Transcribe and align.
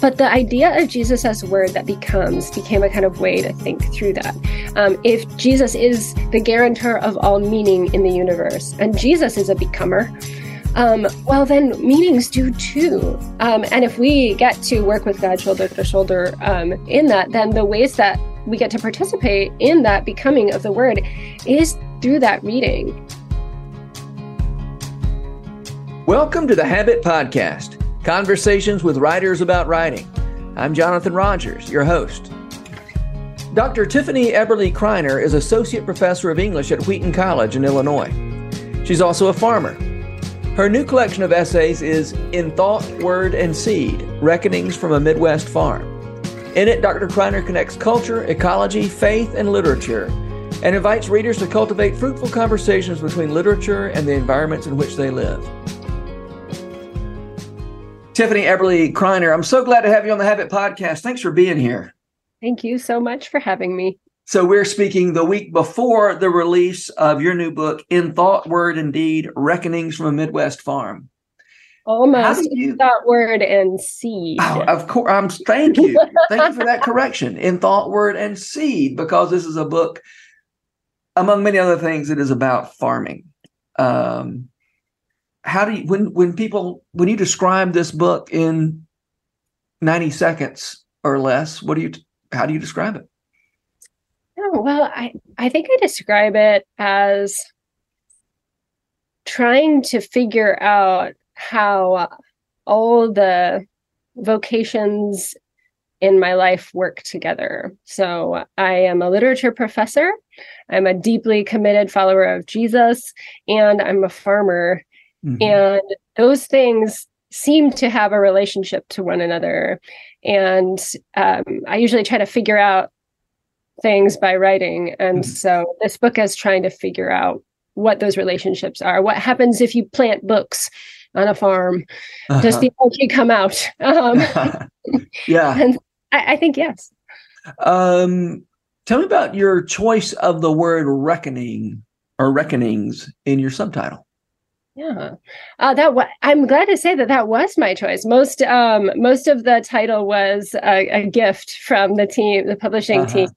but 0.00 0.18
the 0.18 0.30
idea 0.30 0.80
of 0.80 0.88
Jesus 0.88 1.24
as 1.24 1.44
word 1.44 1.70
that 1.70 1.86
becomes 1.86 2.50
became 2.50 2.82
a 2.82 2.90
kind 2.90 3.04
of 3.04 3.20
way 3.20 3.40
to 3.40 3.52
think 3.54 3.92
through 3.92 4.12
that. 4.14 4.36
Um, 4.76 5.00
if 5.04 5.36
Jesus 5.36 5.74
is 5.74 6.14
the 6.30 6.40
guarantor 6.40 6.98
of 6.98 7.16
all 7.18 7.40
meaning 7.40 7.92
in 7.94 8.02
the 8.02 8.10
universe, 8.10 8.74
and 8.78 8.96
Jesus 8.96 9.36
is 9.36 9.48
a 9.48 9.54
becomer, 9.54 10.10
um, 10.74 11.06
well, 11.24 11.46
then 11.46 11.70
meanings 11.80 12.28
do 12.28 12.50
too. 12.52 13.18
Um, 13.40 13.64
and 13.70 13.84
if 13.84 13.98
we 13.98 14.34
get 14.34 14.62
to 14.64 14.80
work 14.82 15.06
with 15.06 15.20
God 15.20 15.40
shoulder 15.40 15.68
to 15.68 15.84
shoulder 15.84 16.34
um, 16.42 16.72
in 16.86 17.06
that, 17.06 17.32
then 17.32 17.50
the 17.50 17.64
ways 17.64 17.96
that 17.96 18.20
we 18.46 18.58
get 18.58 18.70
to 18.72 18.78
participate 18.78 19.52
in 19.58 19.82
that 19.84 20.04
becoming 20.04 20.52
of 20.52 20.62
the 20.62 20.72
word 20.72 21.00
is 21.46 21.78
through 22.02 22.20
that 22.20 22.44
reading. 22.44 22.92
Welcome 26.04 26.46
to 26.48 26.54
the 26.54 26.64
Habit 26.64 27.02
Podcast 27.02 27.75
Conversations 28.06 28.84
with 28.84 28.98
Writers 28.98 29.40
About 29.40 29.66
Writing. 29.66 30.08
I'm 30.54 30.74
Jonathan 30.74 31.12
Rogers, 31.12 31.68
your 31.68 31.84
host. 31.84 32.30
Dr. 33.52 33.84
Tiffany 33.84 34.30
Eberle 34.30 34.72
Kriner 34.72 35.20
is 35.20 35.34
Associate 35.34 35.84
Professor 35.84 36.30
of 36.30 36.38
English 36.38 36.70
at 36.70 36.86
Wheaton 36.86 37.12
College 37.12 37.56
in 37.56 37.64
Illinois. 37.64 38.12
She's 38.84 39.00
also 39.00 39.26
a 39.26 39.32
farmer. 39.32 39.72
Her 40.54 40.68
new 40.68 40.84
collection 40.84 41.24
of 41.24 41.32
essays 41.32 41.82
is 41.82 42.12
In 42.30 42.52
Thought, 42.52 42.88
Word, 43.02 43.34
and 43.34 43.56
Seed 43.56 44.02
Reckonings 44.22 44.76
from 44.76 44.92
a 44.92 45.00
Midwest 45.00 45.48
Farm. 45.48 45.82
In 46.54 46.68
it, 46.68 46.82
Dr. 46.82 47.08
Kriner 47.08 47.44
connects 47.44 47.74
culture, 47.74 48.22
ecology, 48.26 48.88
faith, 48.88 49.34
and 49.34 49.50
literature 49.50 50.06
and 50.62 50.76
invites 50.76 51.08
readers 51.08 51.38
to 51.38 51.46
cultivate 51.48 51.96
fruitful 51.96 52.28
conversations 52.28 53.00
between 53.00 53.34
literature 53.34 53.88
and 53.88 54.06
the 54.06 54.12
environments 54.12 54.68
in 54.68 54.76
which 54.76 54.94
they 54.94 55.10
live. 55.10 55.44
Tiffany 58.16 58.44
Eberle 58.44 58.94
Kriner, 58.94 59.34
I'm 59.34 59.42
so 59.42 59.62
glad 59.62 59.82
to 59.82 59.90
have 59.90 60.06
you 60.06 60.12
on 60.12 60.16
the 60.16 60.24
Habit 60.24 60.48
Podcast. 60.48 61.00
Thanks 61.00 61.20
for 61.20 61.30
being 61.30 61.58
here. 61.58 61.94
Thank 62.40 62.64
you 62.64 62.78
so 62.78 62.98
much 62.98 63.28
for 63.28 63.38
having 63.38 63.76
me. 63.76 63.98
So, 64.24 64.42
we're 64.42 64.64
speaking 64.64 65.12
the 65.12 65.22
week 65.22 65.52
before 65.52 66.14
the 66.14 66.30
release 66.30 66.88
of 66.88 67.20
your 67.20 67.34
new 67.34 67.50
book, 67.50 67.84
In 67.90 68.14
Thought, 68.14 68.48
Word, 68.48 68.78
and 68.78 68.90
Deed 68.90 69.28
Reckonings 69.36 69.96
from 69.96 70.06
a 70.06 70.12
Midwest 70.12 70.62
Farm. 70.62 71.10
Almost 71.84 72.48
you, 72.52 72.74
thought, 72.76 73.06
word, 73.06 73.42
and 73.42 73.78
seed. 73.78 74.38
Oh, 74.40 74.62
of 74.62 74.88
course. 74.88 75.12
I'm 75.12 75.28
thank 75.28 75.76
you. 75.76 76.00
thank 76.30 76.42
you 76.42 76.52
for 76.54 76.64
that 76.64 76.80
correction. 76.80 77.36
In 77.36 77.58
thought, 77.58 77.90
word, 77.90 78.16
and 78.16 78.38
seed, 78.38 78.96
because 78.96 79.28
this 79.28 79.44
is 79.44 79.56
a 79.56 79.66
book, 79.66 80.00
among 81.16 81.42
many 81.42 81.58
other 81.58 81.76
things, 81.76 82.08
it 82.08 82.18
is 82.18 82.30
about 82.30 82.76
farming. 82.76 83.24
Um, 83.78 84.48
how 85.46 85.64
do 85.64 85.72
you 85.72 85.86
when 85.86 86.12
when 86.12 86.34
people 86.34 86.84
when 86.92 87.08
you 87.08 87.16
describe 87.16 87.72
this 87.72 87.90
book 87.90 88.28
in 88.32 88.86
90 89.80 90.10
seconds 90.10 90.84
or 91.04 91.18
less 91.18 91.62
what 91.62 91.76
do 91.76 91.82
you 91.82 91.92
how 92.32 92.44
do 92.46 92.52
you 92.52 92.58
describe 92.58 92.96
it 92.96 93.08
oh 94.38 94.60
well 94.60 94.90
i 94.94 95.12
i 95.38 95.48
think 95.48 95.68
i 95.70 95.76
describe 95.80 96.34
it 96.34 96.66
as 96.78 97.40
trying 99.24 99.82
to 99.82 100.00
figure 100.00 100.60
out 100.62 101.14
how 101.34 102.08
all 102.66 103.12
the 103.12 103.64
vocations 104.16 105.34
in 106.00 106.20
my 106.20 106.34
life 106.34 106.70
work 106.74 107.02
together. 107.02 107.74
So 107.84 108.44
I 108.58 108.72
am 108.74 109.00
a 109.00 109.10
literature 109.10 109.50
professor. 109.50 110.12
I'm 110.68 110.86
a 110.86 110.94
deeply 110.94 111.42
committed 111.42 111.90
follower 111.90 112.24
of 112.24 112.46
Jesus, 112.46 113.12
and 113.48 113.80
I'm 113.80 114.04
a 114.04 114.08
farmer. 114.08 114.82
Mm-hmm. 115.24 115.42
And 115.42 115.82
those 116.16 116.46
things 116.46 117.06
seem 117.32 117.70
to 117.72 117.90
have 117.90 118.12
a 118.12 118.20
relationship 118.20 118.86
to 118.88 119.02
one 119.02 119.20
another. 119.20 119.80
And 120.24 120.78
um, 121.16 121.44
I 121.66 121.76
usually 121.76 122.02
try 122.02 122.18
to 122.18 122.26
figure 122.26 122.58
out 122.58 122.90
things 123.82 124.16
by 124.16 124.36
writing. 124.36 124.94
And 124.98 125.18
mm-hmm. 125.18 125.30
so 125.30 125.74
this 125.80 125.96
book 125.96 126.18
is 126.18 126.34
trying 126.34 126.62
to 126.62 126.70
figure 126.70 127.10
out 127.10 127.42
what 127.74 128.00
those 128.00 128.16
relationships 128.16 128.80
are. 128.80 129.02
What 129.02 129.16
happens 129.16 129.60
if 129.60 129.74
you 129.74 129.84
plant 129.84 130.26
books 130.26 130.70
on 131.14 131.28
a 131.28 131.34
farm? 131.34 131.84
Uh-huh. 132.30 132.40
Does 132.40 132.58
the 132.60 132.72
algae 132.80 133.08
come 133.08 133.30
out? 133.30 133.68
Um, 133.80 134.20
yeah. 135.28 135.58
And 135.58 135.78
I, 136.12 136.32
I 136.32 136.36
think 136.36 136.56
yes. 136.56 136.90
Um, 137.58 138.44
tell 138.86 139.00
me 139.00 139.04
about 139.04 139.34
your 139.34 139.62
choice 139.62 140.12
of 140.14 140.40
the 140.40 140.52
word 140.52 140.86
reckoning 140.88 141.82
or 142.18 142.32
reckonings 142.32 143.12
in 143.24 143.38
your 143.38 143.50
subtitle. 143.50 144.05
Yeah, 144.76 145.14
uh, 145.58 145.72
that 145.72 145.86
w- 145.86 146.08
I'm 146.20 146.46
glad 146.46 146.66
to 146.66 146.76
say 146.76 146.94
that 146.94 147.08
that 147.08 147.28
was 147.28 147.56
my 147.56 147.74
choice. 147.74 148.04
Most 148.04 148.42
um, 148.42 148.90
most 148.94 149.26
of 149.26 149.44
the 149.44 149.64
title 149.66 150.06
was 150.06 150.54
a, 150.62 150.88
a 150.88 151.06
gift 151.06 151.58
from 151.62 151.94
the 151.94 152.06
team, 152.06 152.46
the 152.46 152.56
publishing 152.56 153.00
uh-huh. 153.00 153.12
team, 153.12 153.28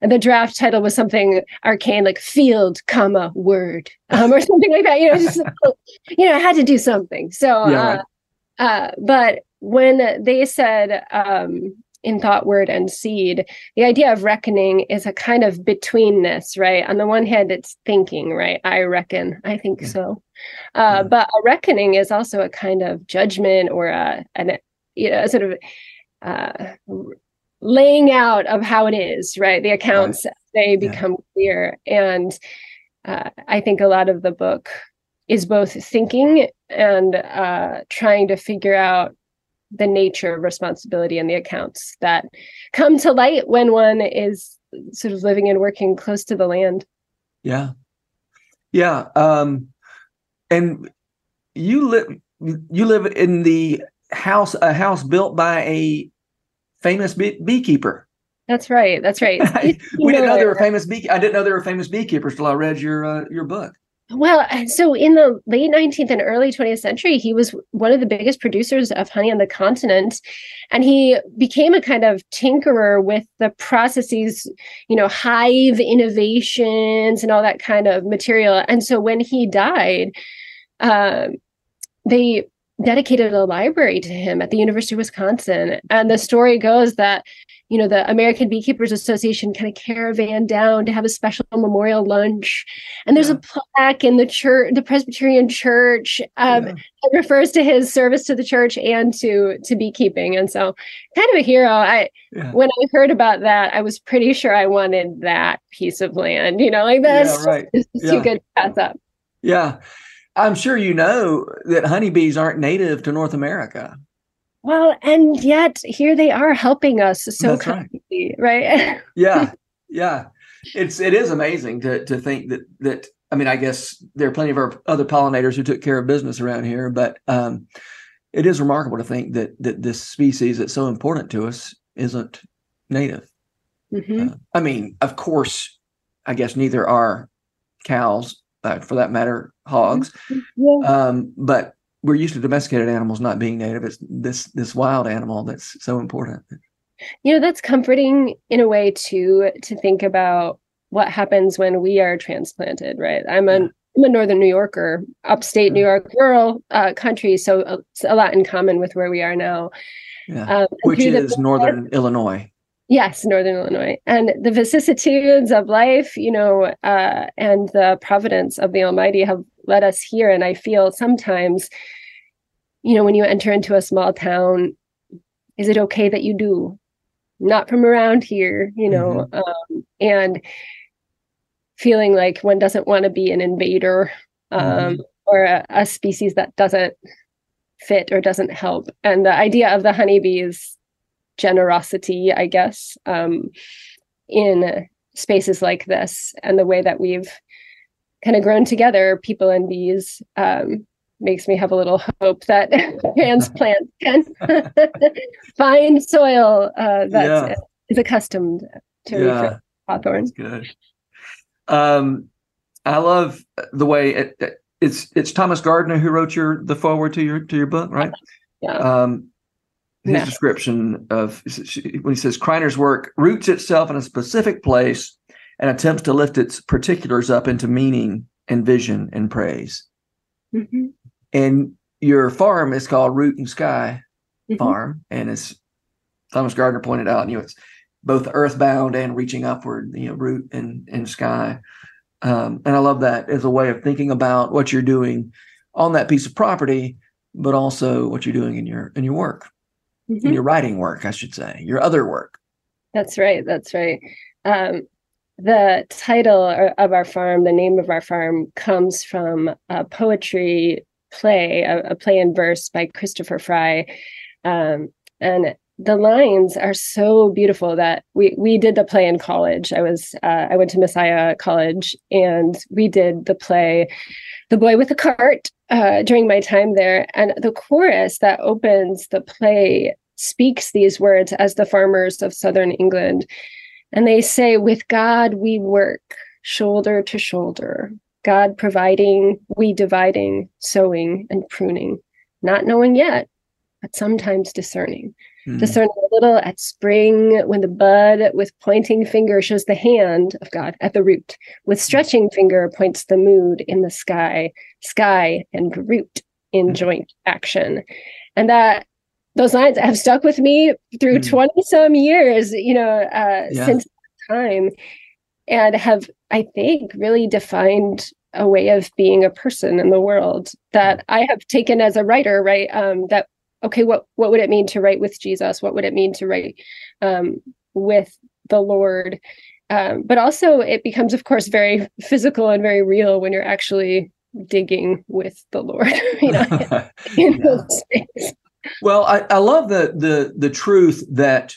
and 0.00 0.12
the 0.12 0.20
draft 0.20 0.56
title 0.56 0.82
was 0.82 0.94
something 0.94 1.42
arcane 1.64 2.04
like 2.04 2.18
field, 2.18 2.78
comma 2.86 3.32
word, 3.34 3.90
um, 4.10 4.32
or 4.32 4.40
something 4.40 4.70
like 4.70 4.84
that. 4.84 5.00
You 5.00 5.10
know, 5.10 5.18
just 5.18 5.38
you 6.16 6.26
know, 6.26 6.34
I 6.34 6.38
had 6.38 6.54
to 6.56 6.62
do 6.62 6.78
something. 6.78 7.32
So, 7.32 7.68
yeah. 7.68 8.02
uh, 8.60 8.62
uh, 8.62 8.90
but 8.98 9.40
when 9.58 10.22
they 10.22 10.44
said 10.44 11.02
um, 11.10 11.74
in 12.04 12.20
thought, 12.20 12.46
word, 12.46 12.68
and 12.68 12.90
seed, 12.90 13.46
the 13.76 13.84
idea 13.84 14.12
of 14.12 14.22
reckoning 14.22 14.80
is 14.82 15.06
a 15.06 15.12
kind 15.12 15.42
of 15.42 15.58
betweenness, 15.58 16.58
right? 16.58 16.86
On 16.88 16.98
the 16.98 17.06
one 17.06 17.26
hand, 17.26 17.50
it's 17.50 17.76
thinking, 17.84 18.34
right? 18.34 18.60
I 18.64 18.82
reckon, 18.82 19.40
I 19.44 19.56
think 19.58 19.80
yeah. 19.80 19.88
so. 19.88 20.22
Uh, 20.74 21.00
yeah. 21.00 21.02
But 21.02 21.28
a 21.28 21.42
reckoning 21.44 21.94
is 21.94 22.10
also 22.10 22.40
a 22.42 22.48
kind 22.48 22.82
of 22.82 23.06
judgment 23.06 23.70
or 23.70 23.88
a, 23.88 24.24
an, 24.34 24.58
you 24.94 25.10
know, 25.10 25.26
sort 25.26 25.42
of 25.42 25.58
uh, 26.22 26.74
laying 27.60 28.10
out 28.10 28.46
of 28.46 28.62
how 28.62 28.86
it 28.86 28.94
is, 28.94 29.36
right? 29.38 29.62
The 29.62 29.70
accounts, 29.70 30.24
right. 30.24 30.34
they 30.54 30.76
become 30.76 31.12
yeah. 31.12 31.32
clear. 31.32 31.78
And 31.86 32.38
uh, 33.04 33.30
I 33.48 33.60
think 33.60 33.80
a 33.80 33.88
lot 33.88 34.08
of 34.08 34.22
the 34.22 34.32
book 34.32 34.68
is 35.26 35.46
both 35.46 35.72
thinking 35.82 36.48
and 36.68 37.14
uh, 37.16 37.80
trying 37.88 38.28
to 38.28 38.36
figure 38.36 38.74
out 38.74 39.16
the 39.74 39.86
nature 39.86 40.34
of 40.34 40.42
responsibility 40.42 41.18
and 41.18 41.28
the 41.28 41.34
accounts 41.34 41.96
that 42.00 42.26
come 42.72 42.98
to 42.98 43.12
light 43.12 43.48
when 43.48 43.72
one 43.72 44.00
is 44.00 44.58
sort 44.92 45.14
of 45.14 45.22
living 45.22 45.48
and 45.48 45.60
working 45.60 45.96
close 45.96 46.24
to 46.24 46.36
the 46.36 46.46
land. 46.46 46.84
Yeah. 47.42 47.70
Yeah. 48.72 49.08
Um, 49.14 49.68
and 50.50 50.90
you 51.54 51.88
live 51.88 52.06
you 52.40 52.84
live 52.84 53.06
in 53.06 53.42
the 53.42 53.82
house 54.10 54.54
a 54.54 54.72
house 54.72 55.02
built 55.02 55.36
by 55.36 55.62
a 55.62 56.10
famous 56.82 57.14
bee- 57.14 57.40
beekeeper. 57.42 58.06
That's 58.48 58.68
right. 58.68 59.00
That's 59.00 59.22
right. 59.22 59.40
we 59.98 60.12
didn't 60.12 60.26
know 60.26 60.36
there 60.36 60.48
were 60.48 60.56
famous 60.56 60.86
bee. 60.86 61.08
I 61.08 61.18
didn't 61.18 61.32
know 61.32 61.42
there 61.42 61.54
were 61.54 61.64
famous 61.64 61.88
beekeepers 61.88 62.34
till 62.36 62.46
I 62.46 62.52
read 62.52 62.80
your 62.80 63.04
uh, 63.04 63.24
your 63.30 63.44
book. 63.44 63.74
Well, 64.10 64.46
so 64.66 64.92
in 64.94 65.14
the 65.14 65.40
late 65.46 65.70
19th 65.70 66.10
and 66.10 66.20
early 66.20 66.52
20th 66.52 66.80
century, 66.80 67.16
he 67.16 67.32
was 67.32 67.54
one 67.70 67.90
of 67.90 68.00
the 68.00 68.06
biggest 68.06 68.38
producers 68.38 68.92
of 68.92 69.08
honey 69.08 69.32
on 69.32 69.38
the 69.38 69.46
continent. 69.46 70.20
And 70.70 70.84
he 70.84 71.18
became 71.38 71.72
a 71.72 71.80
kind 71.80 72.04
of 72.04 72.22
tinkerer 72.30 73.02
with 73.02 73.26
the 73.38 73.48
processes, 73.50 74.50
you 74.88 74.96
know, 74.96 75.08
hive 75.08 75.80
innovations 75.80 77.22
and 77.22 77.32
all 77.32 77.42
that 77.42 77.60
kind 77.60 77.88
of 77.88 78.04
material. 78.04 78.62
And 78.68 78.84
so 78.84 79.00
when 79.00 79.20
he 79.20 79.46
died, 79.46 80.10
uh, 80.80 81.28
they 82.06 82.44
dedicated 82.84 83.32
a 83.32 83.46
library 83.46 84.00
to 84.00 84.12
him 84.12 84.42
at 84.42 84.50
the 84.50 84.58
University 84.58 84.94
of 84.94 84.98
Wisconsin. 84.98 85.80
And 85.88 86.10
the 86.10 86.18
story 86.18 86.58
goes 86.58 86.96
that 86.96 87.24
you 87.74 87.78
know 87.80 87.88
the 87.88 88.08
american 88.08 88.48
beekeepers 88.48 88.92
association 88.92 89.52
kind 89.52 89.66
of 89.66 89.74
caravan 89.74 90.46
down 90.46 90.86
to 90.86 90.92
have 90.92 91.04
a 91.04 91.08
special 91.08 91.44
memorial 91.50 92.04
lunch 92.04 92.64
and 93.04 93.16
there's 93.16 93.28
yeah. 93.28 93.34
a 93.34 93.60
plaque 93.74 94.04
in 94.04 94.16
the 94.16 94.24
church 94.24 94.72
the 94.74 94.80
presbyterian 94.80 95.48
church 95.48 96.20
um, 96.36 96.68
yeah. 96.68 96.74
that 96.74 97.10
refers 97.12 97.50
to 97.50 97.64
his 97.64 97.92
service 97.92 98.22
to 98.22 98.34
the 98.36 98.44
church 98.44 98.78
and 98.78 99.12
to 99.12 99.58
to 99.64 99.74
beekeeping 99.74 100.36
and 100.36 100.52
so 100.52 100.76
kind 101.16 101.28
of 101.32 101.40
a 101.40 101.42
hero 101.42 101.68
i 101.68 102.08
yeah. 102.30 102.52
when 102.52 102.68
i 102.68 102.86
heard 102.92 103.10
about 103.10 103.40
that 103.40 103.74
i 103.74 103.82
was 103.82 103.98
pretty 103.98 104.32
sure 104.32 104.54
i 104.54 104.66
wanted 104.66 105.20
that 105.22 105.60
piece 105.72 106.00
of 106.00 106.14
land 106.14 106.60
you 106.60 106.70
know 106.70 106.84
like 106.84 107.02
that's 107.02 107.44
right. 107.44 107.66
just, 107.74 107.88
too 108.00 108.22
good 108.22 108.36
to 108.36 108.44
pass 108.56 108.78
up 108.78 108.96
yeah 109.42 109.80
i'm 110.36 110.54
sure 110.54 110.76
you 110.76 110.94
know 110.94 111.44
that 111.64 111.84
honeybees 111.84 112.36
aren't 112.36 112.60
native 112.60 113.02
to 113.02 113.10
north 113.10 113.34
america 113.34 113.98
well, 114.64 114.96
and 115.02 115.44
yet 115.44 115.78
here 115.84 116.16
they 116.16 116.30
are 116.30 116.54
helping 116.54 117.00
us 117.00 117.24
so 117.24 117.56
That's 117.56 117.66
right. 117.66 118.34
right? 118.38 119.02
yeah. 119.14 119.52
Yeah. 119.90 120.26
It's 120.74 120.98
it 121.00 121.12
is 121.12 121.30
amazing 121.30 121.82
to 121.82 122.04
to 122.06 122.18
think 122.18 122.48
that 122.48 122.62
that 122.80 123.06
I 123.30 123.36
mean, 123.36 123.46
I 123.46 123.56
guess 123.56 124.02
there 124.14 124.26
are 124.28 124.32
plenty 124.32 124.50
of 124.50 124.56
our 124.56 124.80
other 124.86 125.04
pollinators 125.04 125.54
who 125.54 125.62
took 125.62 125.82
care 125.82 125.98
of 125.98 126.06
business 126.06 126.40
around 126.40 126.64
here, 126.64 126.88
but 126.88 127.18
um, 127.28 127.66
it 128.32 128.46
is 128.46 128.60
remarkable 128.60 128.96
to 128.96 129.04
think 129.04 129.34
that 129.34 129.54
that 129.62 129.82
this 129.82 130.02
species 130.02 130.56
that's 130.56 130.72
so 130.72 130.88
important 130.88 131.30
to 131.32 131.46
us 131.46 131.74
isn't 131.94 132.40
native. 132.88 133.30
Mm-hmm. 133.92 134.28
Uh, 134.28 134.34
I 134.54 134.60
mean, 134.60 134.96
of 135.02 135.16
course, 135.16 135.78
I 136.24 136.32
guess 136.32 136.56
neither 136.56 136.88
are 136.88 137.28
cows, 137.84 138.42
uh, 138.62 138.78
for 138.78 138.94
that 138.94 139.12
matter, 139.12 139.52
hogs. 139.66 140.10
Mm-hmm. 140.30 140.40
Yeah. 140.56 140.88
Um, 140.88 141.34
but 141.36 141.74
we're 142.04 142.14
used 142.14 142.34
to 142.34 142.40
domesticated 142.40 142.88
animals 142.88 143.18
not 143.18 143.38
being 143.38 143.56
native. 143.56 143.82
It's 143.82 143.96
this 144.00 144.44
this 144.48 144.74
wild 144.74 145.08
animal 145.08 145.42
that's 145.42 145.82
so 145.82 145.98
important. 145.98 146.42
You 147.22 147.32
know, 147.32 147.40
that's 147.40 147.62
comforting 147.62 148.34
in 148.50 148.60
a 148.60 148.68
way 148.68 148.90
too 148.90 149.50
to 149.62 149.76
think 149.76 150.02
about 150.02 150.60
what 150.90 151.08
happens 151.08 151.58
when 151.58 151.80
we 151.80 152.00
are 152.00 152.18
transplanted, 152.18 152.98
right? 152.98 153.24
I'm 153.28 153.48
a 153.48 153.70
I'm 153.96 154.04
a 154.04 154.08
northern 154.10 154.38
New 154.38 154.46
Yorker, 154.46 155.02
upstate 155.24 155.72
New 155.72 155.80
York, 155.80 156.12
rural 156.18 156.62
uh, 156.70 156.92
country, 156.92 157.38
so 157.38 157.62
a, 157.62 157.78
a, 158.06 158.14
lot 158.14 158.34
in 158.34 158.44
common 158.44 158.80
with 158.80 158.94
where 158.94 159.10
we 159.10 159.22
are 159.22 159.34
now. 159.34 159.70
Yeah. 160.28 160.58
Um, 160.58 160.66
Which 160.82 161.00
is 161.00 161.36
the, 161.36 161.40
northern 161.40 161.88
Illinois. 161.90 162.50
Yes, 162.94 163.24
northern 163.24 163.56
Illinois, 163.56 163.98
and 164.06 164.32
the 164.40 164.52
vicissitudes 164.52 165.50
of 165.50 165.66
life, 165.66 166.16
you 166.16 166.30
know, 166.30 166.72
uh, 166.84 167.26
and 167.36 167.68
the 167.70 167.98
providence 168.00 168.56
of 168.56 168.70
the 168.70 168.84
Almighty 168.84 169.24
have 169.24 169.42
led 169.66 169.82
us 169.82 170.00
here. 170.00 170.30
And 170.30 170.44
I 170.44 170.54
feel 170.54 170.92
sometimes, 170.92 171.68
you 172.84 172.94
know, 172.94 173.02
when 173.02 173.16
you 173.16 173.24
enter 173.24 173.50
into 173.50 173.74
a 173.74 173.82
small 173.82 174.12
town, 174.12 174.76
is 175.58 175.68
it 175.68 175.76
okay 175.76 176.08
that 176.08 176.22
you 176.22 176.36
do? 176.36 176.78
Not 177.40 177.68
from 177.68 177.84
around 177.84 178.22
here, 178.22 178.70
you 178.76 178.88
know, 178.88 179.26
mm-hmm. 179.28 179.38
um, 179.38 179.84
and 179.98 180.40
feeling 181.76 182.14
like 182.14 182.38
one 182.42 182.60
doesn't 182.60 182.86
want 182.86 183.02
to 183.02 183.10
be 183.10 183.32
an 183.32 183.40
invader 183.40 184.12
um, 184.52 184.60
mm-hmm. 184.62 185.00
or 185.26 185.42
a, 185.42 185.66
a, 185.70 185.84
species 185.84 186.34
that 186.34 186.54
doesn't 186.54 186.94
fit 187.80 188.12
or 188.12 188.20
doesn't 188.20 188.52
help. 188.52 188.88
And 189.02 189.26
the 189.26 189.34
idea 189.34 189.74
of 189.74 189.82
the 189.82 189.92
honeybees 189.92 190.78
generosity, 191.36 192.32
I 192.32 192.46
guess, 192.46 192.96
um, 193.06 193.50
in 194.28 194.86
spaces 195.14 195.62
like 195.62 195.86
this 195.86 196.34
and 196.42 196.58
the 196.58 196.66
way 196.66 196.82
that 196.82 197.00
we've 197.00 197.28
kind 198.24 198.36
of 198.36 198.42
grown 198.42 198.64
together, 198.64 199.20
people 199.22 199.50
and 199.50 199.68
bees, 199.68 200.22
um, 200.36 200.86
makes 201.20 201.46
me 201.46 201.56
have 201.56 201.72
a 201.72 201.76
little 201.76 202.02
hope 202.20 202.44
that 202.46 202.70
transplants 203.16 203.90
can 204.02 204.24
find 205.56 206.02
soil 206.02 206.70
uh, 206.76 207.06
that 207.08 207.48
yeah. 207.48 207.54
is 207.88 207.98
accustomed 207.98 208.62
to 209.06 209.24
yeah. 209.24 209.56
hawthorn. 209.88 210.26
good. 210.30 210.74
Um, 211.68 212.28
I 212.84 212.98
love 212.98 213.42
the 213.72 213.86
way 213.86 214.14
it, 214.14 214.60
it's 214.80 215.10
it's 215.16 215.32
Thomas 215.32 215.62
Gardner 215.62 215.98
who 215.98 216.10
wrote 216.10 216.36
your 216.36 216.62
the 216.62 216.76
forward 216.76 217.14
to 217.14 217.22
your 217.22 217.40
to 217.40 217.56
your 217.56 217.66
book, 217.66 217.90
right? 217.90 218.12
Yeah. 218.60 218.76
Um, 218.76 219.30
his 220.04 220.12
yeah. 220.12 220.24
description 220.24 221.06
of 221.10 221.42
when 222.02 222.14
he 222.14 222.20
says 222.20 222.36
Kriner's 222.38 222.76
work 222.76 223.12
roots 223.16 223.48
itself 223.48 223.90
in 223.90 223.96
a 223.96 224.02
specific 224.02 224.62
place 224.62 225.16
and 225.58 225.70
attempts 225.70 226.02
to 226.02 226.12
lift 226.12 226.36
its 226.36 226.60
particulars 226.60 227.30
up 227.30 227.48
into 227.48 227.66
meaning 227.66 228.26
and 228.48 228.66
vision 228.66 229.08
and 229.12 229.30
praise. 229.30 229.86
Mm-hmm. 230.54 230.88
And 231.32 231.72
your 232.00 232.28
farm 232.30 232.72
is 232.72 232.86
called 232.86 233.16
Root 233.16 233.38
and 233.38 233.48
Sky 233.48 234.02
mm-hmm. 234.50 234.58
Farm, 234.58 235.04
and 235.10 235.30
as 235.30 235.58
Thomas 236.32 236.54
Gardner 236.54 236.80
pointed 236.80 237.08
out, 237.08 237.28
you 237.28 237.36
know 237.36 237.42
it's 237.42 237.54
both 238.02 238.28
earthbound 238.32 238.94
and 238.94 239.16
reaching 239.16 239.44
upward. 239.44 239.92
You 239.94 240.10
know, 240.10 240.14
root 240.14 240.48
and 240.52 240.88
and 240.92 241.08
sky. 241.08 241.60
Um, 242.22 242.62
and 242.64 242.74
I 242.74 242.78
love 242.78 243.00
that 243.00 243.28
as 243.28 243.44
a 243.44 243.50
way 243.50 243.70
of 243.70 243.82
thinking 243.82 244.10
about 244.10 244.52
what 244.52 244.72
you're 244.72 244.82
doing 244.82 245.32
on 245.74 245.92
that 245.92 246.08
piece 246.08 246.26
of 246.26 246.34
property, 246.34 246.96
but 247.34 247.54
also 247.54 248.08
what 248.08 248.24
you're 248.24 248.32
doing 248.32 248.56
in 248.56 248.66
your 248.66 248.92
in 248.94 249.04
your 249.04 249.14
work, 249.14 249.48
mm-hmm. 250.10 250.26
in 250.26 250.34
your 250.34 250.42
writing 250.42 250.78
work, 250.78 251.04
I 251.04 251.10
should 251.10 251.34
say, 251.34 251.62
your 251.64 251.80
other 251.80 252.06
work. 252.06 252.38
That's 252.92 253.18
right. 253.18 253.44
That's 253.44 253.74
right. 253.74 254.00
Um, 254.44 254.82
the 255.36 255.84
title 255.90 256.72
of 256.78 256.92
our 256.92 257.04
farm, 257.04 257.44
the 257.44 257.52
name 257.52 257.78
of 257.78 257.90
our 257.90 258.00
farm, 258.00 258.52
comes 258.54 259.02
from 259.02 259.50
a 259.68 259.84
poetry 259.84 260.84
play, 261.12 261.62
a, 261.62 261.80
a 261.90 261.94
play 261.94 262.18
in 262.18 262.34
verse 262.34 262.68
by 262.68 262.86
Christopher 262.86 263.38
Fry. 263.38 263.86
Um, 264.44 264.90
and 265.20 265.56
the 265.78 265.96
lines 265.96 266.56
are 266.56 266.74
so 266.74 267.30
beautiful 267.30 267.74
that 267.74 268.04
we 268.14 268.34
we 268.38 268.58
did 268.58 268.76
the 268.76 268.84
play 268.84 269.06
in 269.06 269.18
college. 269.18 269.72
I 269.72 269.82
was 269.82 270.14
uh, 270.22 270.46
I 270.50 270.56
went 270.56 270.70
to 270.70 270.78
Messiah 270.78 271.34
College 271.34 271.96
and 272.12 272.56
we 272.70 272.86
did 272.86 273.26
the 273.26 273.34
play, 273.34 273.88
The 274.50 274.56
Boy 274.56 274.76
with 274.76 274.88
the 274.88 274.94
Cart, 274.94 275.50
uh, 275.70 276.02
during 276.02 276.26
my 276.26 276.40
time 276.40 276.74
there. 276.74 277.06
And 277.14 277.34
the 277.36 277.52
chorus 277.52 278.18
that 278.18 278.40
opens 278.40 279.08
the 279.08 279.20
play 279.20 279.96
speaks 280.16 280.72
these 280.72 281.00
words 281.00 281.32
as 281.34 281.54
the 281.54 281.66
farmers 281.66 282.22
of 282.22 282.32
southern 282.32 282.72
England 282.72 283.26
and 283.94 284.08
they 284.08 284.20
say, 284.20 284.56
with 284.56 284.86
God 284.88 285.34
we 285.34 285.58
work 285.60 286.02
shoulder 286.42 287.00
to 287.02 287.16
shoulder, 287.16 287.92
God 288.24 288.58
providing, 288.58 289.38
we 289.56 289.72
dividing, 289.72 290.48
sowing, 290.58 291.28
and 291.30 291.48
pruning, 291.48 292.00
not 292.42 292.66
knowing 292.66 292.96
yet, 292.96 293.28
but 293.80 293.94
sometimes 293.94 294.52
discerning. 294.52 295.14
Mm. 295.46 295.58
Discerning 295.58 295.90
a 295.96 296.14
little 296.14 296.38
at 296.38 296.58
spring 296.58 297.46
when 297.46 297.60
the 297.60 297.68
bud 297.68 298.30
with 298.32 298.58
pointing 298.60 299.04
finger 299.04 299.42
shows 299.42 299.64
the 299.64 299.74
hand 299.74 300.36
of 300.40 300.50
God 300.50 300.74
at 300.80 300.94
the 300.94 301.02
root, 301.02 301.36
with 301.66 301.80
stretching 301.80 302.30
finger 302.30 302.70
points 302.74 303.04
the 303.04 303.16
mood 303.16 303.62
in 303.68 303.82
the 303.82 303.90
sky, 303.90 304.52
sky 304.80 305.44
and 305.52 305.76
root 305.88 306.22
in 306.52 306.68
mm. 306.68 306.74
joint 306.74 307.12
action. 307.26 307.82
And 308.36 308.48
that 308.48 308.86
those 309.36 309.52
lines 309.52 309.78
have 309.78 309.98
stuck 309.98 310.22
with 310.24 310.38
me 310.38 310.74
through 311.00 311.18
mm. 311.18 311.28
20 311.28 311.62
some 311.62 311.94
years, 311.94 312.52
you 312.52 312.74
know, 312.74 313.00
uh, 313.00 313.48
yeah. 313.50 313.66
since 313.66 313.86
time 314.30 314.70
and 315.48 315.74
have, 315.74 316.08
I 316.30 316.46
think, 316.54 316.92
really 316.94 317.26
defined 317.26 318.10
a 318.32 318.48
way 318.48 318.68
of 318.68 318.90
being 318.96 319.24
a 319.24 319.30
person 319.30 319.78
in 319.78 319.90
the 319.90 320.00
world 320.00 320.50
that 320.72 321.04
I 321.08 321.26
have 321.28 321.40
taken 321.48 321.80
as 321.80 321.96
a 321.96 322.04
writer, 322.04 322.42
right? 322.42 322.68
Um, 322.72 323.06
that, 323.08 323.28
okay, 323.64 323.82
what, 323.82 324.06
what 324.16 324.30
would 324.30 324.40
it 324.40 324.50
mean 324.50 324.66
to 324.68 324.80
write 324.80 325.00
with 325.00 325.18
Jesus? 325.18 325.62
What 325.62 325.74
would 325.74 325.84
it 325.84 325.94
mean 325.94 326.12
to 326.14 326.26
write 326.26 326.60
um, 327.02 327.40
with 327.72 328.16
the 328.48 328.60
Lord? 328.60 329.18
Um, 329.70 330.02
but 330.02 330.18
also, 330.18 330.60
it 330.60 330.84
becomes, 330.84 331.14
of 331.14 331.24
course, 331.24 331.48
very 331.48 331.88
physical 332.02 332.50
and 332.50 332.62
very 332.62 332.82
real 332.82 333.20
when 333.20 333.32
you're 333.32 333.42
actually 333.42 334.12
digging 334.46 335.04
with 335.08 335.44
the 335.52 335.62
Lord, 335.62 335.88
you 336.22 336.32
know, 336.32 336.44
in 337.16 337.40
yeah. 337.42 337.66
space. 337.68 338.34
Well, 338.82 339.04
I, 339.04 339.20
I 339.30 339.38
love 339.38 339.68
the 339.68 339.92
the 339.94 340.32
the 340.36 340.50
truth 340.50 341.04
that 341.10 341.54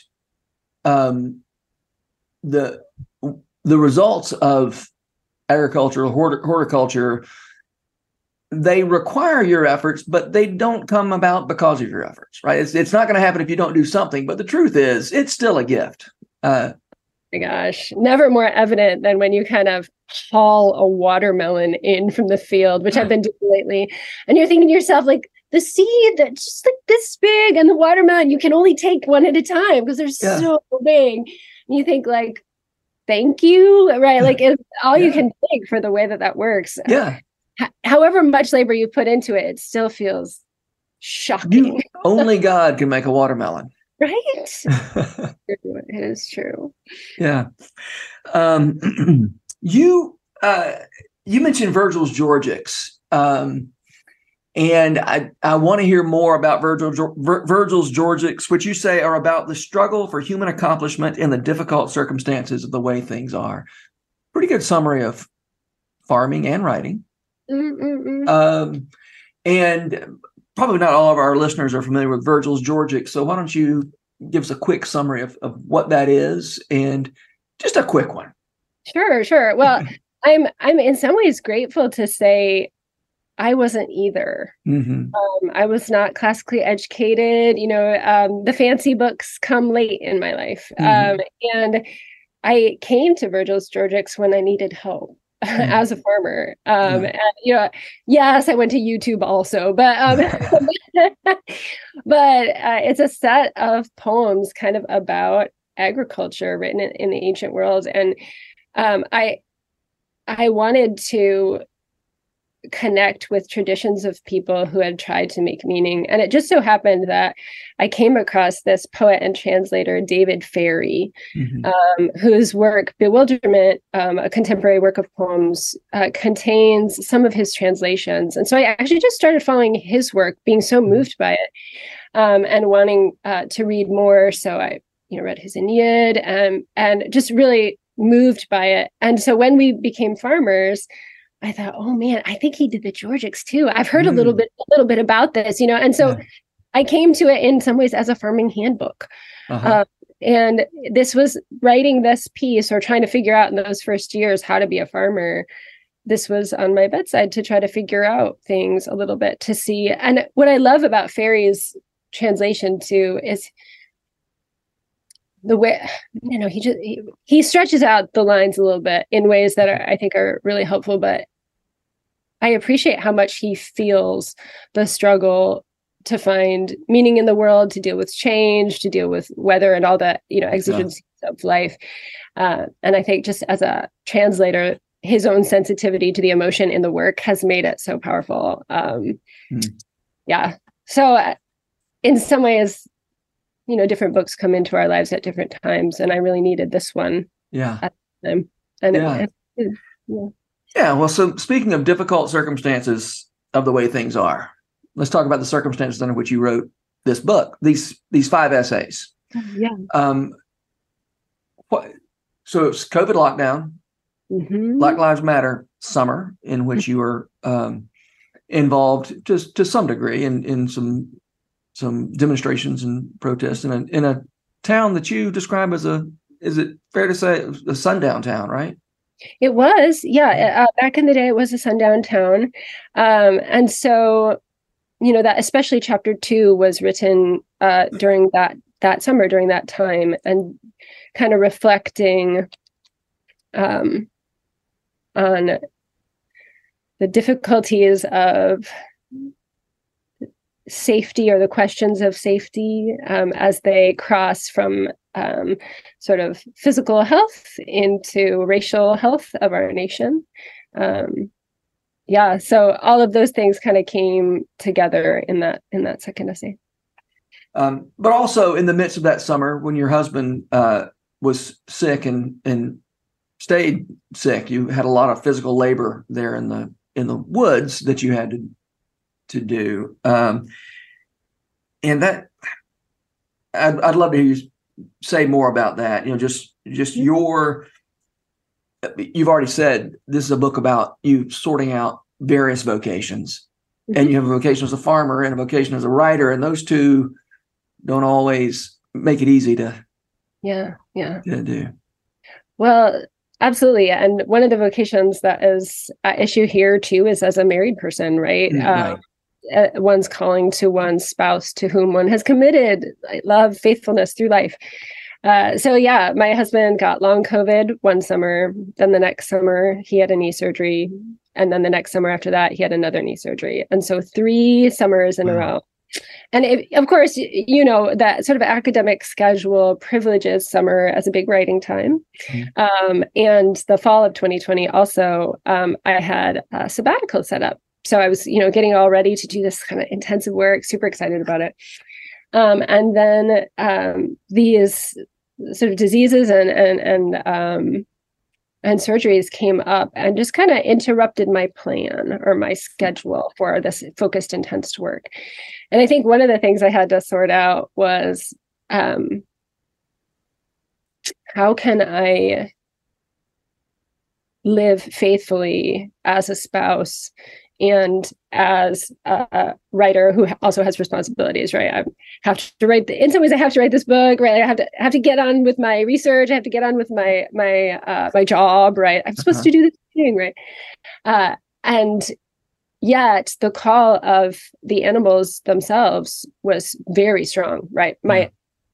um, 0.84 1.42
the 2.42 2.82
the 3.64 3.78
results 3.78 4.32
of 4.32 4.88
agricultural 5.48 6.12
horticulture 6.12 7.24
they 8.50 8.82
require 8.82 9.42
your 9.42 9.66
efforts 9.66 10.02
but 10.02 10.32
they 10.32 10.46
don't 10.46 10.88
come 10.88 11.12
about 11.12 11.48
because 11.48 11.80
of 11.80 11.88
your 11.88 12.04
efforts 12.04 12.40
right? 12.42 12.60
It's, 12.60 12.74
it's 12.74 12.92
not 12.92 13.06
going 13.06 13.14
to 13.14 13.20
happen 13.20 13.40
if 13.40 13.50
you 13.50 13.56
don't 13.56 13.74
do 13.74 13.84
something 13.84 14.26
but 14.26 14.38
the 14.38 14.44
truth 14.44 14.76
is 14.76 15.12
it's 15.12 15.32
still 15.32 15.58
a 15.58 15.64
gift. 15.64 16.10
Uh, 16.42 16.72
my 17.32 17.40
gosh. 17.40 17.92
Never 17.96 18.30
more 18.30 18.48
evident 18.48 19.02
than 19.02 19.18
when 19.18 19.32
you 19.32 19.44
kind 19.44 19.68
of 19.68 19.90
haul 20.30 20.74
a 20.74 20.88
watermelon 20.88 21.74
in 21.74 22.10
from 22.10 22.28
the 22.28 22.38
field 22.38 22.82
which 22.82 22.96
i've 22.96 23.10
been 23.10 23.20
doing 23.20 23.34
lately 23.42 23.92
and 24.26 24.38
you're 24.38 24.46
thinking 24.46 24.66
to 24.66 24.72
yourself 24.72 25.04
like 25.04 25.30
the 25.52 25.60
seed 25.60 26.14
that's 26.16 26.44
just 26.44 26.66
like 26.66 26.74
this 26.86 27.16
big 27.16 27.56
and 27.56 27.68
the 27.68 27.76
watermelon 27.76 28.30
you 28.30 28.38
can 28.38 28.52
only 28.52 28.74
take 28.74 29.06
one 29.06 29.24
at 29.24 29.36
a 29.36 29.42
time 29.42 29.84
because 29.84 29.96
they're 29.96 30.06
yeah. 30.22 30.38
so 30.38 30.62
big. 30.84 31.18
And 31.68 31.78
you 31.78 31.84
think 31.84 32.06
like 32.06 32.44
thank 33.06 33.42
you 33.42 33.90
right? 33.98 34.22
Like 34.22 34.40
it's 34.40 34.62
all 34.82 34.96
yeah. 34.96 35.06
you 35.06 35.12
can 35.12 35.30
think 35.48 35.68
for 35.68 35.80
the 35.80 35.90
way 35.90 36.06
that 36.06 36.18
that 36.18 36.36
works. 36.36 36.78
Yeah 36.88 37.20
however 37.84 38.22
much 38.22 38.52
labor 38.52 38.72
you 38.72 38.88
put 38.88 39.08
into 39.08 39.34
it 39.34 39.44
it 39.44 39.58
still 39.58 39.88
feels 39.88 40.40
shocking. 41.00 41.64
You, 41.64 41.80
only 42.04 42.38
god 42.50 42.78
can 42.78 42.88
make 42.88 43.04
a 43.04 43.10
watermelon. 43.10 43.70
Right? 44.00 44.14
It 45.90 46.04
is 46.04 46.28
true. 46.28 46.72
Yeah. 47.18 47.46
Um 48.32 48.78
you 49.60 50.18
uh 50.42 50.72
you 51.24 51.40
mentioned 51.40 51.72
virgil's 51.72 52.16
georgics 52.16 52.90
um 53.10 53.72
and 54.58 54.98
I, 54.98 55.30
I 55.44 55.54
want 55.54 55.80
to 55.80 55.86
hear 55.86 56.02
more 56.02 56.34
about 56.34 56.60
Virgil, 56.60 57.14
Vir, 57.16 57.46
Virgil's 57.46 57.92
Georgics, 57.92 58.50
which 58.50 58.66
you 58.66 58.74
say 58.74 59.00
are 59.02 59.14
about 59.14 59.46
the 59.46 59.54
struggle 59.54 60.08
for 60.08 60.20
human 60.20 60.48
accomplishment 60.48 61.16
in 61.16 61.30
the 61.30 61.38
difficult 61.38 61.92
circumstances 61.92 62.64
of 62.64 62.72
the 62.72 62.80
way 62.80 63.00
things 63.00 63.34
are. 63.34 63.66
Pretty 64.32 64.48
good 64.48 64.64
summary 64.64 65.04
of 65.04 65.28
farming 66.08 66.48
and 66.48 66.64
writing. 66.64 67.04
Um, 67.50 68.88
and 69.44 70.18
probably 70.56 70.78
not 70.78 70.92
all 70.92 71.12
of 71.12 71.18
our 71.18 71.36
listeners 71.36 71.74
are 71.74 71.82
familiar 71.82 72.08
with 72.08 72.24
Virgil's 72.24 72.62
Georgics. 72.62 73.08
So 73.08 73.24
why 73.24 73.36
don't 73.36 73.54
you 73.54 73.92
give 74.30 74.42
us 74.42 74.50
a 74.50 74.56
quick 74.56 74.84
summary 74.84 75.22
of, 75.22 75.38
of 75.42 75.60
what 75.66 75.90
that 75.90 76.08
is 76.08 76.62
and 76.70 77.12
just 77.58 77.76
a 77.76 77.84
quick 77.84 78.14
one. 78.14 78.32
Sure, 78.92 79.24
sure. 79.24 79.56
Well, 79.56 79.86
I'm 80.24 80.48
I'm 80.58 80.80
in 80.80 80.96
some 80.96 81.14
ways 81.14 81.40
grateful 81.40 81.88
to 81.90 82.06
say 82.06 82.70
I 83.38 83.54
wasn't 83.54 83.90
either. 83.90 84.52
Mm-hmm. 84.66 85.14
Um, 85.14 85.50
I 85.54 85.66
was 85.66 85.90
not 85.90 86.16
classically 86.16 86.60
educated. 86.60 87.56
You 87.56 87.68
know, 87.68 87.94
um, 88.02 88.44
the 88.44 88.52
fancy 88.52 88.94
books 88.94 89.38
come 89.38 89.70
late 89.70 90.00
in 90.00 90.18
my 90.18 90.34
life. 90.34 90.72
Mm-hmm. 90.78 91.20
Um, 91.20 91.26
and 91.54 91.86
I 92.42 92.78
came 92.80 93.14
to 93.16 93.28
Virgil's 93.28 93.70
Georgics 93.70 94.18
when 94.18 94.34
I 94.34 94.40
needed 94.40 94.72
help. 94.72 95.16
Mm. 95.44 95.48
as 95.70 95.92
a 95.92 95.96
farmer. 95.96 96.56
Um, 96.66 97.04
yeah. 97.04 97.10
and 97.10 97.32
you 97.44 97.54
know, 97.54 97.70
yes, 98.06 98.48
I 98.48 98.54
went 98.54 98.70
to 98.72 98.78
YouTube 98.78 99.22
also, 99.22 99.72
but 99.72 99.98
um, 99.98 100.66
but 102.06 102.48
uh, 102.48 102.80
it's 102.82 103.00
a 103.00 103.08
set 103.08 103.52
of 103.56 103.94
poems 103.96 104.52
kind 104.52 104.76
of 104.76 104.84
about 104.88 105.48
agriculture 105.76 106.58
written 106.58 106.80
in, 106.80 106.90
in 106.92 107.10
the 107.10 107.24
ancient 107.24 107.52
world, 107.52 107.86
and 107.86 108.14
um, 108.74 109.04
I 109.12 109.38
I 110.26 110.50
wanted 110.50 110.98
to 111.08 111.60
connect 112.72 113.30
with 113.30 113.48
traditions 113.48 114.04
of 114.04 114.22
people 114.24 114.66
who 114.66 114.80
had 114.80 114.98
tried 114.98 115.30
to 115.30 115.42
make 115.42 115.64
meaning. 115.64 116.08
And 116.10 116.20
it 116.20 116.30
just 116.30 116.48
so 116.48 116.60
happened 116.60 117.08
that 117.08 117.36
I 117.78 117.88
came 117.88 118.16
across 118.16 118.62
this 118.62 118.86
poet 118.86 119.22
and 119.22 119.34
translator, 119.34 120.00
David 120.00 120.44
Ferry, 120.44 121.12
mm-hmm. 121.36 121.64
um, 121.64 122.10
whose 122.20 122.54
work, 122.54 122.94
Bewilderment, 122.98 123.80
um, 123.94 124.18
a 124.18 124.28
contemporary 124.28 124.80
work 124.80 124.98
of 124.98 125.12
poems, 125.14 125.76
uh, 125.92 126.10
contains 126.14 127.06
some 127.06 127.24
of 127.24 127.32
his 127.32 127.54
translations. 127.54 128.36
And 128.36 128.48
so 128.48 128.56
I 128.56 128.62
actually 128.62 129.00
just 129.00 129.16
started 129.16 129.42
following 129.42 129.74
his 129.74 130.12
work, 130.12 130.36
being 130.44 130.60
so 130.60 130.80
mm-hmm. 130.80 130.90
moved 130.90 131.16
by 131.18 131.32
it 131.34 131.50
um, 132.14 132.44
and 132.44 132.68
wanting 132.68 133.12
uh, 133.24 133.46
to 133.50 133.64
read 133.64 133.88
more. 133.88 134.32
So 134.32 134.58
I 134.58 134.80
you 135.08 135.18
know 135.18 135.24
read 135.24 135.38
his 135.38 135.56
Aeneid 135.56 136.18
and 136.18 136.64
and 136.76 137.04
just 137.10 137.30
really 137.30 137.78
moved 137.96 138.48
by 138.48 138.66
it. 138.66 138.90
And 139.00 139.20
so 139.20 139.36
when 139.36 139.56
we 139.56 139.72
became 139.72 140.16
farmers, 140.16 140.86
I 141.42 141.52
thought, 141.52 141.74
oh 141.76 141.94
man, 141.94 142.22
I 142.24 142.34
think 142.34 142.54
he 142.54 142.68
did 142.68 142.82
the 142.82 142.92
Georgics 142.92 143.44
too. 143.44 143.68
I've 143.72 143.88
heard 143.88 144.06
mm. 144.06 144.08
a 144.08 144.12
little 144.12 144.34
mm. 144.34 144.38
bit, 144.38 144.52
a 144.58 144.64
little 144.70 144.86
bit 144.86 144.98
about 144.98 145.34
this, 145.34 145.60
you 145.60 145.66
know, 145.66 145.76
and 145.76 145.94
so 145.94 146.10
yeah. 146.10 146.24
I 146.74 146.84
came 146.84 147.12
to 147.14 147.28
it 147.28 147.42
in 147.42 147.60
some 147.60 147.76
ways 147.76 147.94
as 147.94 148.08
a 148.08 148.14
farming 148.14 148.50
handbook. 148.50 149.08
Uh-huh. 149.48 149.68
Uh, 149.68 149.84
and 150.20 150.66
this 150.90 151.14
was 151.14 151.40
writing 151.62 152.02
this 152.02 152.28
piece 152.34 152.72
or 152.72 152.80
trying 152.80 153.02
to 153.02 153.06
figure 153.06 153.34
out 153.34 153.50
in 153.50 153.56
those 153.56 153.82
first 153.82 154.14
years 154.14 154.42
how 154.42 154.58
to 154.58 154.66
be 154.66 154.78
a 154.78 154.86
farmer. 154.86 155.46
This 156.06 156.28
was 156.28 156.52
on 156.52 156.74
my 156.74 156.88
bedside 156.88 157.30
to 157.32 157.42
try 157.42 157.60
to 157.60 157.68
figure 157.68 158.04
out 158.04 158.38
things 158.44 158.86
a 158.86 158.94
little 158.94 159.16
bit 159.16 159.38
to 159.40 159.54
see. 159.54 159.88
And 159.90 160.26
what 160.34 160.48
I 160.48 160.56
love 160.56 160.82
about 160.82 161.10
Ferry's 161.10 161.76
translation 162.12 162.80
too 162.80 163.20
is 163.22 163.50
the 165.42 165.56
way 165.56 165.80
you 166.22 166.38
know 166.38 166.48
he 166.48 166.60
just 166.60 166.78
he, 166.78 167.00
he 167.24 167.42
stretches 167.42 167.82
out 167.82 168.12
the 168.12 168.22
lines 168.22 168.58
a 168.58 168.64
little 168.64 168.80
bit 168.80 169.06
in 169.10 169.28
ways 169.28 169.54
that 169.54 169.68
are, 169.68 169.82
I 169.88 169.96
think 169.96 170.14
are 170.14 170.40
really 170.44 170.64
helpful. 170.64 170.98
But 170.98 171.26
I 172.40 172.48
appreciate 172.48 173.00
how 173.00 173.12
much 173.12 173.36
he 173.36 173.54
feels 173.54 174.34
the 174.74 174.86
struggle 174.86 175.64
to 176.04 176.18
find 176.18 176.76
meaning 176.88 177.16
in 177.16 177.26
the 177.26 177.34
world, 177.34 177.70
to 177.72 177.80
deal 177.80 177.96
with 177.96 178.14
change, 178.14 178.80
to 178.80 178.88
deal 178.88 179.08
with 179.08 179.30
weather 179.36 179.74
and 179.74 179.84
all 179.84 179.98
the 179.98 180.20
you 180.28 180.40
know 180.40 180.48
exigencies 180.48 181.02
yeah. 181.22 181.30
of 181.30 181.44
life. 181.44 181.76
Uh, 182.36 182.66
and 182.82 182.96
I 182.96 183.02
think 183.02 183.24
just 183.24 183.42
as 183.48 183.62
a 183.62 183.88
translator, 184.06 184.78
his 185.02 185.26
own 185.26 185.44
sensitivity 185.44 186.12
to 186.12 186.22
the 186.22 186.30
emotion 186.30 186.70
in 186.70 186.82
the 186.82 186.92
work 186.92 187.20
has 187.20 187.44
made 187.44 187.64
it 187.64 187.80
so 187.80 187.98
powerful. 187.98 188.64
Um, 188.68 189.18
hmm. 189.48 189.60
Yeah. 190.26 190.56
So, 190.86 191.14
uh, 191.14 191.34
in 192.02 192.18
some 192.18 192.42
ways, 192.42 192.86
you 193.68 193.76
know 193.76 193.86
different 193.86 194.14
books 194.14 194.34
come 194.34 194.54
into 194.54 194.76
our 194.76 194.88
lives 194.88 195.12
at 195.12 195.22
different 195.22 195.54
times 195.62 196.00
and 196.00 196.12
i 196.12 196.16
really 196.16 196.40
needed 196.40 196.72
this 196.72 196.94
one 196.94 197.26
yeah 197.52 197.78
at 197.82 197.92
the 198.22 198.30
time. 198.30 198.48
and 198.82 198.96
yeah. 198.96 199.26
It, 199.56 199.72
yeah. 200.06 200.26
yeah 200.74 200.92
well 200.94 201.08
so 201.08 201.36
speaking 201.36 201.72
of 201.72 201.84
difficult 201.84 202.30
circumstances 202.30 203.28
of 203.54 203.64
the 203.64 203.72
way 203.72 203.86
things 203.86 204.16
are 204.16 204.50
let's 204.96 205.10
talk 205.10 205.26
about 205.26 205.38
the 205.38 205.46
circumstances 205.46 206.02
under 206.02 206.14
which 206.14 206.30
you 206.30 206.40
wrote 206.40 206.68
this 207.04 207.20
book 207.20 207.56
these 207.62 208.00
these 208.10 208.28
five 208.28 208.52
essays 208.52 209.12
yeah 209.54 209.68
um 209.94 210.32
what 211.68 211.92
so 212.44 212.66
it's 212.66 212.88
covid 212.88 213.14
lockdown 213.14 213.74
mm-hmm. 214.32 214.78
black 214.78 214.96
lives 214.96 215.22
matter 215.22 215.66
summer 215.80 216.34
in 216.42 216.64
which 216.64 216.80
mm-hmm. 216.80 216.92
you 216.92 216.98
were 216.98 217.30
um 217.44 217.88
involved 218.48 219.14
just 219.24 219.54
to 219.56 219.64
some 219.64 219.86
degree 219.86 220.24
in 220.24 220.44
in 220.44 220.66
some 220.66 221.08
some 221.78 222.10
demonstrations 222.14 222.82
and 222.82 223.08
protests 223.20 223.64
in 223.64 223.70
a 223.70 223.84
in 223.96 224.04
a 224.04 224.20
town 224.64 224.94
that 224.94 225.12
you 225.12 225.30
describe 225.30 225.72
as 225.72 225.84
a 225.84 226.04
is 226.40 226.58
it 226.58 226.76
fair 226.92 227.06
to 227.06 227.14
say 227.14 227.46
a 227.68 227.74
sundown 227.74 228.20
town, 228.20 228.48
right? 228.48 228.76
It 229.40 229.54
was, 229.54 230.00
yeah. 230.04 230.64
Uh, 230.64 230.72
back 230.80 230.96
in 230.96 231.06
the 231.06 231.14
day, 231.14 231.28
it 231.28 231.36
was 231.36 231.52
a 231.52 231.58
sundown 231.58 232.02
town, 232.02 232.52
um, 232.96 233.40
and 233.44 233.70
so 233.70 234.40
you 235.00 235.12
know 235.12 235.22
that 235.22 235.38
especially 235.38 235.78
chapter 235.78 236.14
two 236.14 236.56
was 236.56 236.82
written 236.82 237.40
uh, 237.60 237.86
during 237.96 238.28
that 238.32 238.56
that 238.80 239.02
summer 239.02 239.28
during 239.28 239.46
that 239.48 239.68
time 239.68 240.16
and 240.24 240.58
kind 241.14 241.32
of 241.32 241.38
reflecting 241.38 242.48
um, 243.54 244.08
on 245.14 245.58
the 246.98 247.06
difficulties 247.06 248.04
of 248.10 248.68
safety 250.68 251.30
or 251.30 251.38
the 251.38 251.48
questions 251.48 252.00
of 252.00 252.16
safety 252.16 252.94
um, 253.06 253.32
as 253.34 253.60
they 253.60 253.94
cross 253.94 254.48
from 254.48 254.88
um, 255.14 255.56
sort 255.98 256.20
of 256.20 256.42
physical 256.56 257.02
health 257.02 257.46
into 257.66 258.44
racial 258.44 258.94
health 258.94 259.30
of 259.40 259.52
our 259.52 259.72
nation. 259.72 260.24
Um, 260.76 261.30
yeah, 262.06 262.38
so 262.38 262.78
all 262.82 263.02
of 263.02 263.12
those 263.12 263.30
things 263.30 263.58
kind 263.58 263.76
of 263.76 263.86
came 263.86 264.44
together 264.58 265.18
in 265.28 265.40
that 265.40 265.62
in 265.72 265.84
that 265.84 266.02
second 266.02 266.30
essay. 266.30 266.56
Um, 267.54 267.90
but 267.98 268.12
also 268.12 268.54
in 268.54 268.66
the 268.66 268.72
midst 268.72 268.96
of 268.96 269.02
that 269.02 269.20
summer, 269.20 269.58
when 269.58 269.76
your 269.76 269.88
husband 269.88 270.44
uh, 270.52 270.86
was 271.20 271.60
sick 271.68 272.06
and 272.06 272.36
and 272.44 272.78
stayed 273.40 273.86
sick, 274.14 274.50
you 274.50 274.68
had 274.68 274.84
a 274.84 274.90
lot 274.90 275.10
of 275.10 275.22
physical 275.22 275.56
labor 275.56 276.04
there 276.08 276.34
in 276.34 276.48
the 276.48 276.72
in 276.96 277.06
the 277.06 277.16
woods 277.16 277.80
that 277.80 278.02
you 278.02 278.12
had 278.12 278.30
to 278.30 278.48
to 279.28 279.40
do. 279.40 279.96
Um, 280.04 280.46
and 281.82 282.02
that 282.02 282.28
I'd, 283.54 283.80
I'd 283.80 283.96
love 283.96 284.12
to 284.12 284.18
hear 284.18 284.34
you 284.34 284.50
say 285.02 285.26
more 285.26 285.50
about 285.50 285.76
that. 285.76 286.06
You 286.06 286.12
know, 286.12 286.18
just 286.18 286.54
just 286.66 286.94
mm-hmm. 286.94 287.04
your 287.04 287.66
you've 288.96 289.28
already 289.28 289.48
said 289.48 289.94
this 290.06 290.24
is 290.24 290.30
a 290.30 290.36
book 290.36 290.56
about 290.56 290.96
you 291.02 291.30
sorting 291.30 291.72
out 291.72 292.00
various 292.20 292.62
vocations. 292.62 293.46
Mm-hmm. 293.90 294.00
And 294.00 294.10
you 294.10 294.16
have 294.16 294.24
a 294.24 294.28
vocation 294.28 294.64
as 294.64 294.72
a 294.72 294.78
farmer 294.78 295.22
and 295.22 295.32
a 295.32 295.36
vocation 295.36 295.74
as 295.74 295.84
a 295.84 295.88
writer, 295.88 296.30
and 296.30 296.42
those 296.42 296.62
two 296.62 297.14
don't 297.84 298.04
always 298.04 298.76
make 298.94 299.22
it 299.22 299.28
easy 299.28 299.56
to 299.56 299.84
yeah 300.42 300.74
yeah 300.94 301.20
to 301.22 301.42
do. 301.42 301.68
Well, 302.58 303.04
absolutely, 303.40 303.90
and 303.90 304.22
one 304.26 304.42
of 304.42 304.50
the 304.50 304.56
vocations 304.56 305.20
that 305.20 305.42
is 305.42 305.90
at 306.04 306.20
issue 306.20 306.46
here 306.46 306.78
too 306.78 307.06
is 307.06 307.22
as 307.22 307.38
a 307.38 307.44
married 307.44 307.78
person, 307.78 308.20
right? 308.20 308.52
Mm-hmm. 308.52 308.66
Uh, 308.66 308.96
uh, 309.54 309.68
one's 309.74 310.08
calling 310.08 310.50
to 310.52 310.70
one's 310.70 311.06
spouse 311.06 311.52
to 311.54 311.68
whom 311.68 311.92
one 311.92 312.08
has 312.08 312.22
committed 312.22 312.86
love, 313.24 313.56
faithfulness 313.56 314.12
through 314.12 314.28
life. 314.28 314.56
Uh, 315.24 315.58
so 315.58 315.74
yeah, 315.74 316.12
my 316.14 316.32
husband 316.32 316.78
got 316.78 317.02
long 317.02 317.24
COVID 317.24 317.76
one 317.80 318.00
summer. 318.00 318.54
Then 318.76 318.92
the 318.92 318.98
next 318.98 319.28
summer 319.28 319.76
he 319.84 319.98
had 319.98 320.10
a 320.10 320.16
knee 320.16 320.32
surgery, 320.32 320.90
and 321.34 321.52
then 321.52 321.62
the 321.62 321.70
next 321.70 321.92
summer 321.92 322.08
after 322.08 322.30
that 322.30 322.52
he 322.52 322.62
had 322.62 322.72
another 322.72 323.02
knee 323.02 323.16
surgery. 323.16 323.66
And 323.70 323.84
so 323.84 324.00
three 324.00 324.70
summers 324.70 325.18
in 325.18 325.26
wow. 325.26 325.32
a 325.32 325.36
row. 325.36 325.60
And 326.32 326.44
it, 326.44 326.68
of 326.74 326.86
course, 326.86 327.16
you 327.16 327.64
know 327.64 327.94
that 327.94 328.26
sort 328.26 328.36
of 328.36 328.42
academic 328.42 329.02
schedule 329.02 329.76
privileges 329.76 330.48
summer 330.48 330.88
as 330.88 331.06
a 331.06 331.10
big 331.10 331.28
writing 331.28 331.60
time. 331.60 332.04
Mm-hmm. 332.28 332.60
Um, 332.60 333.04
and 333.16 333.64
the 333.68 333.78
fall 333.78 334.04
of 334.04 334.12
2020 334.12 334.68
also, 334.68 335.34
um, 335.46 335.76
I 335.86 336.00
had 336.00 336.42
a 336.52 336.68
sabbatical 336.68 337.24
set 337.24 337.42
up 337.42 337.58
so 337.88 338.00
I 338.00 338.08
was, 338.08 338.26
you 338.26 338.38
know, 338.38 338.50
getting 338.50 338.74
all 338.74 338.90
ready 338.90 339.16
to 339.16 339.26
do 339.26 339.42
this 339.42 339.64
kind 339.64 339.80
of 339.80 339.88
intensive 339.90 340.34
work, 340.34 340.64
super 340.64 340.86
excited 340.86 341.20
about 341.20 341.40
it. 341.40 341.54
Um, 342.34 342.62
and 342.68 342.94
then 342.94 343.46
um, 343.56 344.18
these 344.28 344.96
sort 345.52 345.70
of 345.70 345.78
diseases 345.78 346.28
and 346.28 346.50
and 346.50 346.80
and 346.80 347.14
um, 347.26 347.86
and 348.62 348.80
surgeries 348.80 349.30
came 349.30 349.60
up 349.60 349.90
and 349.94 350.16
just 350.16 350.34
kind 350.34 350.50
of 350.50 350.58
interrupted 350.58 351.28
my 351.28 351.48
plan 351.56 352.18
or 352.24 352.34
my 352.34 352.52
schedule 352.52 353.32
for 353.36 353.60
this 353.60 353.82
focused, 353.96 354.34
intense 354.34 354.78
work. 354.78 355.06
And 355.70 355.80
I 355.80 355.86
think 355.86 356.04
one 356.04 356.20
of 356.20 356.28
the 356.28 356.38
things 356.38 356.62
I 356.62 356.70
had 356.70 356.90
to 356.90 357.00
sort 357.00 357.30
out 357.30 357.70
was 357.76 358.34
um, 358.68 359.22
how 361.34 361.54
can 361.54 361.80
I 361.80 362.52
live 364.44 364.82
faithfully 364.82 365.90
as 366.04 366.28
a 366.28 366.34
spouse 366.34 367.10
and 367.60 368.10
as 368.32 368.92
a 369.04 369.54
writer 369.72 370.12
who 370.12 370.26
also 370.42 370.62
has 370.62 370.78
responsibilities 370.78 371.52
right? 371.54 371.74
I 371.74 371.84
have 372.22 372.38
to 372.58 372.66
write 372.66 372.86
the, 372.86 373.02
in 373.02 373.10
some 373.10 373.22
ways 373.22 373.32
i 373.32 373.36
have 373.36 373.52
to 373.54 373.60
write 373.60 373.70
this 373.70 373.84
book 373.84 374.20
right? 374.20 374.42
I 374.42 374.46
have 374.46 374.56
to 374.56 374.68
have 374.74 374.92
to 374.92 374.98
get 374.98 375.18
on 375.18 375.44
with 375.44 375.58
my 375.58 375.80
research 375.80 376.30
i 376.30 376.34
have 376.34 376.42
to 376.44 376.50
get 376.50 376.62
on 376.62 376.76
with 376.76 376.90
my 376.90 377.26
my 377.32 377.70
uh, 377.70 378.10
my 378.14 378.24
job 378.24 378.78
right? 378.78 379.02
I'm 379.06 379.16
supposed 379.16 379.38
uh-huh. 379.38 379.44
to 379.44 379.50
do 379.50 379.62
this 379.62 379.76
thing 379.94 380.16
right? 380.16 380.34
Uh, 381.04 381.36
and 381.64 382.08
yet 382.80 383.34
the 383.40 383.50
call 383.50 383.98
of 384.04 384.40
the 384.62 384.84
animals 384.84 385.40
themselves 385.44 386.26
was 386.42 386.76
very 386.88 387.24
strong 387.24 387.68
right? 387.72 387.96
My 388.04 388.18
yeah. 388.18 388.28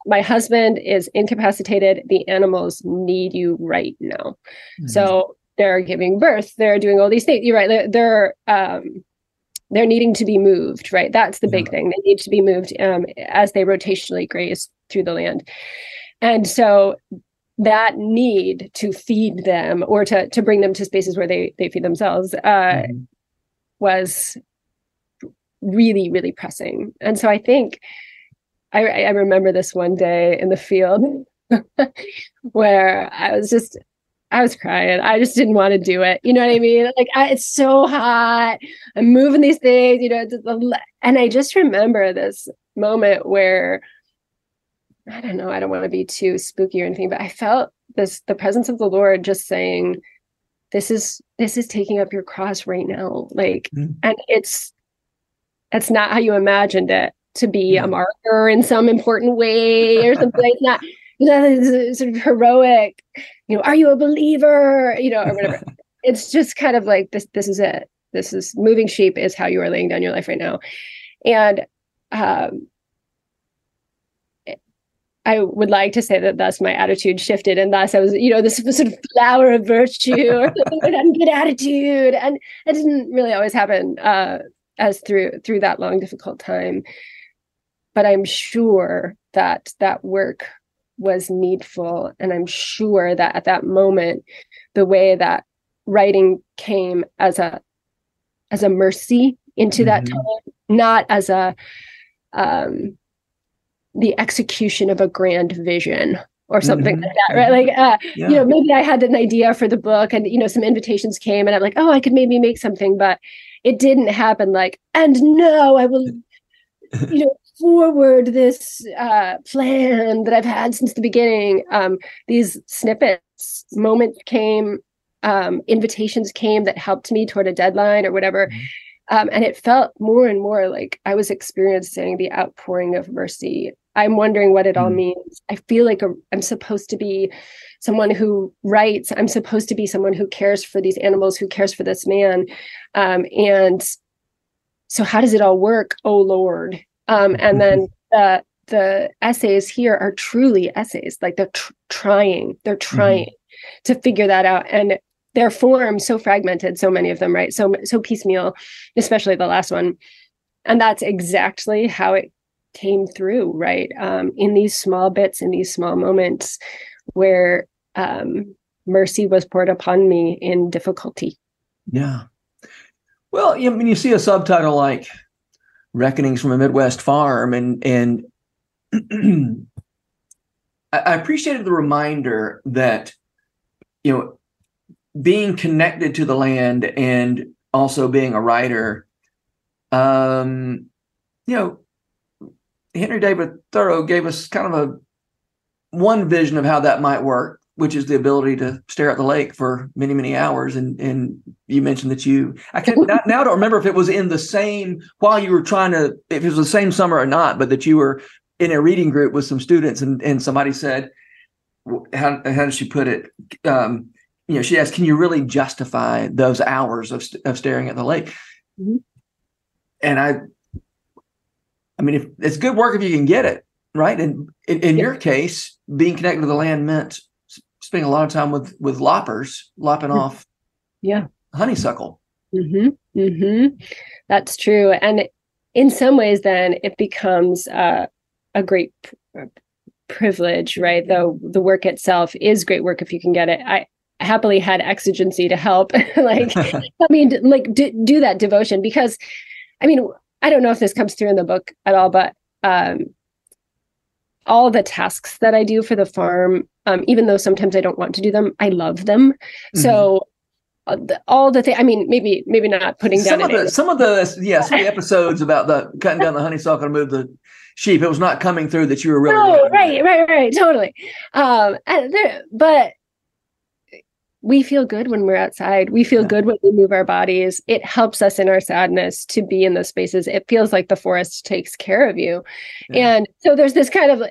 my 0.07 0.21
husband 0.21 0.79
is 0.79 1.09
incapacitated. 1.15 2.03
The 2.07 2.27
animals 2.29 2.83
need 2.85 3.33
you 3.33 3.57
right 3.61 3.97
now. 4.01 4.37
Mm-hmm. 4.81 4.89
so 4.89 5.37
they're 5.57 5.81
giving 5.81 6.19
birth 6.19 6.55
they're 6.57 6.79
doing 6.79 7.01
all 7.01 7.11
these 7.11 7.25
things. 7.25 7.45
You're 7.45 7.57
right 7.57 7.69
they're, 7.69 7.89
they're 7.89 8.35
um 8.47 9.05
they're 9.71 9.87
needing 9.87 10.15
to 10.15 10.25
be 10.25 10.39
moved 10.39 10.93
right? 10.93 11.13
That's 11.13 11.41
the 11.41 11.49
big 11.49 11.67
yeah. 11.67 11.71
thing. 11.71 11.91
They 11.91 12.03
need 12.11 12.19
to 12.21 12.31
be 12.31 12.41
moved 12.41 12.73
um, 12.81 13.07
as 13.29 13.53
they 13.53 13.65
rotationally 13.65 14.29
graze 14.29 14.71
through 14.89 15.05
the 15.05 15.15
land. 15.15 15.49
And 16.21 16.47
so 16.47 16.97
that 17.59 17.97
need 17.97 18.71
to 18.75 18.93
feed 18.93 19.45
them 19.45 19.85
or 19.87 20.05
to 20.05 20.29
to 20.29 20.43
bring 20.43 20.61
them 20.61 20.75
to 20.75 20.85
spaces 20.85 21.17
where 21.17 21.27
they 21.27 21.55
they 21.59 21.69
feed 21.69 21.85
themselves 21.85 22.35
uh, 22.35 22.39
mm-hmm. 22.45 23.03
was 23.79 24.37
really 25.63 26.11
really 26.11 26.33
pressing. 26.33 26.93
And 27.01 27.19
so 27.19 27.29
i 27.29 27.39
think 27.39 27.81
i 28.73 28.87
i 28.87 29.11
remember 29.11 29.53
this 29.53 29.75
one 29.75 29.95
day 29.95 30.39
in 30.39 30.49
the 30.49 30.57
field 30.57 31.27
where 32.43 33.13
i 33.13 33.37
was 33.37 33.51
just 33.51 33.79
I 34.31 34.43
was 34.43 34.57
crying. 34.57 35.01
I 35.01 35.19
just 35.19 35.37
didn't 35.37 35.55
want 35.55 35.73
to 35.73 35.79
do 35.79 36.03
it. 36.03 36.21
You 36.25 36.33
know 36.33 36.45
what 36.45 36.55
I 36.55 36.59
mean? 36.59 36.91
Like 36.97 37.09
I, 37.15 37.31
it's 37.31 37.47
so 37.47 37.87
hot. 37.87 38.59
I'm 38.97 39.13
moving 39.13 39.41
these 39.41 39.59
things, 39.59 40.03
you 40.03 40.09
know. 40.09 40.73
And 41.03 41.19
I 41.19 41.29
just 41.29 41.55
remember 41.55 42.13
this 42.13 42.49
moment 42.77 43.27
where 43.27 43.81
I 45.11 45.21
don't 45.21 45.37
know. 45.37 45.51
I 45.51 45.61
don't 45.61 45.71
want 45.71 45.85
to 45.85 45.89
be 45.89 46.05
too 46.05 46.39
spooky 46.39 46.83
or 46.83 46.87
anything, 46.87 47.11
but 47.11 47.21
I 47.21 47.29
felt 47.29 47.71
this 47.95 48.23
the 48.27 48.35
presence 48.35 48.69
of 48.69 48.79
the 48.79 48.89
Lord 48.89 49.23
just 49.23 49.47
saying, 49.47 50.01
"This 50.73 50.91
is 50.91 51.21
this 51.39 51.57
is 51.57 51.67
taking 51.67 52.01
up 52.01 52.13
your 52.13 52.23
cross 52.23 52.67
right 52.67 52.87
now." 52.87 53.29
Like, 53.31 53.71
mm-hmm. 53.77 53.93
and 54.03 54.17
it's 54.29 54.73
it's 55.73 55.91
not 55.91 56.11
how 56.11 56.19
you 56.19 56.35
imagined 56.35 56.91
it 56.91 57.13
to 57.35 57.47
be 57.47 57.75
mm-hmm. 57.75 57.85
a 57.85 57.89
marker 57.89 58.49
in 58.49 58.63
some 58.63 58.89
important 58.89 59.37
way 59.37 60.07
or 60.07 60.15
something. 60.15 60.41
it's 60.43 60.63
not 60.63 60.81
sort 61.95 62.11
of 62.11 62.17
heroic, 62.17 63.03
you 63.49 63.57
know, 63.57 63.63
are 63.63 63.75
you 63.75 63.91
a 63.91 63.97
believer? 63.97 64.97
You 64.99 65.11
know, 65.11 65.23
or 65.23 65.35
whatever. 65.35 65.63
it's 66.03 66.31
just 66.31 66.57
kind 66.57 66.77
of 66.77 66.85
like 66.85 67.11
this, 67.13 67.27
this 67.35 67.49
is 67.49 67.59
it. 67.59 67.89
This 68.13 68.33
is 68.33 68.55
moving 68.57 68.87
sheep 68.87 69.19
is 69.19 69.35
how 69.35 69.47
you 69.47 69.61
are 69.61 69.71
laying 69.71 69.89
down 69.89 70.03
your 70.03 70.13
life 70.13 70.29
right 70.29 70.39
now. 70.39 70.61
And 71.25 71.67
um 72.13 72.69
I 75.27 75.41
would 75.41 75.71
like 75.71 75.93
to 75.93 76.03
say 76.03 76.21
that 76.21 76.37
thus 76.37 76.61
my 76.61 76.75
attitude 76.75 77.19
shifted, 77.19 77.57
and 77.57 77.73
thus 77.73 77.95
I 77.95 78.01
was, 78.01 78.13
you 78.13 78.31
know, 78.31 78.43
this 78.43 78.57
sort 78.57 78.89
of 78.89 78.99
flower 79.15 79.53
of 79.53 79.67
virtue 79.67 80.31
or 80.33 80.51
good 80.51 81.29
attitude, 81.29 82.15
and 82.15 82.39
it 82.67 82.73
didn't 82.75 83.11
really 83.11 83.33
always 83.33 83.55
happen 83.55 83.99
uh, 84.01 84.41
as 84.79 85.01
through 85.07 85.41
through 85.45 85.61
that 85.61 85.81
long 85.81 85.99
difficult 85.99 86.39
time. 86.39 86.83
But 87.95 88.05
I'm 88.05 88.25
sure 88.25 89.15
that 89.33 89.73
that 89.81 90.05
work 90.05 90.47
was 90.99 91.31
needful. 91.31 92.13
And 92.19 92.33
I'm 92.33 92.47
sure 92.47 93.15
that 93.15 93.35
at 93.35 93.45
that 93.45 93.65
moment, 93.65 94.25
the 94.75 94.87
way 94.87 95.17
that 95.17 95.45
writing 95.87 96.43
came 96.57 97.05
as 97.19 97.39
a 97.39 97.61
as 98.51 98.63
a 98.63 98.69
mercy 98.69 99.37
into 99.57 99.83
mm-hmm. 99.83 99.87
that 99.87 100.07
time, 100.07 100.55
not 100.69 101.07
as 101.09 101.29
a 101.29 101.55
um 102.33 102.97
the 103.95 104.19
execution 104.19 104.91
of 104.91 105.01
a 105.01 105.09
grand 105.09 105.53
vision 105.53 106.19
or 106.49 106.61
something 106.61 106.97
mm-hmm. 106.97 107.05
like 107.05 107.15
that, 107.29 107.35
right? 107.35 107.51
Like, 107.51 107.79
uh, 107.79 107.99
yeah. 108.17 108.29
you 108.29 108.37
know, 108.37 108.45
maybe 108.45 108.73
I 108.73 108.83
had 108.83 109.03
an 109.03 109.15
idea 109.15 109.55
for 109.55 109.67
the 109.67 109.77
book 109.77 110.13
and, 110.13 110.27
you 110.27 110.39
know, 110.39 110.47
some 110.47 110.63
invitations 110.63 111.19
came 111.19 111.47
and 111.47 111.55
I'm 111.55 111.63
like, 111.63 111.75
oh, 111.77 111.91
I 111.91 112.01
could 112.01 112.13
maybe 112.13 112.39
make 112.39 112.59
something, 112.59 112.99
but 112.99 113.19
it 113.63 113.79
didn't 113.79 114.09
happen 114.09 114.53
like, 114.53 114.79
and 114.93 115.21
no, 115.23 115.77
I 115.77 115.87
will, 115.87 116.05
you 117.11 117.25
know, 117.25 117.37
forward 117.59 118.27
this 118.27 118.85
uh, 118.99 119.37
plan 119.47 120.25
that 120.25 120.35
I've 120.35 120.45
had 120.45 120.75
since 120.75 120.95
the 120.95 121.01
beginning. 121.01 121.65
Um, 121.71 121.99
these 122.29 122.59
snippets, 122.67 123.65
moments 123.73 124.19
came, 124.27 124.79
um, 125.23 125.61
invitations 125.67 126.33
came 126.33 126.65
that 126.65 126.79
helped 126.79 127.13
me 127.13 127.27
toward 127.27 127.47
a 127.47 127.53
deadline 127.53 128.07
or 128.07 128.13
whatever. 128.13 128.49
Mm-hmm. 128.49 129.17
Um, 129.17 129.29
and 129.33 129.45
it 129.45 129.57
felt 129.57 129.93
more 130.01 130.27
and 130.27 130.41
more 130.41 130.69
like 130.69 131.01
I 131.05 131.15
was 131.15 131.31
experiencing 131.31 132.17
the 132.17 132.33
outpouring 132.33 132.97
of 132.97 133.11
mercy. 133.11 133.73
I'm 133.97 134.17
wondering 134.17 134.53
what 134.53 134.67
it 134.67 134.77
all 134.77 134.91
mm. 134.91 134.97
means. 134.97 135.43
I 135.51 135.57
feel 135.57 135.85
like 135.85 136.03
i 136.03 136.07
am 136.33 136.43
supposed 136.43 136.91
to 136.91 136.97
be 136.97 137.31
someone 137.81 138.11
who 138.11 138.53
writes. 138.63 139.13
I'm 139.17 139.29
supposed 139.29 139.69
to 139.69 139.75
be 139.75 139.87
someone 139.87 140.15
who 140.15 140.27
cares 140.29 140.65
for 140.65 140.81
these 140.81 140.97
animals, 140.99 141.37
who 141.37 141.47
cares 141.47 141.75
for 141.75 141.85
this 141.85 142.07
man. 142.07 142.47
Um, 142.95 143.27
and 143.37 143.87
so, 144.89 145.05
how 145.05 145.21
does 145.21 145.35
it 145.35 145.41
all 145.41 145.59
work? 145.59 145.97
Oh 146.05 146.19
Lord, 146.19 146.83
um, 147.09 147.37
and 147.39 147.61
then 147.61 147.89
the 148.11 148.43
the 148.67 149.11
essays 149.21 149.69
here 149.69 149.95
are 149.95 150.13
truly 150.13 150.75
essays, 150.75 151.19
like 151.21 151.37
they're 151.37 151.51
tr- 151.53 151.73
trying, 151.91 152.57
they're 152.65 152.77
mm-hmm. 152.77 152.97
trying 152.97 153.25
mm-hmm. 153.25 153.93
to 153.93 154.01
figure 154.01 154.27
that 154.27 154.47
out, 154.47 154.67
and 154.71 154.99
their 155.35 155.51
form 155.51 155.99
so 155.99 156.19
fragmented, 156.19 156.79
so 156.79 156.91
many 156.91 157.11
of 157.11 157.19
them, 157.19 157.35
right? 157.35 157.53
So 157.53 157.75
so 157.85 158.01
piecemeal, 158.01 158.55
especially 158.97 159.37
the 159.37 159.47
last 159.47 159.71
one, 159.71 159.97
and 160.65 160.81
that's 160.81 161.03
exactly 161.03 161.87
how 161.87 162.15
it 162.15 162.33
came 162.75 163.07
through, 163.07 163.53
right? 163.53 163.91
Um, 163.99 164.33
in 164.37 164.55
these 164.55 164.77
small 164.77 165.11
bits, 165.11 165.41
in 165.41 165.51
these 165.51 165.73
small 165.73 165.97
moments, 165.97 166.59
where 167.13 167.67
um, 167.95 168.55
mercy 168.87 169.27
was 169.27 169.45
poured 169.45 169.69
upon 169.69 170.09
me 170.09 170.39
in 170.41 170.71
difficulty. 170.71 171.37
Yeah. 171.91 172.25
Well, 173.31 173.55
I 173.55 173.69
mean, 173.69 173.87
you 173.87 173.95
see 173.97 174.13
a 174.13 174.19
subtitle 174.19 174.77
like 174.77 175.09
reckonings 175.95 176.43
from 176.43 176.53
a 176.53 176.59
Midwest 176.59 177.01
farm, 177.01 177.55
and 177.55 177.83
and 177.87 178.27
I 180.93 181.15
appreciated 181.15 181.65
the 181.65 181.73
reminder 181.73 182.61
that 182.67 183.15
you 184.03 184.13
know 184.13 184.39
being 185.21 185.57
connected 185.57 186.17
to 186.17 186.27
the 186.27 186.37
land 186.37 186.85
and 186.85 187.55
also 187.73 188.09
being 188.09 188.35
a 188.35 188.41
writer. 188.41 189.07
Um, 189.93 190.87
you 191.47 191.57
know, 191.57 191.79
Henry 192.95 193.21
David 193.21 193.59
Thoreau 193.73 194.03
gave 194.03 194.27
us 194.27 194.49
kind 194.49 194.75
of 194.75 194.89
a 194.89 194.99
one 195.91 196.29
vision 196.29 196.59
of 196.59 196.65
how 196.65 196.81
that 196.81 197.01
might 197.01 197.23
work 197.23 197.61
which 197.77 197.95
is 197.95 198.07
the 198.07 198.15
ability 198.15 198.57
to 198.57 198.81
stare 198.89 199.11
at 199.11 199.17
the 199.17 199.23
lake 199.23 199.55
for 199.55 199.91
many 199.97 200.15
many 200.15 200.37
hours 200.37 200.77
and 200.77 201.01
and 201.01 201.41
you 201.67 201.83
mentioned 201.83 202.11
that 202.11 202.25
you 202.25 202.55
i 202.73 202.81
can 202.81 202.95
not, 203.07 203.27
now 203.27 203.43
don't 203.43 203.55
remember 203.55 203.79
if 203.79 203.87
it 203.87 203.95
was 203.95 204.09
in 204.09 204.29
the 204.29 204.39
same 204.39 205.01
while 205.19 205.39
you 205.39 205.51
were 205.51 205.63
trying 205.63 205.91
to 205.93 206.15
if 206.31 206.45
it 206.45 206.49
was 206.49 206.57
the 206.57 206.65
same 206.65 206.93
summer 206.93 207.19
or 207.19 207.27
not 207.27 207.59
but 207.59 207.69
that 207.69 207.87
you 207.87 207.97
were 207.97 208.23
in 208.59 208.71
a 208.71 208.81
reading 208.81 209.11
group 209.11 209.33
with 209.33 209.45
some 209.45 209.61
students 209.61 210.01
and 210.03 210.23
and 210.23 210.43
somebody 210.43 210.73
said 210.73 211.11
how, 212.15 212.41
how 212.45 212.65
does 212.65 212.75
she 212.75 212.89
put 212.89 213.09
it 213.09 213.31
um, 213.65 214.09
you 214.49 214.55
know 214.55 214.63
she 214.63 214.79
asked 214.79 214.95
can 214.95 215.05
you 215.05 215.17
really 215.17 215.43
justify 215.43 216.29
those 216.29 216.61
hours 216.61 217.13
of, 217.13 217.25
of 217.45 217.59
staring 217.59 217.89
at 217.89 217.97
the 217.97 218.05
lake 218.05 218.27
mm-hmm. 218.81 218.97
and 220.03 220.21
i 220.21 220.37
i 221.99 222.03
mean 222.03 222.15
if 222.15 222.27
it's 222.39 222.57
good 222.57 222.77
work 222.77 222.95
if 222.95 223.03
you 223.03 223.15
can 223.15 223.27
get 223.27 223.45
it 223.45 223.67
right 223.95 224.21
and 224.21 224.49
in, 224.69 224.81
in 224.81 224.97
yeah. 224.97 225.03
your 225.03 225.17
case 225.17 225.77
being 225.95 226.17
connected 226.17 226.41
to 226.41 226.47
the 226.47 226.55
land 226.55 226.87
meant 226.87 227.21
spending 227.85 228.07
a 228.07 228.11
lot 228.11 228.25
of 228.25 228.31
time 228.31 228.51
with 228.51 228.75
with 228.81 229.01
loppers 229.01 229.71
lopping 229.77 230.11
mm-hmm. 230.11 230.19
off 230.19 230.47
yeah 231.03 231.27
honeysuckle 231.55 232.21
mm-hmm. 232.55 232.89
Mm-hmm. 233.19 233.77
that's 234.29 234.57
true 234.57 234.93
and 234.93 235.29
in 235.75 235.91
some 235.91 236.17
ways 236.17 236.41
then 236.43 236.77
it 236.83 236.97
becomes 236.97 237.69
uh, 237.69 238.07
a 238.55 238.63
great 238.63 238.93
privilege 240.09 240.79
right 240.79 241.07
though 241.09 241.39
the 241.43 241.61
work 241.61 241.87
itself 241.87 242.35
is 242.41 242.65
great 242.65 242.85
work 242.85 243.03
if 243.03 243.13
you 243.13 243.21
can 243.21 243.33
get 243.33 243.49
it 243.49 243.61
i 243.67 243.87
happily 244.21 244.59
had 244.59 244.81
exigency 244.81 245.49
to 245.49 245.57
help 245.57 245.93
like 246.17 246.57
i 246.57 247.07
mean 247.11 247.39
like 247.43 247.73
do, 247.75 247.91
do 248.05 248.21
that 248.21 248.39
devotion 248.39 248.81
because 248.81 249.19
i 249.81 249.87
mean 249.87 250.07
i 250.43 250.51
don't 250.51 250.63
know 250.63 250.71
if 250.71 250.79
this 250.79 250.93
comes 250.93 251.15
through 251.15 251.29
in 251.29 251.37
the 251.37 251.45
book 251.45 251.73
at 251.85 251.95
all 251.95 252.11
but 252.11 252.35
um 252.63 253.07
all 254.47 254.71
the 254.71 254.83
tasks 254.83 255.39
that 255.39 255.55
I 255.55 255.65
do 255.65 255.83
for 255.83 255.97
the 255.97 256.07
farm, 256.07 256.69
um, 256.87 257.05
even 257.07 257.27
though 257.27 257.37
sometimes 257.37 257.77
I 257.77 257.81
don't 257.81 257.99
want 257.99 258.15
to 258.15 258.21
do 258.21 258.31
them, 258.31 258.53
I 258.61 258.69
love 258.69 259.07
them. 259.07 259.33
Mm-hmm. 259.33 259.81
So 259.81 260.29
uh, 260.87 260.97
the, 260.97 261.23
all 261.29 261.51
the 261.51 261.63
things, 261.63 261.79
I 261.79 261.83
mean, 261.83 262.07
maybe, 262.09 262.45
maybe 262.47 262.69
not 262.69 262.99
putting 262.99 263.21
some 263.21 263.39
down 263.39 263.51
of 263.51 263.59
the, 263.59 263.71
some 263.71 263.89
of 263.89 263.99
the, 263.99 264.39
yeah, 264.41 264.61
some 264.61 264.79
of 264.79 264.85
the 264.85 264.91
episodes 264.91 265.41
about 265.41 265.67
the 265.67 265.91
cutting 266.01 266.21
down 266.21 266.35
the 266.35 266.43
honeysuckle 266.43 266.87
to 266.87 266.91
move 266.91 267.11
the 267.11 267.35
sheep, 267.75 268.03
it 268.03 268.09
was 268.09 268.19
not 268.19 268.41
coming 268.41 268.69
through 268.69 268.87
that 268.87 269.05
you 269.05 269.13
were 269.13 269.21
really. 269.21 269.37
Oh, 269.37 269.69
right, 269.71 270.03
right, 270.05 270.29
right, 270.29 270.55
totally. 270.55 270.95
Um, 271.33 271.79
there, 271.87 272.43
but 272.53 272.93
we 274.43 274.63
feel 274.63 274.85
good 274.85 275.09
when 275.09 275.23
we're 275.23 275.37
outside. 275.37 275.89
We 275.89 276.05
feel 276.05 276.21
yeah. 276.21 276.29
good 276.29 276.45
when 276.45 276.59
we 276.63 276.71
move 276.71 276.93
our 276.93 277.03
bodies. 277.03 277.63
It 277.67 277.83
helps 277.83 278.21
us 278.21 278.39
in 278.39 278.51
our 278.51 278.61
sadness 278.61 279.25
to 279.27 279.43
be 279.43 279.65
in 279.65 279.73
those 279.73 279.89
spaces. 279.89 280.29
It 280.29 280.45
feels 280.49 280.71
like 280.71 280.89
the 280.89 280.97
forest 280.97 281.47
takes 281.47 281.75
care 281.75 282.07
of 282.07 282.19
you. 282.19 282.45
Yeah. 282.91 283.17
And 283.17 283.29
so 283.39 283.57
there's 283.57 283.73
this 283.73 283.89
kind 283.89 284.11
of 284.11 284.23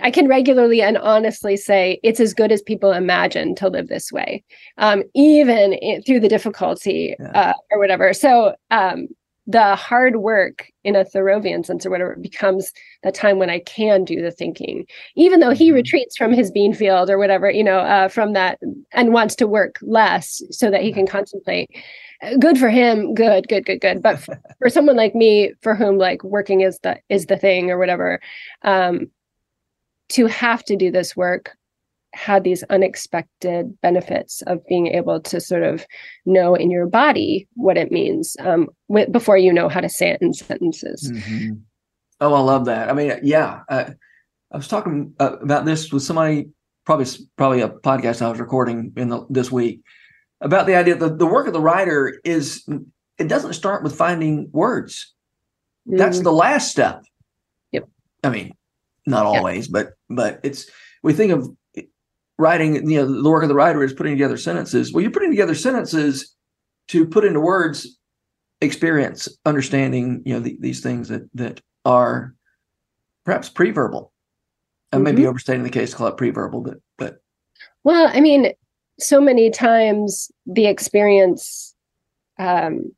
I 0.00 0.10
can 0.10 0.28
regularly 0.28 0.82
and 0.82 0.98
honestly 0.98 1.56
say 1.56 1.98
it's 2.02 2.20
as 2.20 2.34
good 2.34 2.52
as 2.52 2.62
people 2.62 2.92
imagine 2.92 3.54
to 3.56 3.68
live 3.68 3.88
this 3.88 4.12
way, 4.12 4.44
um, 4.78 5.02
even 5.14 5.72
in, 5.74 6.02
through 6.02 6.20
the 6.20 6.28
difficulty 6.28 7.14
yeah. 7.18 7.30
uh, 7.30 7.52
or 7.70 7.78
whatever. 7.78 8.12
So, 8.12 8.54
um, 8.70 9.08
the 9.46 9.74
hard 9.74 10.16
work 10.16 10.70
in 10.84 10.94
a 10.94 11.04
Thoreauvian 11.04 11.66
sense 11.66 11.84
or 11.84 11.90
whatever 11.90 12.16
becomes 12.20 12.72
the 13.02 13.10
time 13.10 13.38
when 13.38 13.50
I 13.50 13.58
can 13.58 14.04
do 14.04 14.22
the 14.22 14.30
thinking, 14.30 14.86
even 15.16 15.40
though 15.40 15.50
he 15.50 15.68
mm-hmm. 15.68 15.76
retreats 15.76 16.16
from 16.16 16.32
his 16.32 16.50
bean 16.50 16.74
field 16.74 17.10
or 17.10 17.18
whatever, 17.18 17.50
you 17.50 17.64
know, 17.64 17.78
uh, 17.78 18.08
from 18.08 18.34
that 18.34 18.60
and 18.92 19.12
wants 19.12 19.34
to 19.36 19.48
work 19.48 19.78
less 19.82 20.40
so 20.50 20.70
that 20.70 20.82
he 20.82 20.92
can 20.92 21.06
contemplate. 21.06 21.70
Good 22.38 22.56
for 22.56 22.68
him. 22.68 23.14
Good, 23.14 23.48
good, 23.48 23.66
good, 23.66 23.80
good. 23.80 24.00
But 24.00 24.20
for, 24.20 24.40
for 24.58 24.70
someone 24.70 24.96
like 24.96 25.14
me, 25.14 25.54
for 25.60 25.74
whom 25.74 25.98
like 25.98 26.22
working 26.22 26.60
is 26.60 26.78
the 26.82 27.00
is 27.08 27.26
the 27.26 27.36
thing 27.36 27.70
or 27.70 27.78
whatever, 27.78 28.20
um, 28.62 29.10
to 30.12 30.26
have 30.26 30.64
to 30.64 30.76
do 30.76 30.90
this 30.90 31.16
work 31.16 31.56
had 32.14 32.44
these 32.44 32.62
unexpected 32.64 33.80
benefits 33.80 34.42
of 34.46 34.64
being 34.66 34.88
able 34.88 35.20
to 35.20 35.40
sort 35.40 35.62
of 35.62 35.86
know 36.26 36.54
in 36.54 36.70
your 36.70 36.86
body 36.86 37.48
what 37.54 37.78
it 37.78 37.90
means 37.90 38.36
um, 38.40 38.68
w- 38.88 39.10
before 39.10 39.38
you 39.38 39.52
know 39.52 39.68
how 39.68 39.80
to 39.80 39.88
say 39.88 40.10
it 40.10 40.20
in 40.20 40.34
sentences. 40.34 41.10
Mm-hmm. 41.10 41.52
Oh, 42.20 42.34
I 42.34 42.40
love 42.40 42.66
that. 42.66 42.90
I 42.90 42.92
mean, 42.92 43.18
yeah, 43.22 43.60
I, 43.68 43.94
I 44.52 44.56
was 44.56 44.68
talking 44.68 45.14
uh, 45.18 45.38
about 45.40 45.64
this 45.64 45.90
with 45.90 46.02
somebody, 46.02 46.48
probably 46.84 47.06
probably 47.36 47.62
a 47.62 47.68
podcast 47.68 48.20
I 48.20 48.28
was 48.28 48.38
recording 48.38 48.92
in 48.96 49.08
the, 49.08 49.26
this 49.30 49.50
week 49.50 49.80
about 50.42 50.66
the 50.66 50.74
idea 50.74 50.96
that 50.96 51.18
the 51.18 51.26
work 51.26 51.46
of 51.46 51.52
the 51.52 51.60
writer 51.60 52.20
is 52.24 52.68
it 53.18 53.28
doesn't 53.28 53.54
start 53.54 53.82
with 53.82 53.96
finding 53.96 54.50
words. 54.52 55.14
Mm-hmm. 55.88 55.96
That's 55.96 56.20
the 56.20 56.32
last 56.32 56.70
step. 56.70 57.04
Yep. 57.70 57.88
I 58.22 58.28
mean, 58.28 58.52
not 59.06 59.26
always, 59.26 59.66
yeah. 59.66 59.72
but 59.72 59.92
but 60.08 60.40
it's 60.42 60.70
we 61.02 61.12
think 61.12 61.32
of 61.32 61.48
writing, 62.38 62.90
you 62.90 62.98
know, 62.98 63.22
the 63.22 63.30
work 63.30 63.42
of 63.42 63.48
the 63.48 63.54
writer 63.54 63.82
is 63.82 63.92
putting 63.92 64.12
together 64.14 64.36
sentences. 64.36 64.92
Well, 64.92 65.02
you're 65.02 65.10
putting 65.10 65.30
together 65.30 65.54
sentences 65.54 66.34
to 66.88 67.06
put 67.06 67.24
into 67.24 67.40
words 67.40 67.98
experience, 68.60 69.28
understanding, 69.44 70.22
you 70.24 70.34
know, 70.34 70.40
the, 70.40 70.56
these 70.60 70.80
things 70.80 71.08
that 71.08 71.22
that 71.34 71.60
are 71.84 72.34
perhaps 73.24 73.48
pre-verbal. 73.48 74.12
I 74.92 74.96
mm-hmm. 74.96 75.04
may 75.04 75.12
be 75.12 75.26
overstating 75.26 75.62
the 75.62 75.70
case 75.70 75.90
to 75.90 75.96
call 75.96 76.08
it 76.08 76.16
pre-verbal, 76.16 76.60
but 76.62 76.78
but 76.98 77.16
well, 77.84 78.10
I 78.12 78.20
mean, 78.20 78.52
so 78.98 79.20
many 79.20 79.50
times 79.50 80.30
the 80.46 80.66
experience 80.66 81.74
um, 82.38 82.92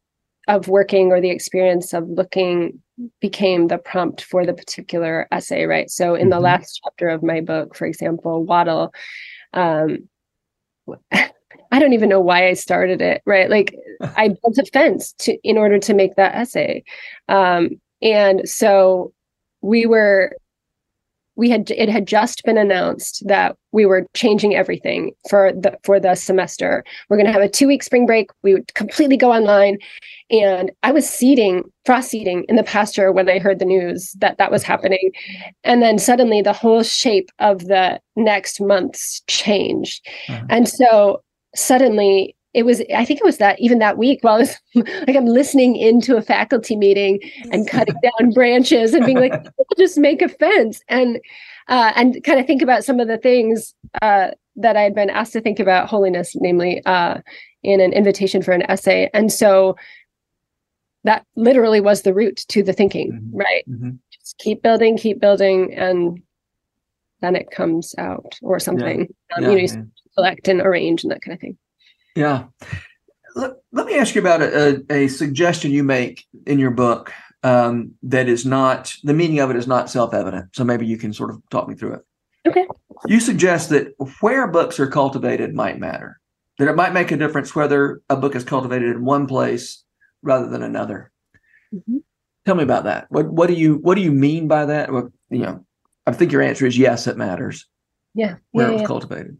of 0.48 0.68
working 0.68 1.11
or 1.11 1.20
the 1.20 1.30
experience 1.30 1.92
of 1.92 2.09
looking 2.09 2.80
became 3.20 3.68
the 3.68 3.78
prompt 3.78 4.22
for 4.22 4.46
the 4.46 4.54
particular 4.54 5.26
essay, 5.33 5.64
right? 5.64 5.90
So 5.90 6.14
in 6.14 6.22
mm-hmm. 6.22 6.30
the 6.30 6.40
last 6.40 6.80
chapter 6.85 7.09
of 7.09 7.22
my 7.22 7.40
book, 7.40 7.74
for 7.74 7.87
example, 7.87 8.44
Wattle, 8.44 8.92
um, 9.52 10.09
I 11.12 11.80
don't 11.80 11.92
even 11.92 12.09
know 12.09 12.20
why 12.20 12.46
I 12.46 12.52
started 12.52 13.02
it, 13.02 13.22
right? 13.26 13.50
Like 13.50 13.74
I 14.16 14.28
built 14.28 14.59
a 14.59 14.64
fence 14.72 15.12
to 15.20 15.37
in 15.42 15.59
order 15.59 15.78
to 15.80 15.94
make 15.94 16.14
that 16.16 16.35
essay. 16.35 16.85
Um, 17.28 17.80
and 18.00 18.48
so 18.48 19.12
we 19.61 19.87
were 19.87 20.37
we 21.36 21.50
had 21.50 21.70
it 21.70 21.88
had 21.88 22.06
just 22.06 22.42
been 22.44 22.58
announced 22.58 23.22
that 23.26 23.56
we 23.72 23.86
were 23.86 24.06
changing 24.14 24.54
everything 24.54 25.12
for 25.28 25.52
the 25.52 25.76
for 25.82 25.98
the 25.98 26.14
semester. 26.14 26.84
We're 27.08 27.16
going 27.16 27.26
to 27.26 27.32
have 27.32 27.42
a 27.42 27.48
two 27.48 27.66
week 27.66 27.82
spring 27.82 28.06
break. 28.06 28.30
We 28.42 28.54
would 28.54 28.72
completely 28.74 29.16
go 29.16 29.32
online, 29.32 29.78
and 30.30 30.70
I 30.82 30.92
was 30.92 31.08
seeding 31.08 31.64
frost 31.84 32.10
seeding 32.10 32.44
in 32.48 32.56
the 32.56 32.62
pasture 32.62 33.12
when 33.12 33.28
I 33.28 33.38
heard 33.38 33.58
the 33.58 33.64
news 33.64 34.12
that 34.18 34.38
that 34.38 34.50
was 34.50 34.62
happening, 34.62 35.12
and 35.64 35.82
then 35.82 35.98
suddenly 35.98 36.42
the 36.42 36.52
whole 36.52 36.82
shape 36.82 37.30
of 37.38 37.66
the 37.66 38.00
next 38.16 38.60
months 38.60 39.22
changed, 39.26 40.06
uh-huh. 40.28 40.44
and 40.48 40.68
so 40.68 41.22
suddenly 41.54 42.36
it 42.54 42.64
was 42.64 42.80
i 42.94 43.04
think 43.04 43.20
it 43.20 43.24
was 43.24 43.38
that 43.38 43.60
even 43.60 43.78
that 43.80 43.98
week 43.98 44.20
while 44.22 44.36
i 44.36 44.38
was 44.38 44.56
like 44.74 45.16
i'm 45.16 45.26
listening 45.26 45.76
into 45.76 46.16
a 46.16 46.22
faculty 46.22 46.76
meeting 46.76 47.20
and 47.52 47.68
cutting 47.68 47.96
down 48.02 48.30
branches 48.30 48.94
and 48.94 49.04
being 49.04 49.18
like 49.18 49.46
just 49.78 49.98
make 49.98 50.22
a 50.22 50.28
fence 50.28 50.80
and 50.88 51.20
uh, 51.66 51.92
and 51.96 52.22
kind 52.24 52.38
of 52.38 52.46
think 52.46 52.60
about 52.60 52.84
some 52.84 53.00
of 53.00 53.08
the 53.08 53.18
things 53.18 53.74
uh, 54.00 54.28
that 54.56 54.76
i 54.76 54.82
had 54.82 54.94
been 54.94 55.10
asked 55.10 55.32
to 55.32 55.40
think 55.40 55.58
about 55.58 55.88
holiness 55.88 56.34
namely 56.36 56.80
uh, 56.86 57.18
in 57.62 57.80
an 57.80 57.92
invitation 57.92 58.42
for 58.42 58.52
an 58.52 58.62
essay 58.70 59.10
and 59.12 59.32
so 59.32 59.76
that 61.02 61.26
literally 61.36 61.82
was 61.82 62.02
the 62.02 62.14
route 62.14 62.44
to 62.48 62.62
the 62.62 62.72
thinking 62.72 63.12
mm-hmm. 63.12 63.36
right 63.36 63.64
mm-hmm. 63.68 63.90
just 64.10 64.38
keep 64.38 64.62
building 64.62 64.96
keep 64.96 65.20
building 65.20 65.74
and 65.74 66.22
then 67.20 67.34
it 67.34 67.50
comes 67.50 67.94
out 67.96 68.38
or 68.42 68.60
something 68.60 69.08
yeah. 69.30 69.36
Um, 69.36 69.42
yeah, 69.44 69.48
you 69.50 69.54
know 69.54 69.60
you 69.62 69.68
yeah. 69.68 69.82
select 70.12 70.48
and 70.48 70.60
arrange 70.60 71.02
and 71.02 71.10
that 71.10 71.22
kind 71.22 71.34
of 71.34 71.40
thing 71.40 71.56
yeah. 72.14 72.44
Let, 73.35 73.53
let 73.72 73.87
me 73.87 73.98
ask 73.98 74.14
you 74.14 74.20
about 74.20 74.42
a, 74.42 74.85
a, 74.90 75.05
a 75.05 75.09
suggestion 75.09 75.72
you 75.72 75.83
make 75.83 76.24
in 76.46 76.59
your 76.59 76.70
book 76.70 77.12
um, 77.42 77.92
that 78.03 78.29
is 78.29 78.46
not, 78.46 78.94
the 79.03 79.14
meaning 79.14 79.40
of 79.40 79.50
it 79.50 79.57
is 79.57 79.66
not 79.66 79.90
self 79.90 80.14
evident. 80.14 80.55
So 80.55 80.64
maybe 80.64 80.87
you 80.87 80.96
can 80.96 81.12
sort 81.12 81.31
of 81.31 81.42
talk 81.50 81.68
me 81.68 81.74
through 81.74 81.94
it. 81.94 82.03
Okay. 82.46 82.66
You 83.07 83.20
suggest 83.20 83.70
that 83.70 83.94
where 84.20 84.46
books 84.46 84.79
are 84.79 84.87
cultivated 84.87 85.55
might 85.55 85.79
matter, 85.79 86.20
that 86.59 86.68
it 86.68 86.77
might 86.77 86.92
make 86.92 87.11
a 87.11 87.16
difference 87.16 87.55
whether 87.55 88.03
a 88.09 88.16
book 88.16 88.35
is 88.35 88.44
cultivated 88.44 88.90
in 88.90 89.05
one 89.05 89.27
place 89.27 89.83
rather 90.22 90.48
than 90.48 90.62
another. 90.62 91.11
Mm-hmm. 91.74 91.98
Tell 92.46 92.55
me 92.55 92.62
about 92.62 92.85
that. 92.85 93.07
What 93.09 93.33
what 93.33 93.48
do 93.48 93.55
you 93.55 93.77
what 93.77 93.94
do 93.94 94.03
you 94.03 94.12
mean 94.12 94.48
by 94.48 94.66
that? 94.66 94.92
Well, 94.92 95.11
you 95.31 95.38
know, 95.38 95.64
I 96.07 96.12
think 96.12 96.31
your 96.31 96.42
answer 96.42 96.66
is 96.66 96.77
yes, 96.77 97.07
it 97.07 97.16
matters. 97.16 97.66
Yeah. 98.14 98.37
Where 98.53 98.66
yeah, 98.66 98.70
it 98.70 98.72
was 98.74 98.81
yeah. 98.83 98.87
cultivated. 98.87 99.38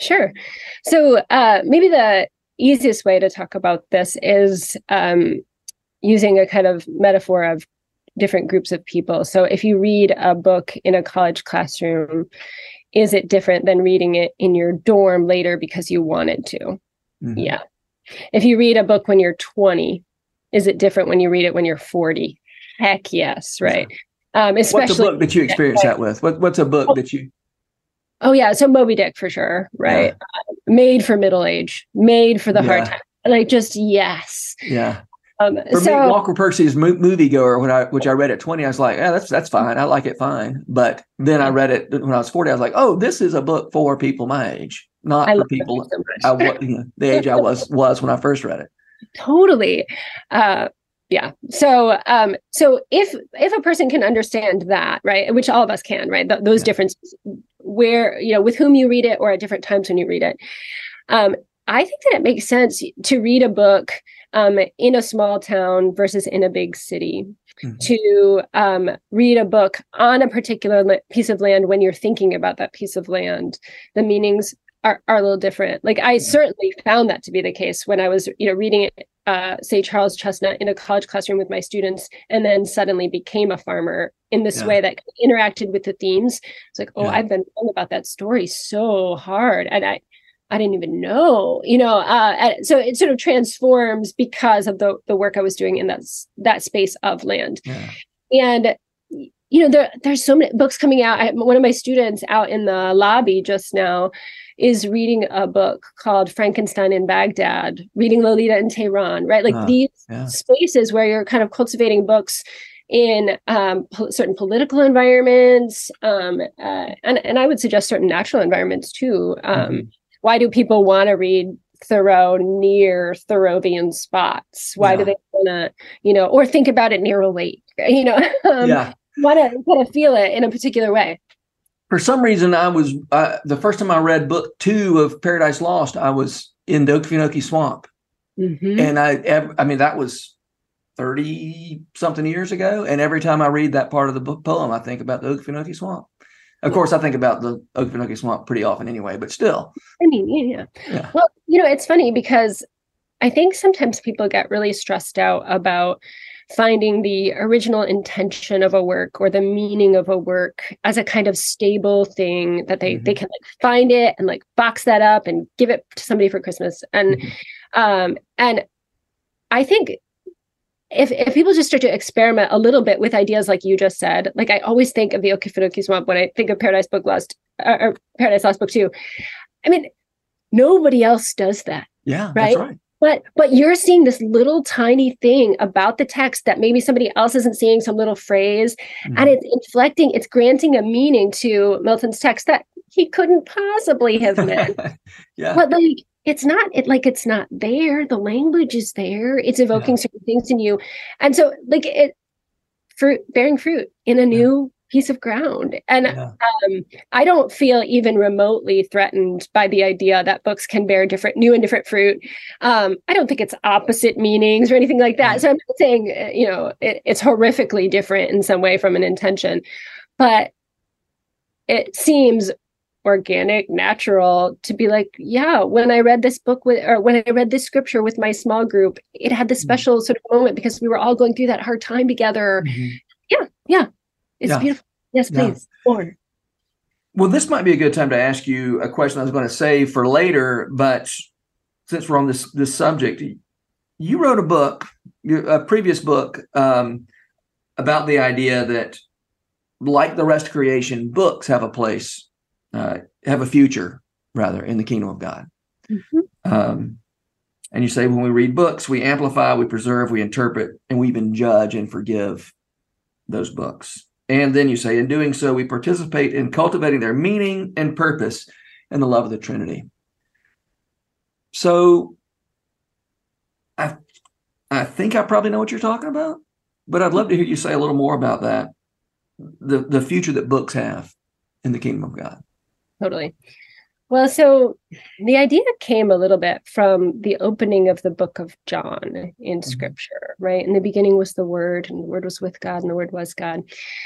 Sure. 0.00 0.32
So 0.84 1.22
uh, 1.30 1.62
maybe 1.64 1.88
the 1.88 2.28
easiest 2.58 3.04
way 3.04 3.18
to 3.18 3.30
talk 3.30 3.54
about 3.54 3.84
this 3.90 4.16
is 4.22 4.76
um, 4.88 5.42
using 6.00 6.38
a 6.38 6.46
kind 6.46 6.66
of 6.66 6.86
metaphor 6.88 7.44
of 7.44 7.66
different 8.18 8.48
groups 8.48 8.72
of 8.72 8.84
people. 8.84 9.24
So 9.24 9.44
if 9.44 9.64
you 9.64 9.78
read 9.78 10.12
a 10.16 10.34
book 10.34 10.76
in 10.84 10.94
a 10.94 11.02
college 11.02 11.44
classroom, 11.44 12.26
is 12.92 13.12
it 13.12 13.28
different 13.28 13.64
than 13.64 13.78
reading 13.78 14.14
it 14.14 14.32
in 14.38 14.54
your 14.54 14.72
dorm 14.72 15.26
later 15.26 15.56
because 15.56 15.90
you 15.90 16.02
wanted 16.02 16.46
to? 16.46 16.58
Mm-hmm. 16.58 17.38
Yeah. 17.38 17.60
If 18.32 18.44
you 18.44 18.58
read 18.58 18.76
a 18.76 18.84
book 18.84 19.06
when 19.06 19.20
you're 19.20 19.34
20, 19.34 20.02
is 20.52 20.66
it 20.66 20.78
different 20.78 21.08
when 21.08 21.20
you 21.20 21.28
read 21.30 21.44
it 21.44 21.54
when 21.54 21.64
you're 21.64 21.76
40? 21.76 22.40
Heck 22.78 23.12
yes, 23.12 23.60
right. 23.60 23.86
Um, 24.34 24.56
especially 24.56 24.88
what's 24.88 24.98
a 24.98 25.02
book 25.02 25.20
that 25.20 25.34
you 25.34 25.42
experience 25.44 25.82
that 25.82 25.98
with? 25.98 26.22
What, 26.22 26.40
what's 26.40 26.58
a 26.58 26.64
book 26.64 26.94
that 26.96 27.12
you 27.12 27.30
Oh 28.20 28.32
yeah, 28.32 28.52
so 28.52 28.66
Moby 28.66 28.94
Dick 28.94 29.16
for 29.16 29.30
sure, 29.30 29.70
right? 29.78 30.06
Yeah. 30.06 30.12
Uh, 30.12 30.54
made 30.66 31.04
for 31.04 31.16
middle 31.16 31.44
age, 31.44 31.86
made 31.94 32.40
for 32.40 32.52
the 32.52 32.60
yeah. 32.60 32.66
hard 32.66 32.84
time. 32.86 33.00
Like 33.26 33.48
just 33.48 33.76
yes. 33.76 34.56
Yeah. 34.62 35.02
Um, 35.40 35.58
for 35.70 35.80
so, 35.80 36.02
me, 36.02 36.08
Walker 36.08 36.34
Percy's 36.34 36.74
mo- 36.74 36.94
moviegoer, 36.94 37.60
when 37.60 37.70
I 37.70 37.84
which 37.84 38.08
I 38.08 38.12
read 38.12 38.32
at 38.32 38.40
twenty, 38.40 38.64
I 38.64 38.68
was 38.68 38.80
like, 38.80 38.96
yeah, 38.96 39.12
that's 39.12 39.28
that's 39.28 39.48
fine. 39.48 39.78
I 39.78 39.84
like 39.84 40.04
it 40.04 40.18
fine. 40.18 40.64
But 40.66 41.04
then 41.18 41.40
I 41.40 41.48
read 41.48 41.70
it 41.70 41.90
when 41.92 42.12
I 42.12 42.18
was 42.18 42.28
forty. 42.28 42.50
I 42.50 42.54
was 42.54 42.60
like, 42.60 42.72
oh, 42.74 42.96
this 42.96 43.20
is 43.20 43.34
a 43.34 43.42
book 43.42 43.72
for 43.72 43.96
people 43.96 44.26
my 44.26 44.50
age, 44.50 44.88
not 45.04 45.28
for 45.28 45.44
people 45.44 45.88
so 46.20 46.36
I, 46.40 46.58
you 46.60 46.78
know, 46.78 46.84
the 46.96 47.10
age 47.10 47.28
I 47.28 47.36
was 47.36 47.68
was 47.70 48.02
when 48.02 48.10
I 48.10 48.16
first 48.16 48.42
read 48.42 48.60
it. 48.60 48.68
Totally. 49.16 49.86
Uh, 50.30 50.68
yeah 51.10 51.32
so 51.48 51.98
um 52.06 52.36
so 52.50 52.80
if 52.90 53.14
if 53.32 53.56
a 53.56 53.62
person 53.62 53.88
can 53.88 54.02
understand 54.02 54.66
that 54.68 55.00
right 55.04 55.34
which 55.34 55.48
all 55.48 55.62
of 55.62 55.70
us 55.70 55.80
can 55.80 56.08
right 56.08 56.28
Th- 56.28 56.42
those 56.42 56.60
yeah. 56.60 56.64
differences 56.66 57.14
where 57.58 58.18
you 58.20 58.32
know 58.32 58.40
with 58.40 58.56
whom 58.56 58.74
you 58.74 58.88
read 58.88 59.04
it 59.04 59.18
or 59.20 59.30
at 59.30 59.40
different 59.40 59.64
times 59.64 59.88
when 59.88 59.98
you 59.98 60.06
read 60.06 60.22
it 60.22 60.36
um 61.08 61.34
i 61.66 61.84
think 61.84 62.00
that 62.04 62.16
it 62.16 62.22
makes 62.22 62.46
sense 62.46 62.82
to 63.02 63.20
read 63.20 63.42
a 63.42 63.48
book 63.48 63.92
um 64.32 64.58
in 64.78 64.94
a 64.94 65.02
small 65.02 65.40
town 65.40 65.94
versus 65.94 66.26
in 66.26 66.42
a 66.42 66.48
big 66.48 66.76
city 66.76 67.26
mm-hmm. 67.62 67.76
to 67.80 68.42
um 68.54 68.90
read 69.10 69.36
a 69.38 69.44
book 69.44 69.78
on 69.94 70.22
a 70.22 70.28
particular 70.28 71.00
piece 71.10 71.28
of 71.28 71.40
land 71.40 71.68
when 71.68 71.80
you're 71.80 71.92
thinking 71.92 72.34
about 72.34 72.56
that 72.56 72.72
piece 72.72 72.96
of 72.96 73.08
land 73.08 73.58
the 73.94 74.02
meanings 74.02 74.54
are, 74.84 75.02
are 75.08 75.16
a 75.16 75.22
little 75.22 75.36
different. 75.36 75.84
Like 75.84 75.98
I 75.98 76.18
certainly 76.18 76.72
found 76.84 77.10
that 77.10 77.22
to 77.24 77.32
be 77.32 77.42
the 77.42 77.52
case 77.52 77.86
when 77.86 78.00
I 78.00 78.08
was, 78.08 78.28
you 78.38 78.46
know, 78.46 78.54
reading 78.54 78.82
it, 78.82 79.08
uh, 79.28 79.58
say 79.62 79.82
Charles 79.82 80.16
Chesnutt 80.16 80.56
in 80.58 80.68
a 80.68 80.74
college 80.74 81.06
classroom 81.06 81.38
with 81.38 81.50
my 81.50 81.60
students, 81.60 82.08
and 82.30 82.46
then 82.46 82.64
suddenly 82.64 83.08
became 83.08 83.50
a 83.50 83.58
farmer 83.58 84.10
in 84.30 84.42
this 84.42 84.60
yeah. 84.60 84.66
way 84.66 84.80
that 84.80 85.00
interacted 85.22 85.70
with 85.70 85.82
the 85.82 85.92
themes. 85.92 86.40
It's 86.70 86.78
like, 86.78 86.90
oh, 86.96 87.04
yeah. 87.04 87.10
I've 87.10 87.28
been 87.28 87.44
wrong 87.56 87.68
about 87.68 87.90
that 87.90 88.06
story 88.06 88.46
so 88.46 89.16
hard, 89.16 89.66
and 89.70 89.84
I, 89.84 90.00
I 90.50 90.56
didn't 90.56 90.74
even 90.74 90.98
know, 90.98 91.60
you 91.62 91.76
know. 91.76 91.98
Uh, 91.98 92.54
so 92.62 92.78
it 92.78 92.96
sort 92.96 93.10
of 93.10 93.18
transforms 93.18 94.14
because 94.14 94.66
of 94.66 94.78
the 94.78 94.96
the 95.06 95.16
work 95.16 95.36
I 95.36 95.42
was 95.42 95.56
doing 95.56 95.76
in 95.76 95.88
that 95.88 96.00
that 96.38 96.62
space 96.62 96.96
of 97.02 97.22
land, 97.22 97.60
yeah. 97.66 97.90
and 98.32 98.76
you 99.50 99.62
know, 99.62 99.68
there 99.68 99.90
there's 100.04 100.24
so 100.24 100.36
many 100.36 100.50
books 100.54 100.78
coming 100.78 101.02
out. 101.02 101.20
I, 101.20 101.32
one 101.32 101.56
of 101.56 101.62
my 101.62 101.70
students 101.70 102.24
out 102.28 102.48
in 102.48 102.64
the 102.64 102.94
lobby 102.94 103.42
just 103.42 103.74
now 103.74 104.10
is 104.58 104.86
reading 104.88 105.26
a 105.30 105.46
book 105.46 105.86
called 105.98 106.30
Frankenstein 106.30 106.92
in 106.92 107.06
Baghdad, 107.06 107.80
reading 107.94 108.22
Lolita 108.22 108.58
in 108.58 108.68
Tehran, 108.68 109.26
right? 109.26 109.44
Like 109.44 109.54
uh, 109.54 109.66
these 109.66 109.88
yeah. 110.10 110.26
spaces 110.26 110.92
where 110.92 111.06
you're 111.06 111.24
kind 111.24 111.42
of 111.42 111.50
cultivating 111.50 112.04
books 112.04 112.42
in 112.88 113.38
um, 113.46 113.86
po- 113.92 114.10
certain 114.10 114.34
political 114.34 114.80
environments, 114.80 115.90
um, 116.02 116.40
uh, 116.58 116.90
and 117.04 117.24
and 117.24 117.38
I 117.38 117.46
would 117.46 117.60
suggest 117.60 117.88
certain 117.88 118.08
natural 118.08 118.42
environments 118.42 118.90
too. 118.90 119.36
Um, 119.44 119.56
mm-hmm. 119.56 119.88
Why 120.22 120.38
do 120.38 120.48
people 120.48 120.84
want 120.84 121.08
to 121.08 121.12
read 121.12 121.56
Thoreau 121.84 122.38
near 122.38 123.14
Thoreauvian 123.28 123.92
spots? 123.92 124.72
Why 124.76 124.92
yeah. 124.92 124.96
do 124.96 125.04
they 125.04 125.16
want 125.32 125.46
to, 125.46 125.72
you 126.02 126.12
know, 126.12 126.26
or 126.26 126.44
think 126.44 126.66
about 126.66 126.92
it 126.92 127.00
near 127.00 127.20
a 127.20 127.30
lake? 127.30 127.62
You 127.78 128.02
know, 128.02 128.16
um, 128.50 128.68
yeah. 128.68 128.92
want 129.18 129.38
to 129.38 129.62
kind 129.64 129.86
of 129.86 129.92
feel 129.92 130.16
it 130.16 130.32
in 130.32 130.42
a 130.42 130.50
particular 130.50 130.92
way. 130.92 131.20
For 131.88 131.98
some 131.98 132.22
reason, 132.22 132.54
I 132.54 132.68
was 132.68 132.94
uh, 133.12 133.38
the 133.44 133.56
first 133.56 133.78
time 133.78 133.90
I 133.90 133.98
read 133.98 134.28
book 134.28 134.58
two 134.58 134.98
of 134.98 135.22
Paradise 135.22 135.60
Lost. 135.60 135.96
I 135.96 136.10
was 136.10 136.52
in 136.66 136.84
the 136.84 136.92
Okefenokee 136.92 137.42
Swamp, 137.42 137.86
mm-hmm. 138.38 138.78
and 138.78 138.98
I, 138.98 139.48
I 139.56 139.64
mean, 139.64 139.78
that 139.78 139.96
was 139.96 140.36
30 140.98 141.80
something 141.94 142.26
years 142.26 142.52
ago. 142.52 142.84
And 142.84 143.00
every 143.00 143.20
time 143.20 143.40
I 143.40 143.46
read 143.46 143.72
that 143.72 143.90
part 143.90 144.08
of 144.08 144.14
the 144.14 144.20
book 144.20 144.44
poem, 144.44 144.70
I 144.70 144.80
think 144.80 145.00
about 145.00 145.22
the 145.22 145.28
Okefenokee 145.28 145.74
Swamp. 145.74 146.06
Of 146.62 146.72
course, 146.72 146.92
I 146.92 146.98
think 146.98 147.14
about 147.14 147.40
the 147.40 147.64
Okefenokee 147.76 148.18
Swamp 148.18 148.46
pretty 148.46 148.64
often 148.64 148.88
anyway, 148.88 149.16
but 149.16 149.30
still. 149.30 149.72
I 150.02 150.06
mean, 150.06 150.50
yeah. 150.50 150.64
yeah. 150.88 151.10
Well, 151.14 151.30
you 151.46 151.62
know, 151.62 151.68
it's 151.68 151.86
funny 151.86 152.10
because 152.10 152.64
I 153.20 153.30
think 153.30 153.54
sometimes 153.54 154.00
people 154.00 154.28
get 154.28 154.50
really 154.50 154.72
stressed 154.72 155.20
out 155.20 155.44
about 155.46 156.02
finding 156.56 157.02
the 157.02 157.32
original 157.34 157.82
intention 157.82 158.62
of 158.62 158.72
a 158.72 158.82
work 158.82 159.20
or 159.20 159.28
the 159.28 159.40
meaning 159.40 159.96
of 159.96 160.08
a 160.08 160.16
work 160.16 160.74
as 160.84 160.96
a 160.96 161.04
kind 161.04 161.26
of 161.26 161.36
stable 161.36 162.04
thing 162.04 162.64
that 162.66 162.80
they 162.80 162.94
mm-hmm. 162.94 163.04
they 163.04 163.14
can 163.14 163.28
like 163.28 163.50
find 163.60 163.92
it 163.92 164.14
and 164.18 164.26
like 164.26 164.42
box 164.56 164.84
that 164.84 165.02
up 165.02 165.26
and 165.26 165.46
give 165.58 165.70
it 165.70 165.84
to 165.96 166.02
somebody 166.02 166.28
for 166.28 166.40
Christmas. 166.40 166.82
And 166.92 167.16
mm-hmm. 167.16 167.80
um 167.80 168.18
and 168.38 168.64
I 169.50 169.62
think 169.62 169.92
if 170.90 171.12
if 171.12 171.34
people 171.34 171.52
just 171.52 171.68
start 171.68 171.82
to 171.82 171.94
experiment 171.94 172.50
a 172.50 172.58
little 172.58 172.82
bit 172.82 172.98
with 172.98 173.14
ideas 173.14 173.46
like 173.46 173.64
you 173.64 173.76
just 173.76 173.98
said, 173.98 174.32
like 174.34 174.50
I 174.50 174.58
always 174.60 174.92
think 174.92 175.12
of 175.12 175.22
the 175.22 175.30
Okefenokee 175.30 175.84
Swamp 175.84 176.08
when 176.08 176.16
I 176.16 176.30
think 176.34 176.48
of 176.48 176.58
Paradise 176.58 176.86
Book 176.86 177.04
Lost 177.04 177.36
uh, 177.64 177.76
or 177.78 177.96
Paradise 178.18 178.44
Lost 178.44 178.58
Book 178.58 178.70
Two. 178.70 178.90
I 179.66 179.68
mean, 179.68 179.86
nobody 180.50 181.04
else 181.04 181.34
does 181.34 181.64
that. 181.64 181.88
Yeah, 182.04 182.32
right. 182.34 182.56
right. 182.56 182.78
But 183.00 183.22
but 183.36 183.52
you're 183.52 183.74
seeing 183.74 184.04
this 184.04 184.20
little 184.20 184.62
tiny 184.64 185.16
thing 185.22 185.56
about 185.60 185.98
the 185.98 186.04
text 186.04 186.44
that 186.46 186.58
maybe 186.58 186.80
somebody 186.80 187.12
else 187.16 187.34
isn't 187.34 187.54
seeing, 187.54 187.80
some 187.80 187.96
little 187.96 188.16
phrase, 188.16 188.76
mm-hmm. 189.04 189.18
and 189.18 189.28
it's 189.28 189.46
inflecting, 189.52 190.10
it's 190.10 190.26
granting 190.26 190.76
a 190.76 190.82
meaning 190.82 191.30
to 191.32 191.80
Milton's 191.82 192.18
text 192.18 192.46
that 192.46 192.64
he 192.90 193.08
couldn't 193.08 193.46
possibly 193.46 194.18
have 194.18 194.36
meant. 194.38 194.78
yeah. 195.36 195.54
But 195.54 195.70
like 195.70 195.98
it's 196.24 196.44
not 196.44 196.68
it 196.74 196.86
like 196.86 197.06
it's 197.06 197.24
not 197.24 197.48
there 197.50 198.06
the 198.06 198.18
language 198.18 198.74
is 198.74 198.92
there 198.92 199.38
it's 199.38 199.58
evoking 199.58 199.96
yeah. 199.96 200.02
certain 200.02 200.20
things 200.20 200.50
in 200.50 200.58
you 200.58 200.78
and 201.20 201.34
so 201.34 201.54
like 201.68 201.86
it 201.86 202.14
fruit 202.96 203.20
bearing 203.32 203.56
fruit 203.56 203.88
in 204.04 204.18
a 204.18 204.26
new 204.26 204.64
yeah. 204.64 204.77
Piece 204.90 205.10
of 205.10 205.20
ground 205.20 205.80
and 205.88 206.06
yeah. 206.06 206.30
um, 206.30 206.84
i 207.12 207.24
don't 207.24 207.52
feel 207.52 207.82
even 207.86 208.16
remotely 208.16 208.82
threatened 208.84 209.48
by 209.52 209.68
the 209.68 209.82
idea 209.82 210.24
that 210.24 210.42
books 210.44 210.66
can 210.66 210.86
bear 210.86 211.06
different 211.06 211.36
new 211.36 211.52
and 211.52 211.62
different 211.62 211.86
fruit 211.86 212.18
um, 212.60 212.96
i 213.08 213.14
don't 213.14 213.28
think 213.28 213.40
it's 213.40 213.54
opposite 213.64 214.16
meanings 214.16 214.70
or 214.70 214.76
anything 214.76 215.00
like 215.00 215.16
that 215.16 215.40
so 215.40 215.50
i'm 215.50 215.58
not 215.68 215.78
saying 215.78 216.14
uh, 216.16 216.30
you 216.32 216.46
know 216.46 216.72
it, 216.80 217.02
it's 217.04 217.22
horrifically 217.22 217.90
different 217.90 218.30
in 218.30 218.42
some 218.42 218.60
way 218.60 218.78
from 218.78 218.96
an 218.96 219.02
intention 219.02 219.60
but 220.16 220.52
it 221.68 221.94
seems 221.94 222.50
organic, 223.08 223.68
natural 223.70 224.58
to 224.62 224.74
be 224.74 224.86
like, 224.86 225.16
yeah, 225.18 225.62
when 225.62 225.90
I 225.90 226.00
read 226.00 226.22
this 226.22 226.38
book 226.38 226.64
with, 226.64 226.84
or 226.86 227.00
when 227.00 227.24
I 227.26 227.30
read 227.30 227.50
this 227.50 227.64
scripture 227.64 228.02
with 228.02 228.18
my 228.18 228.32
small 228.32 228.64
group, 228.64 228.98
it 229.14 229.32
had 229.32 229.48
this 229.48 229.60
mm-hmm. 229.60 229.68
special 229.68 230.00
sort 230.00 230.18
of 230.18 230.22
moment 230.30 230.56
because 230.56 230.80
we 230.80 230.88
were 230.88 230.98
all 230.98 231.14
going 231.14 231.34
through 231.34 231.46
that 231.48 231.62
hard 231.62 231.80
time 231.80 232.06
together. 232.06 232.62
Mm-hmm. 232.66 232.88
Yeah, 233.30 233.46
yeah, 233.66 233.86
it's 234.40 234.50
yeah. 234.50 234.58
beautiful. 234.58 234.86
Yes, 235.12 235.30
please. 235.30 235.68
Yeah. 235.86 235.92
More. 235.92 236.16
Well, 237.14 237.28
this 237.30 237.48
might 237.48 237.64
be 237.64 237.72
a 237.72 237.76
good 237.76 237.94
time 237.94 238.10
to 238.10 238.20
ask 238.20 238.46
you 238.46 238.80
a 238.80 238.88
question 238.88 239.18
I 239.18 239.22
was 239.22 239.32
going 239.32 239.48
to 239.48 239.52
save 239.52 239.92
for 239.92 240.06
later, 240.06 240.68
but 240.70 241.10
since 241.88 242.08
we're 242.08 242.18
on 242.18 242.26
this 242.26 242.52
this 242.52 242.74
subject, 242.74 243.22
you 243.98 244.18
wrote 244.18 244.38
a 244.38 244.42
book, 244.42 244.86
a 245.26 245.60
previous 245.60 246.00
book, 246.00 246.40
um, 246.54 247.06
about 247.76 248.06
the 248.06 248.18
idea 248.18 248.64
that, 248.66 248.98
like 249.80 250.16
the 250.16 250.24
rest 250.24 250.46
of 250.46 250.52
creation, 250.52 251.10
books 251.10 251.46
have 251.46 251.62
a 251.62 251.68
place 251.68 252.28
uh, 252.72 252.98
have 253.24 253.40
a 253.40 253.46
future 253.46 254.02
rather 254.34 254.64
in 254.64 254.76
the 254.76 254.84
kingdom 254.84 255.08
of 255.08 255.18
God. 255.18 255.50
Mm-hmm. 255.90 256.20
Um, 256.44 256.98
and 257.72 257.82
you 257.82 257.88
say 257.88 258.06
when 258.06 258.22
we 258.22 258.30
read 258.30 258.54
books, 258.54 258.88
we 258.88 259.02
amplify, 259.02 259.54
we 259.54 259.66
preserve, 259.66 260.10
we 260.10 260.22
interpret, 260.22 260.80
and 260.88 260.98
we 260.98 261.08
even 261.08 261.34
judge 261.34 261.74
and 261.74 261.90
forgive 261.90 262.52
those 263.28 263.50
books. 263.50 264.06
And 264.28 264.54
then 264.54 264.68
you 264.68 264.76
say, 264.76 264.98
in 264.98 265.08
doing 265.08 265.32
so, 265.32 265.54
we 265.54 265.64
participate 265.64 266.34
in 266.34 266.50
cultivating 266.50 267.00
their 267.00 267.14
meaning 267.14 267.72
and 267.76 267.96
purpose 267.96 268.48
and 268.90 269.02
the 269.02 269.06
love 269.06 269.24
of 269.24 269.30
the 269.30 269.38
Trinity. 269.38 269.84
So 271.52 272.16
I 273.78 273.96
I 274.70 274.84
think 274.84 275.14
I 275.14 275.22
probably 275.22 275.50
know 275.50 275.58
what 275.58 275.70
you're 275.70 275.80
talking 275.80 276.10
about, 276.10 276.38
but 276.86 277.02
I'd 277.02 277.14
love 277.14 277.28
to 277.28 277.36
hear 277.36 277.44
you 277.44 277.56
say 277.56 277.72
a 277.72 277.78
little 277.78 277.96
more 277.96 278.14
about 278.14 278.42
that. 278.42 278.68
The 279.38 279.78
the 279.78 280.02
future 280.02 280.32
that 280.32 280.48
books 280.48 280.74
have 280.74 281.14
in 281.64 281.72
the 281.72 281.78
kingdom 281.78 282.04
of 282.04 282.16
God 282.16 282.42
totally. 283.02 283.34
Well, 284.10 284.28
so 284.28 284.78
the 285.24 285.36
idea 285.36 285.60
came 285.80 286.10
a 286.10 286.16
little 286.16 286.38
bit 286.38 286.62
from 286.66 287.20
the 287.20 287.36
opening 287.36 287.88
of 287.88 288.00
the 288.02 288.10
book 288.10 288.38
of 288.38 288.56
John 288.66 289.34
in 289.38 289.60
mm-hmm. 289.60 289.68
scripture, 289.68 290.34
right? 290.38 290.64
In 290.64 290.72
the 290.72 290.80
beginning 290.80 291.18
was 291.18 291.34
the 291.34 291.44
word, 291.44 291.90
and 291.90 291.98
the 291.98 292.06
word 292.06 292.24
was 292.24 292.40
with 292.40 292.58
God, 292.60 292.82
and 292.82 292.90
the 292.90 292.94
word 292.94 293.12
was 293.12 293.34
God. 293.34 293.62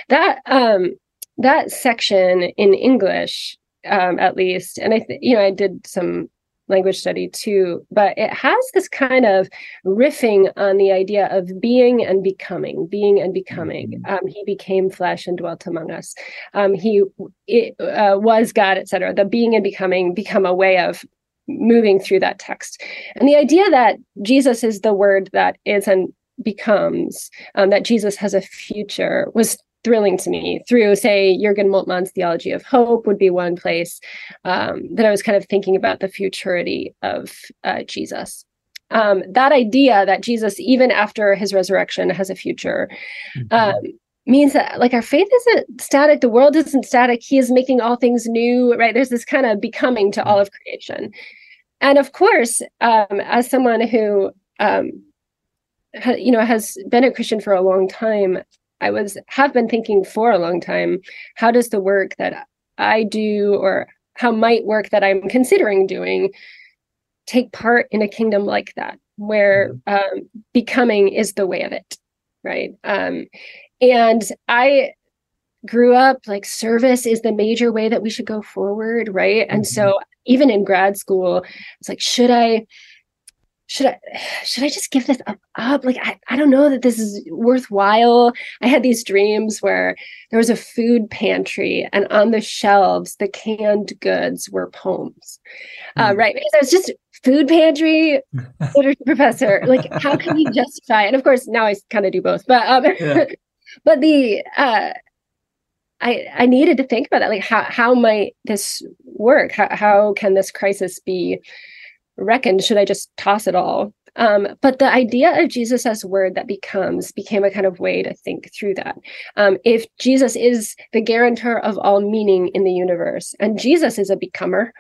That 0.09 0.41
um 0.47 0.97
that 1.39 1.71
section 1.71 2.43
in 2.43 2.75
English, 2.75 3.57
um, 3.89 4.19
at 4.19 4.37
least, 4.37 4.79
and 4.79 4.93
I 4.93 5.01
th- 5.01 5.21
you 5.23 5.37
know, 5.37 5.43
I 5.43 5.51
did 5.51 5.87
some 5.87 6.29
language 6.69 6.99
study 6.99 7.29
too, 7.29 7.85
but 7.91 8.17
it 8.17 8.33
has 8.33 8.65
this 8.75 8.89
kind 8.89 9.27
of 9.27 9.49
riffing 9.85 10.53
on 10.57 10.77
the 10.77 10.93
idea 10.93 11.29
of 11.31 11.61
being 11.61 12.05
and 12.05 12.23
becoming, 12.23 12.87
being 12.87 13.21
and 13.21 13.35
becoming. 13.35 14.03
Mm-hmm. 14.05 14.15
Um, 14.15 14.27
he 14.27 14.43
became 14.45 14.91
flesh 14.91 15.27
and 15.27 15.37
dwelt 15.37 15.67
among 15.67 15.91
us. 15.91 16.15
Um, 16.55 16.75
he 16.75 17.03
it, 17.47 17.75
uh, 17.81 18.19
was 18.19 18.53
God, 18.53 18.79
etc. 18.79 19.15
The 19.15 19.25
being 19.25 19.55
and 19.55 19.65
becoming 19.65 20.15
become 20.15 20.47
a 20.47 20.55
way 20.55 20.79
of 20.79 21.05
moving 21.49 21.99
through 22.01 22.21
that 22.21 22.39
text, 22.39 22.83
and 23.17 23.29
the 23.29 23.37
idea 23.37 23.69
that 23.71 23.97
Jesus 24.23 24.63
is 24.63 24.81
the 24.81 24.95
word 24.95 25.29
that 25.33 25.57
is 25.65 25.89
and 25.89 26.13
becomes, 26.43 27.31
um, 27.55 27.71
that 27.71 27.85
Jesus 27.85 28.17
has 28.17 28.35
a 28.35 28.41
future 28.41 29.31
was 29.35 29.59
thrilling 29.85 30.17
to 30.17 30.31
me 30.31 30.63
through 30.69 30.95
say 30.95 31.37
jürgen 31.43 31.69
moltmann's 31.69 32.11
theology 32.11 32.51
of 32.51 32.63
hope 32.63 33.07
would 33.07 33.19
be 33.19 33.31
one 33.31 33.57
place 33.57 34.01
um, 34.45 34.83
that 34.95 35.07
i 35.07 35.11
was 35.11 35.23
kind 35.23 35.37
of 35.37 35.47
thinking 35.47 35.77
about 35.77 36.01
the 36.01 36.09
futurity 36.09 36.95
of 37.03 37.33
uh, 37.65 37.83
jesus. 37.85 38.45
Um, 38.91 39.23
that 39.29 39.53
idea 39.53 40.05
that 40.05 40.23
jesus 40.23 40.61
even 40.61 40.91
after 40.91 41.35
his 41.35 41.55
resurrection 41.55 42.11
has 42.11 42.29
a 42.31 42.35
future 42.35 42.91
mm-hmm. 43.37 43.55
um, 43.55 43.83
means 44.27 44.53
that 44.53 44.79
like 44.79 44.95
our 44.95 45.03
faith 45.03 45.29
isn't 45.35 45.81
static. 45.81 46.21
The 46.21 46.29
world 46.29 46.55
isn't 46.55 46.85
static. 46.85 47.23
He 47.25 47.39
is 47.39 47.51
making 47.51 47.81
all 47.81 47.97
things 47.97 48.27
new 48.27 48.75
right? 48.75 48.95
There's 48.95 49.09
this 49.09 49.25
kind 49.25 49.47
of 49.47 49.61
becoming 49.61 50.13
to 50.13 50.25
all 50.25 50.39
of 50.39 50.51
creation. 50.53 51.13
And 51.81 51.99
of 51.99 52.13
course 52.13 52.63
um, 52.81 53.21
as 53.25 53.51
someone 53.51 53.81
who 53.81 54.31
um, 54.61 54.93
you 56.17 56.31
know 56.31 56.45
has 56.45 56.77
been 56.89 57.05
a 57.05 57.13
christian 57.13 57.41
for 57.41 57.53
a 57.53 57.61
long 57.61 57.89
time 57.89 58.39
I 58.83 58.91
was 58.91 59.17
have 59.29 59.53
been 59.55 59.69
thinking 59.69 60.05
for 60.05 60.31
a 60.31 60.39
long 60.39 60.61
time, 60.61 61.01
how 61.37 61.51
does 61.51 61.71
the 61.71 61.81
work 61.81 62.17
that 62.19 62.47
I 62.77 63.05
do 63.05 63.55
or 63.55 63.89
how 64.15 64.33
might 64.33 64.67
work 64.67 64.91
that 64.91 65.05
I'm 65.05 65.29
considering 65.29 65.87
doing 65.87 66.33
take 67.27 67.53
part 67.53 67.87
in 67.91 68.03
a 68.03 68.09
kingdom 68.09 68.45
like 68.45 68.75
that, 68.75 68.99
where 69.17 69.75
mm-hmm. 69.87 70.19
um, 70.19 70.29
becoming 70.53 71.09
is 71.09 71.35
the 71.35 71.47
way 71.47 71.63
of 71.63 71.73
it, 71.73 71.97
right? 72.43 72.73
Um, 72.85 73.27
and 73.81 74.23
I 74.49 74.93
grew 75.67 75.95
up 75.95 76.19
like 76.27 76.45
service 76.45 77.07
is 77.07 77.23
the 77.23 77.33
major 77.33 77.71
way 77.71 77.89
that 77.89 78.03
we 78.03 78.11
should 78.11 78.27
go 78.27 78.43
forward, 78.43 79.09
right? 79.13 79.47
And 79.49 79.63
mm-hmm. 79.63 79.75
so 79.75 80.01
even 80.27 80.51
in 80.51 80.65
grad 80.65 80.97
school, 80.97 81.45
it's 81.81 81.89
like, 81.89 82.01
should 82.01 82.31
I? 82.31 82.67
Should 83.73 83.87
I 83.87 83.99
should 84.45 84.65
I 84.65 84.69
just 84.69 84.91
give 84.91 85.07
this 85.07 85.23
up? 85.27 85.39
up? 85.55 85.83
Like 85.83 85.97
I, 86.03 86.19
I 86.29 86.37
don't 86.37 86.51
know 86.51 86.69
that 86.69 86.83
this 86.83 86.99
is 86.99 87.27
worthwhile. 87.31 88.35
I 88.61 88.67
had 88.67 88.83
these 88.83 89.03
dreams 89.03 89.63
where 89.63 89.97
there 90.31 90.37
was 90.37 90.51
a 90.51 90.57
food 90.57 91.09
pantry 91.09 91.89
and 91.91 92.07
on 92.09 92.33
the 92.33 92.43
shelves 92.43 93.17
the 93.17 93.29
canned 93.29 93.99
goods 94.01 94.51
were 94.51 94.69
poems. 94.69 95.41
Mm. 95.97 96.03
Uh, 96.03 96.13
hmm. 96.13 96.19
right. 96.19 96.35
Because 96.35 96.51
I 96.55 96.59
was 96.61 96.71
just 96.71 96.93
food 97.25 97.49
pantry 97.49 98.21
literature 98.77 99.05
professor. 99.07 99.63
Like 99.65 99.91
how 100.03 100.19
can 100.19 100.37
we 100.37 100.45
justify? 100.51 101.05
And 101.05 101.17
of 101.17 101.25
course 101.25 101.49
now 101.49 101.65
I 101.65 101.75
kind 101.89 102.05
of 102.05 102.13
do 102.13 102.21
both. 102.21 102.45
But 102.47 102.67
um 102.67 102.85
yeah. 103.01 103.25
but 103.87 104.03
the 104.03 104.45
uh 104.55 104.91
I, 106.03 106.27
I 106.35 106.47
needed 106.47 106.77
to 106.77 106.85
think 106.85 107.07
about 107.07 107.21
that. 107.21 107.31
Like 107.31 107.43
how 107.43 107.63
how 107.63 107.95
might 107.95 108.37
this 108.45 108.83
work? 109.05 109.53
How 109.53 109.69
how 109.71 110.13
can 110.13 110.35
this 110.35 110.51
crisis 110.51 110.99
be 110.99 111.41
reckoned 112.23 112.63
should 112.63 112.79
i 112.79 112.85
just 112.85 113.11
toss 113.17 113.47
it 113.47 113.55
all 113.55 113.93
Um, 114.17 114.49
but 114.61 114.79
the 114.79 114.93
idea 114.93 115.43
of 115.43 115.49
Jesus 115.49 115.87
as 115.87 116.05
word 116.05 116.35
that 116.35 116.47
becomes 116.47 117.13
became 117.13 117.45
a 117.45 117.51
kind 117.51 117.65
of 117.65 117.81
way 117.81 118.03
to 118.03 118.13
think 118.15 118.51
through 118.53 118.75
that. 118.75 118.99
Um, 119.37 119.57
if 119.65 119.87
Jesus 119.99 120.37
is 120.37 120.77
the 120.93 121.01
guarantor 121.01 121.59
of 121.61 121.79
all 121.79 122.01
meaning 122.01 122.49
in 122.49 122.65
the 122.65 122.73
universe, 122.73 123.35
and 123.41 123.59
Jesus 123.59 123.99
is 123.99 124.11
a 124.11 124.17
becomer, 124.17 124.71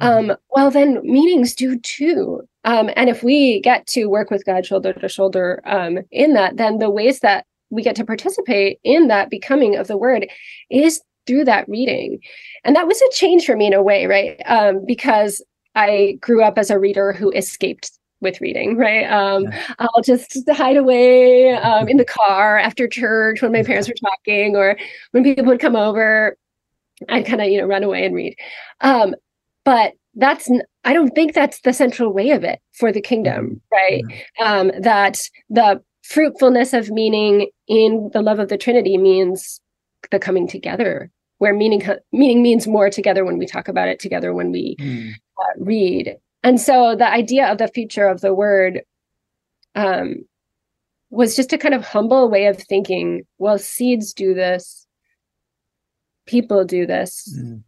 mm-hmm. 0.00 0.30
um, 0.30 0.36
well, 0.50 0.70
then 0.70 1.00
meanings 1.02 1.54
do 1.54 1.78
too. 1.78 2.42
Um, 2.64 2.90
and 2.96 3.08
if 3.08 3.22
we 3.22 3.60
get 3.60 3.86
to 3.88 4.06
work 4.06 4.30
with 4.30 4.44
God 4.44 4.66
shoulder 4.66 4.92
to 4.92 5.08
shoulder 5.08 5.62
um, 5.64 6.00
in 6.10 6.34
that, 6.34 6.56
then 6.56 6.78
the 6.78 6.90
ways 6.90 7.20
that 7.20 7.46
we 7.70 7.82
get 7.82 7.96
to 7.96 8.04
participate 8.04 8.78
in 8.84 9.08
that 9.08 9.30
becoming 9.30 9.76
of 9.76 9.86
the 9.86 9.96
word 9.96 10.28
is 10.70 11.00
through 11.26 11.44
that 11.44 11.68
reading. 11.68 12.18
And 12.62 12.76
that 12.76 12.86
was 12.86 13.00
a 13.00 13.10
change 13.12 13.46
for 13.46 13.56
me 13.56 13.66
in 13.66 13.74
a 13.74 13.82
way, 13.82 14.06
right? 14.06 14.40
Um, 14.46 14.84
because 14.86 15.42
I 15.76 16.18
grew 16.20 16.42
up 16.42 16.58
as 16.58 16.70
a 16.70 16.78
reader 16.78 17.12
who 17.12 17.30
escaped 17.30 17.92
with 18.20 18.40
reading, 18.40 18.76
right? 18.76 19.04
Um, 19.04 19.44
yeah. 19.44 19.74
I'll 19.78 20.02
just 20.02 20.38
hide 20.50 20.76
away 20.76 21.52
um, 21.52 21.88
in 21.88 21.98
the 21.98 22.04
car 22.04 22.58
after 22.58 22.88
church 22.88 23.42
when 23.42 23.52
my 23.52 23.62
parents 23.62 23.88
were 23.88 23.94
talking, 23.94 24.56
or 24.56 24.76
when 25.12 25.22
people 25.22 25.44
would 25.44 25.60
come 25.60 25.76
over, 25.76 26.36
I'd 27.08 27.26
kind 27.26 27.42
of 27.42 27.48
you 27.48 27.58
know 27.58 27.66
run 27.66 27.84
away 27.84 28.04
and 28.04 28.14
read. 28.14 28.34
Um, 28.80 29.14
but 29.64 29.92
that's 30.14 30.50
I 30.84 30.92
don't 30.92 31.14
think 31.14 31.34
that's 31.34 31.60
the 31.60 31.72
central 31.72 32.12
way 32.12 32.30
of 32.30 32.42
it 32.42 32.60
for 32.72 32.90
the 32.90 33.00
kingdom, 33.00 33.60
mm-hmm. 33.72 33.74
right? 33.74 34.24
Um, 34.40 34.72
that 34.80 35.20
the 35.50 35.82
fruitfulness 36.02 36.72
of 36.72 36.90
meaning 36.90 37.50
in 37.68 38.10
the 38.12 38.22
love 38.22 38.38
of 38.38 38.48
the 38.48 38.56
Trinity 38.56 38.96
means 38.96 39.60
the 40.10 40.18
coming 40.18 40.48
together, 40.48 41.10
where 41.38 41.54
meaning 41.54 41.82
meaning 42.12 42.42
means 42.42 42.66
more 42.66 42.88
together 42.88 43.24
when 43.24 43.38
we 43.38 43.46
talk 43.46 43.68
about 43.68 43.88
it 43.88 44.00
together 44.00 44.32
when 44.32 44.52
we 44.52 44.76
mm. 44.80 45.12
Uh, 45.38 45.58
read. 45.58 46.16
And 46.42 46.60
so 46.60 46.94
the 46.94 47.08
idea 47.08 47.50
of 47.50 47.58
the 47.58 47.68
future 47.68 48.06
of 48.06 48.20
the 48.20 48.34
word 48.34 48.82
um, 49.74 50.24
was 51.10 51.36
just 51.36 51.52
a 51.52 51.58
kind 51.58 51.74
of 51.74 51.84
humble 51.84 52.28
way 52.28 52.46
of 52.46 52.58
thinking 52.58 53.22
well 53.38 53.58
seeds 53.58 54.12
do 54.12 54.34
this 54.34 54.86
people 56.26 56.64
do 56.64 56.86
this. 56.86 57.32
Mm. 57.38 57.62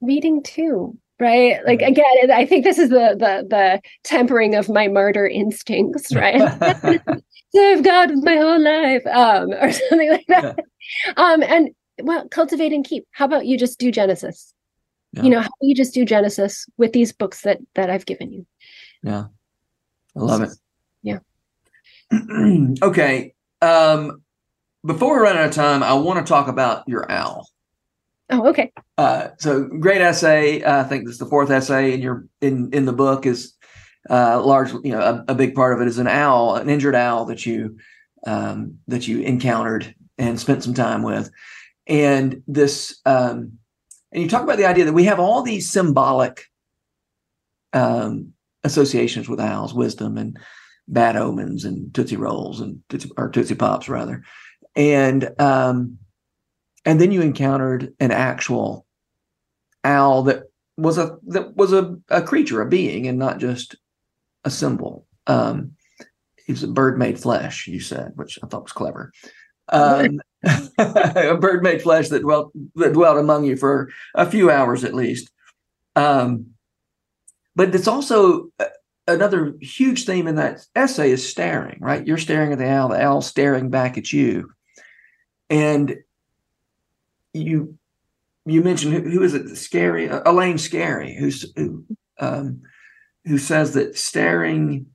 reading 0.00 0.42
too 0.42 0.96
right? 1.18 1.64
Like 1.64 1.80
again 1.80 2.30
i 2.30 2.44
think 2.44 2.64
this 2.64 2.78
is 2.78 2.90
the 2.90 3.16
the 3.18 3.46
the 3.48 3.80
tempering 4.04 4.54
of 4.54 4.68
my 4.68 4.86
martyr 4.86 5.26
instincts 5.26 6.14
right? 6.14 6.40
Serve 7.54 7.82
god 7.82 8.10
with 8.10 8.24
my 8.24 8.36
whole 8.36 8.60
life 8.60 9.06
um 9.06 9.52
or 9.52 9.72
something 9.88 10.10
like 10.10 10.26
that. 10.28 10.58
Um 11.16 11.42
and 11.42 11.70
well 12.02 12.28
cultivate 12.28 12.72
and 12.72 12.84
keep. 12.84 13.06
How 13.12 13.24
about 13.24 13.46
you 13.46 13.56
just 13.56 13.78
do 13.78 13.90
genesis 13.90 14.52
yeah. 15.16 15.22
you 15.22 15.30
know 15.30 15.40
how 15.40 15.48
you 15.60 15.74
just 15.74 15.94
do 15.94 16.04
genesis 16.04 16.66
with 16.76 16.92
these 16.92 17.12
books 17.12 17.42
that 17.42 17.58
that 17.74 17.90
i've 17.90 18.06
given 18.06 18.32
you? 18.32 18.46
Yeah. 19.02 19.26
I 20.16 20.20
love 20.20 20.42
it. 20.42 20.50
Yeah. 21.02 21.18
Okay 22.82 23.34
um 23.62 24.22
before 24.84 25.16
we 25.16 25.22
run 25.22 25.36
out 25.36 25.46
of 25.46 25.52
time 25.52 25.82
i 25.82 25.94
want 25.94 26.24
to 26.24 26.28
talk 26.28 26.48
about 26.48 26.84
your 26.86 27.10
owl. 27.10 27.48
Oh 28.30 28.46
okay. 28.48 28.72
Uh 28.98 29.28
so 29.38 29.64
great 29.64 30.00
essay. 30.00 30.62
Uh, 30.62 30.80
i 30.80 30.84
think 30.84 31.04
this 31.04 31.14
is 31.14 31.18
the 31.18 31.26
fourth 31.26 31.50
essay 31.50 31.94
in 31.94 32.00
your 32.00 32.26
in 32.40 32.70
in 32.72 32.84
the 32.84 32.92
book 32.92 33.26
is 33.26 33.54
uh 34.10 34.40
large 34.42 34.72
you 34.84 34.92
know 34.92 35.00
a, 35.00 35.32
a 35.32 35.34
big 35.34 35.54
part 35.54 35.74
of 35.74 35.80
it 35.80 35.88
is 35.88 35.98
an 35.98 36.06
owl 36.06 36.54
an 36.54 36.68
injured 36.68 36.94
owl 36.94 37.24
that 37.26 37.44
you 37.44 37.76
um 38.26 38.78
that 38.86 39.08
you 39.08 39.20
encountered 39.20 39.94
and 40.18 40.38
spent 40.40 40.62
some 40.62 40.74
time 40.74 41.02
with. 41.02 41.30
And 41.86 42.42
this 42.46 43.00
um 43.06 43.58
and 44.12 44.22
you 44.22 44.28
talk 44.28 44.42
about 44.42 44.56
the 44.56 44.66
idea 44.66 44.84
that 44.84 44.92
we 44.92 45.04
have 45.04 45.20
all 45.20 45.42
these 45.42 45.70
symbolic 45.70 46.44
um, 47.72 48.32
associations 48.64 49.28
with 49.28 49.40
owls, 49.40 49.74
wisdom 49.74 50.16
and 50.16 50.38
bad 50.88 51.16
omens 51.16 51.64
and 51.64 51.92
tootsie 51.94 52.16
rolls 52.16 52.60
and 52.60 52.80
tootsie, 52.88 53.10
or 53.16 53.28
tootsie 53.28 53.54
pops 53.54 53.88
rather, 53.88 54.22
and 54.74 55.30
um, 55.38 55.98
and 56.84 57.00
then 57.00 57.12
you 57.12 57.22
encountered 57.22 57.92
an 58.00 58.12
actual 58.12 58.86
owl 59.84 60.22
that 60.24 60.44
was 60.76 60.98
a 60.98 61.18
that 61.26 61.56
was 61.56 61.72
a, 61.72 61.96
a 62.08 62.22
creature, 62.22 62.60
a 62.60 62.66
being, 62.66 63.06
and 63.06 63.18
not 63.18 63.38
just 63.38 63.76
a 64.44 64.50
symbol. 64.50 65.06
Um, 65.26 65.72
he 66.46 66.52
was 66.52 66.62
a 66.62 66.68
bird 66.68 66.98
made 66.98 67.18
flesh, 67.18 67.66
you 67.66 67.80
said, 67.80 68.12
which 68.14 68.38
I 68.42 68.46
thought 68.46 68.62
was 68.62 68.72
clever. 68.72 69.12
Um, 69.68 70.20
a 70.78 71.36
bird 71.36 71.62
made 71.62 71.82
flesh 71.82 72.08
that 72.08 72.22
dwelt 72.22 72.52
that 72.76 72.92
dwelt 72.92 73.18
among 73.18 73.44
you 73.44 73.56
for 73.56 73.90
a 74.14 74.30
few 74.30 74.50
hours 74.50 74.84
at 74.84 74.94
least. 74.94 75.30
Um, 75.96 76.48
but 77.54 77.74
it's 77.74 77.88
also 77.88 78.50
uh, 78.60 78.66
another 79.08 79.54
huge 79.60 80.04
theme 80.04 80.28
in 80.28 80.36
that 80.36 80.64
essay 80.76 81.10
is 81.10 81.28
staring. 81.28 81.78
Right, 81.80 82.06
you're 82.06 82.18
staring 82.18 82.52
at 82.52 82.58
the 82.58 82.70
owl, 82.70 82.88
the 82.88 83.02
owl 83.02 83.22
staring 83.22 83.70
back 83.70 83.98
at 83.98 84.12
you, 84.12 84.52
and 85.50 85.96
you 87.32 87.76
you 88.44 88.62
mentioned 88.62 88.94
who, 88.94 89.00
who 89.02 89.22
is 89.22 89.34
it? 89.34 89.46
Scarry, 89.46 90.10
uh, 90.10 90.22
Elaine 90.24 90.56
Scarry, 90.56 91.16
who's 91.18 91.50
who 91.56 91.84
um, 92.20 92.62
who 93.24 93.38
says 93.38 93.74
that 93.74 93.98
staring 93.98 94.86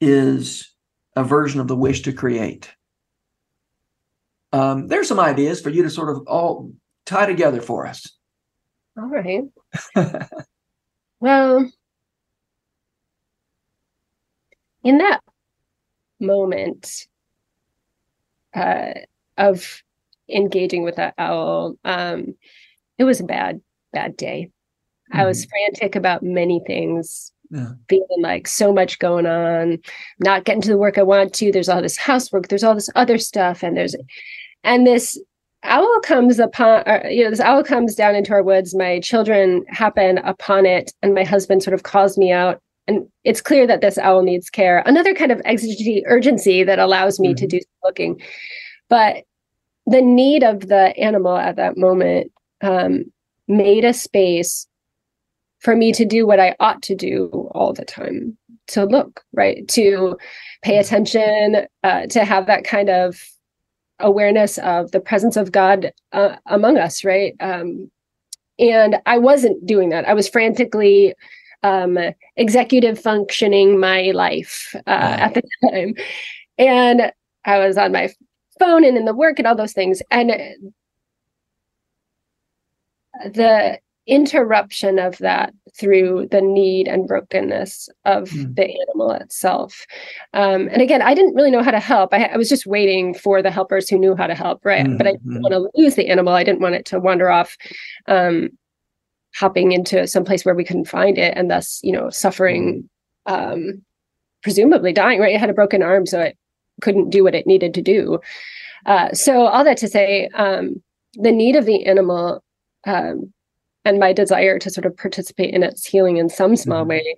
is 0.00 0.74
a 1.16 1.24
version 1.24 1.60
of 1.60 1.68
the 1.68 1.76
wish 1.76 2.02
to 2.02 2.12
create 2.12 2.72
um, 4.52 4.88
there's 4.88 5.08
some 5.08 5.20
ideas 5.20 5.60
for 5.60 5.70
you 5.70 5.82
to 5.82 5.90
sort 5.90 6.14
of 6.14 6.26
all 6.26 6.72
tie 7.06 7.26
together 7.26 7.60
for 7.60 7.86
us. 7.86 8.06
All 8.96 9.08
right. 9.08 9.44
well, 11.20 11.70
in 14.82 14.98
that 14.98 15.20
moment 16.20 17.06
uh, 18.54 18.92
of 19.36 19.82
engaging 20.28 20.82
with 20.82 20.96
that 20.96 21.14
owl, 21.18 21.76
um, 21.84 22.34
it 22.96 23.04
was 23.04 23.20
a 23.20 23.24
bad, 23.24 23.60
bad 23.92 24.16
day. 24.16 24.50
Mm-hmm. 25.10 25.20
I 25.20 25.26
was 25.26 25.42
mm-hmm. 25.42 25.50
frantic 25.50 25.96
about 25.96 26.22
many 26.22 26.60
things, 26.66 27.32
yeah. 27.50 27.70
feeling 27.88 28.20
like 28.20 28.46
so 28.46 28.72
much 28.72 28.98
going 28.98 29.26
on, 29.26 29.78
not 30.18 30.44
getting 30.44 30.62
to 30.62 30.68
the 30.68 30.78
work 30.78 30.98
I 30.98 31.02
want 31.02 31.32
to. 31.34 31.52
There's 31.52 31.68
all 31.68 31.82
this 31.82 31.96
housework, 31.96 32.48
there's 32.48 32.64
all 32.64 32.74
this 32.74 32.90
other 32.94 33.18
stuff, 33.18 33.62
and 33.62 33.76
there's 33.76 33.94
and 34.64 34.86
this 34.86 35.18
owl 35.64 36.00
comes 36.02 36.38
upon 36.38 36.82
or, 36.86 37.04
you 37.08 37.24
know 37.24 37.30
this 37.30 37.40
owl 37.40 37.64
comes 37.64 37.94
down 37.94 38.14
into 38.14 38.32
our 38.32 38.42
woods 38.42 38.76
my 38.76 39.00
children 39.00 39.64
happen 39.68 40.18
upon 40.18 40.64
it 40.64 40.92
and 41.02 41.14
my 41.14 41.24
husband 41.24 41.62
sort 41.62 41.74
of 41.74 41.82
calls 41.82 42.16
me 42.16 42.30
out 42.30 42.60
and 42.86 43.06
it's 43.24 43.40
clear 43.40 43.66
that 43.66 43.80
this 43.80 43.98
owl 43.98 44.22
needs 44.22 44.48
care 44.50 44.84
another 44.86 45.14
kind 45.14 45.32
of 45.32 45.42
exigency 45.44 46.04
urgency 46.06 46.62
that 46.62 46.78
allows 46.78 47.18
me 47.18 47.30
mm-hmm. 47.30 47.36
to 47.36 47.46
do 47.46 47.60
looking 47.82 48.20
but 48.88 49.24
the 49.86 50.00
need 50.00 50.44
of 50.44 50.68
the 50.68 50.96
animal 50.96 51.36
at 51.36 51.56
that 51.56 51.76
moment 51.76 52.30
um, 52.60 53.04
made 53.48 53.84
a 53.84 53.92
space 53.92 54.66
for 55.60 55.76
me 55.76 55.92
to 55.92 56.04
do 56.04 56.26
what 56.26 56.40
i 56.40 56.54
ought 56.60 56.82
to 56.82 56.94
do 56.94 57.48
all 57.52 57.72
the 57.72 57.84
time 57.84 58.36
to 58.66 58.84
look 58.84 59.24
right 59.32 59.66
to 59.68 60.16
pay 60.62 60.72
mm-hmm. 60.72 60.80
attention 60.80 61.66
uh, 61.84 62.06
to 62.06 62.24
have 62.24 62.46
that 62.46 62.64
kind 62.64 62.90
of 62.90 63.20
awareness 64.00 64.58
of 64.58 64.90
the 64.92 65.00
presence 65.00 65.36
of 65.36 65.52
God 65.52 65.92
uh, 66.12 66.36
among 66.46 66.78
us, 66.78 67.04
right? 67.04 67.34
Um, 67.40 67.90
and 68.58 68.96
I 69.06 69.18
wasn't 69.18 69.64
doing 69.66 69.90
that. 69.90 70.08
I 70.08 70.14
was 70.14 70.28
frantically 70.28 71.14
um, 71.62 71.98
executive 72.36 72.98
functioning 72.98 73.78
my 73.78 74.10
life 74.12 74.74
uh, 74.86 75.16
at 75.18 75.34
the 75.34 75.42
time. 75.70 75.94
And 76.58 77.12
I 77.44 77.58
was 77.58 77.76
on 77.76 77.92
my 77.92 78.10
phone 78.58 78.84
and 78.84 78.96
in 78.96 79.04
the 79.04 79.14
work 79.14 79.38
and 79.38 79.46
all 79.46 79.56
those 79.56 79.72
things. 79.72 80.02
And 80.10 80.30
the 83.24 83.78
interruption 84.08 84.98
of 84.98 85.18
that 85.18 85.52
through 85.78 86.26
the 86.30 86.40
need 86.40 86.88
and 86.88 87.06
brokenness 87.06 87.88
of 88.04 88.30
mm. 88.30 88.54
the 88.56 88.64
animal 88.88 89.12
itself. 89.12 89.86
Um, 90.32 90.68
and 90.72 90.80
again, 90.80 91.02
I 91.02 91.14
didn't 91.14 91.34
really 91.34 91.50
know 91.50 91.62
how 91.62 91.70
to 91.70 91.78
help. 91.78 92.12
I, 92.12 92.24
I, 92.24 92.36
was 92.36 92.48
just 92.48 92.66
waiting 92.66 93.14
for 93.14 93.42
the 93.42 93.50
helpers 93.50 93.88
who 93.88 93.98
knew 93.98 94.16
how 94.16 94.26
to 94.26 94.34
help, 94.34 94.64
right? 94.64 94.84
Mm-hmm. 94.84 94.96
But 94.96 95.06
I 95.06 95.12
didn't 95.12 95.42
want 95.42 95.52
to 95.52 95.70
lose 95.74 95.94
the 95.94 96.08
animal. 96.08 96.32
I 96.32 96.42
didn't 96.42 96.62
want 96.62 96.74
it 96.74 96.86
to 96.86 96.98
wander 96.98 97.30
off, 97.30 97.56
um, 98.06 98.48
hopping 99.34 99.72
into 99.72 100.06
some 100.06 100.24
place 100.24 100.44
where 100.44 100.54
we 100.54 100.64
couldn't 100.64 100.88
find 100.88 101.18
it, 101.18 101.34
and 101.36 101.50
thus, 101.50 101.78
you 101.84 101.92
know, 101.92 102.10
suffering, 102.10 102.88
hmm. 103.26 103.34
um, 103.34 103.82
presumably 104.42 104.92
dying. 104.92 105.20
Right? 105.20 105.34
It 105.34 105.40
had 105.40 105.50
a 105.50 105.54
broken 105.54 105.82
arm, 105.82 106.06
so 106.06 106.20
it 106.20 106.36
couldn't 106.80 107.10
do 107.10 107.22
what 107.22 107.34
it 107.34 107.46
needed 107.46 107.74
to 107.74 107.82
do. 107.82 108.18
Uh, 108.86 109.12
so 109.12 109.46
all 109.46 109.64
that 109.64 109.76
to 109.78 109.88
say, 109.88 110.28
um, 110.34 110.82
the 111.14 111.32
need 111.32 111.56
of 111.56 111.66
the 111.66 111.84
animal 111.84 112.42
um, 112.86 113.32
and 113.88 113.98
my 113.98 114.12
desire 114.12 114.58
to 114.58 114.70
sort 114.70 114.84
of 114.84 114.94
participate 114.96 115.54
in 115.54 115.62
its 115.62 115.86
healing 115.86 116.18
in 116.18 116.28
some 116.28 116.56
small 116.56 116.80
mm-hmm. 116.80 116.90
way 116.90 117.16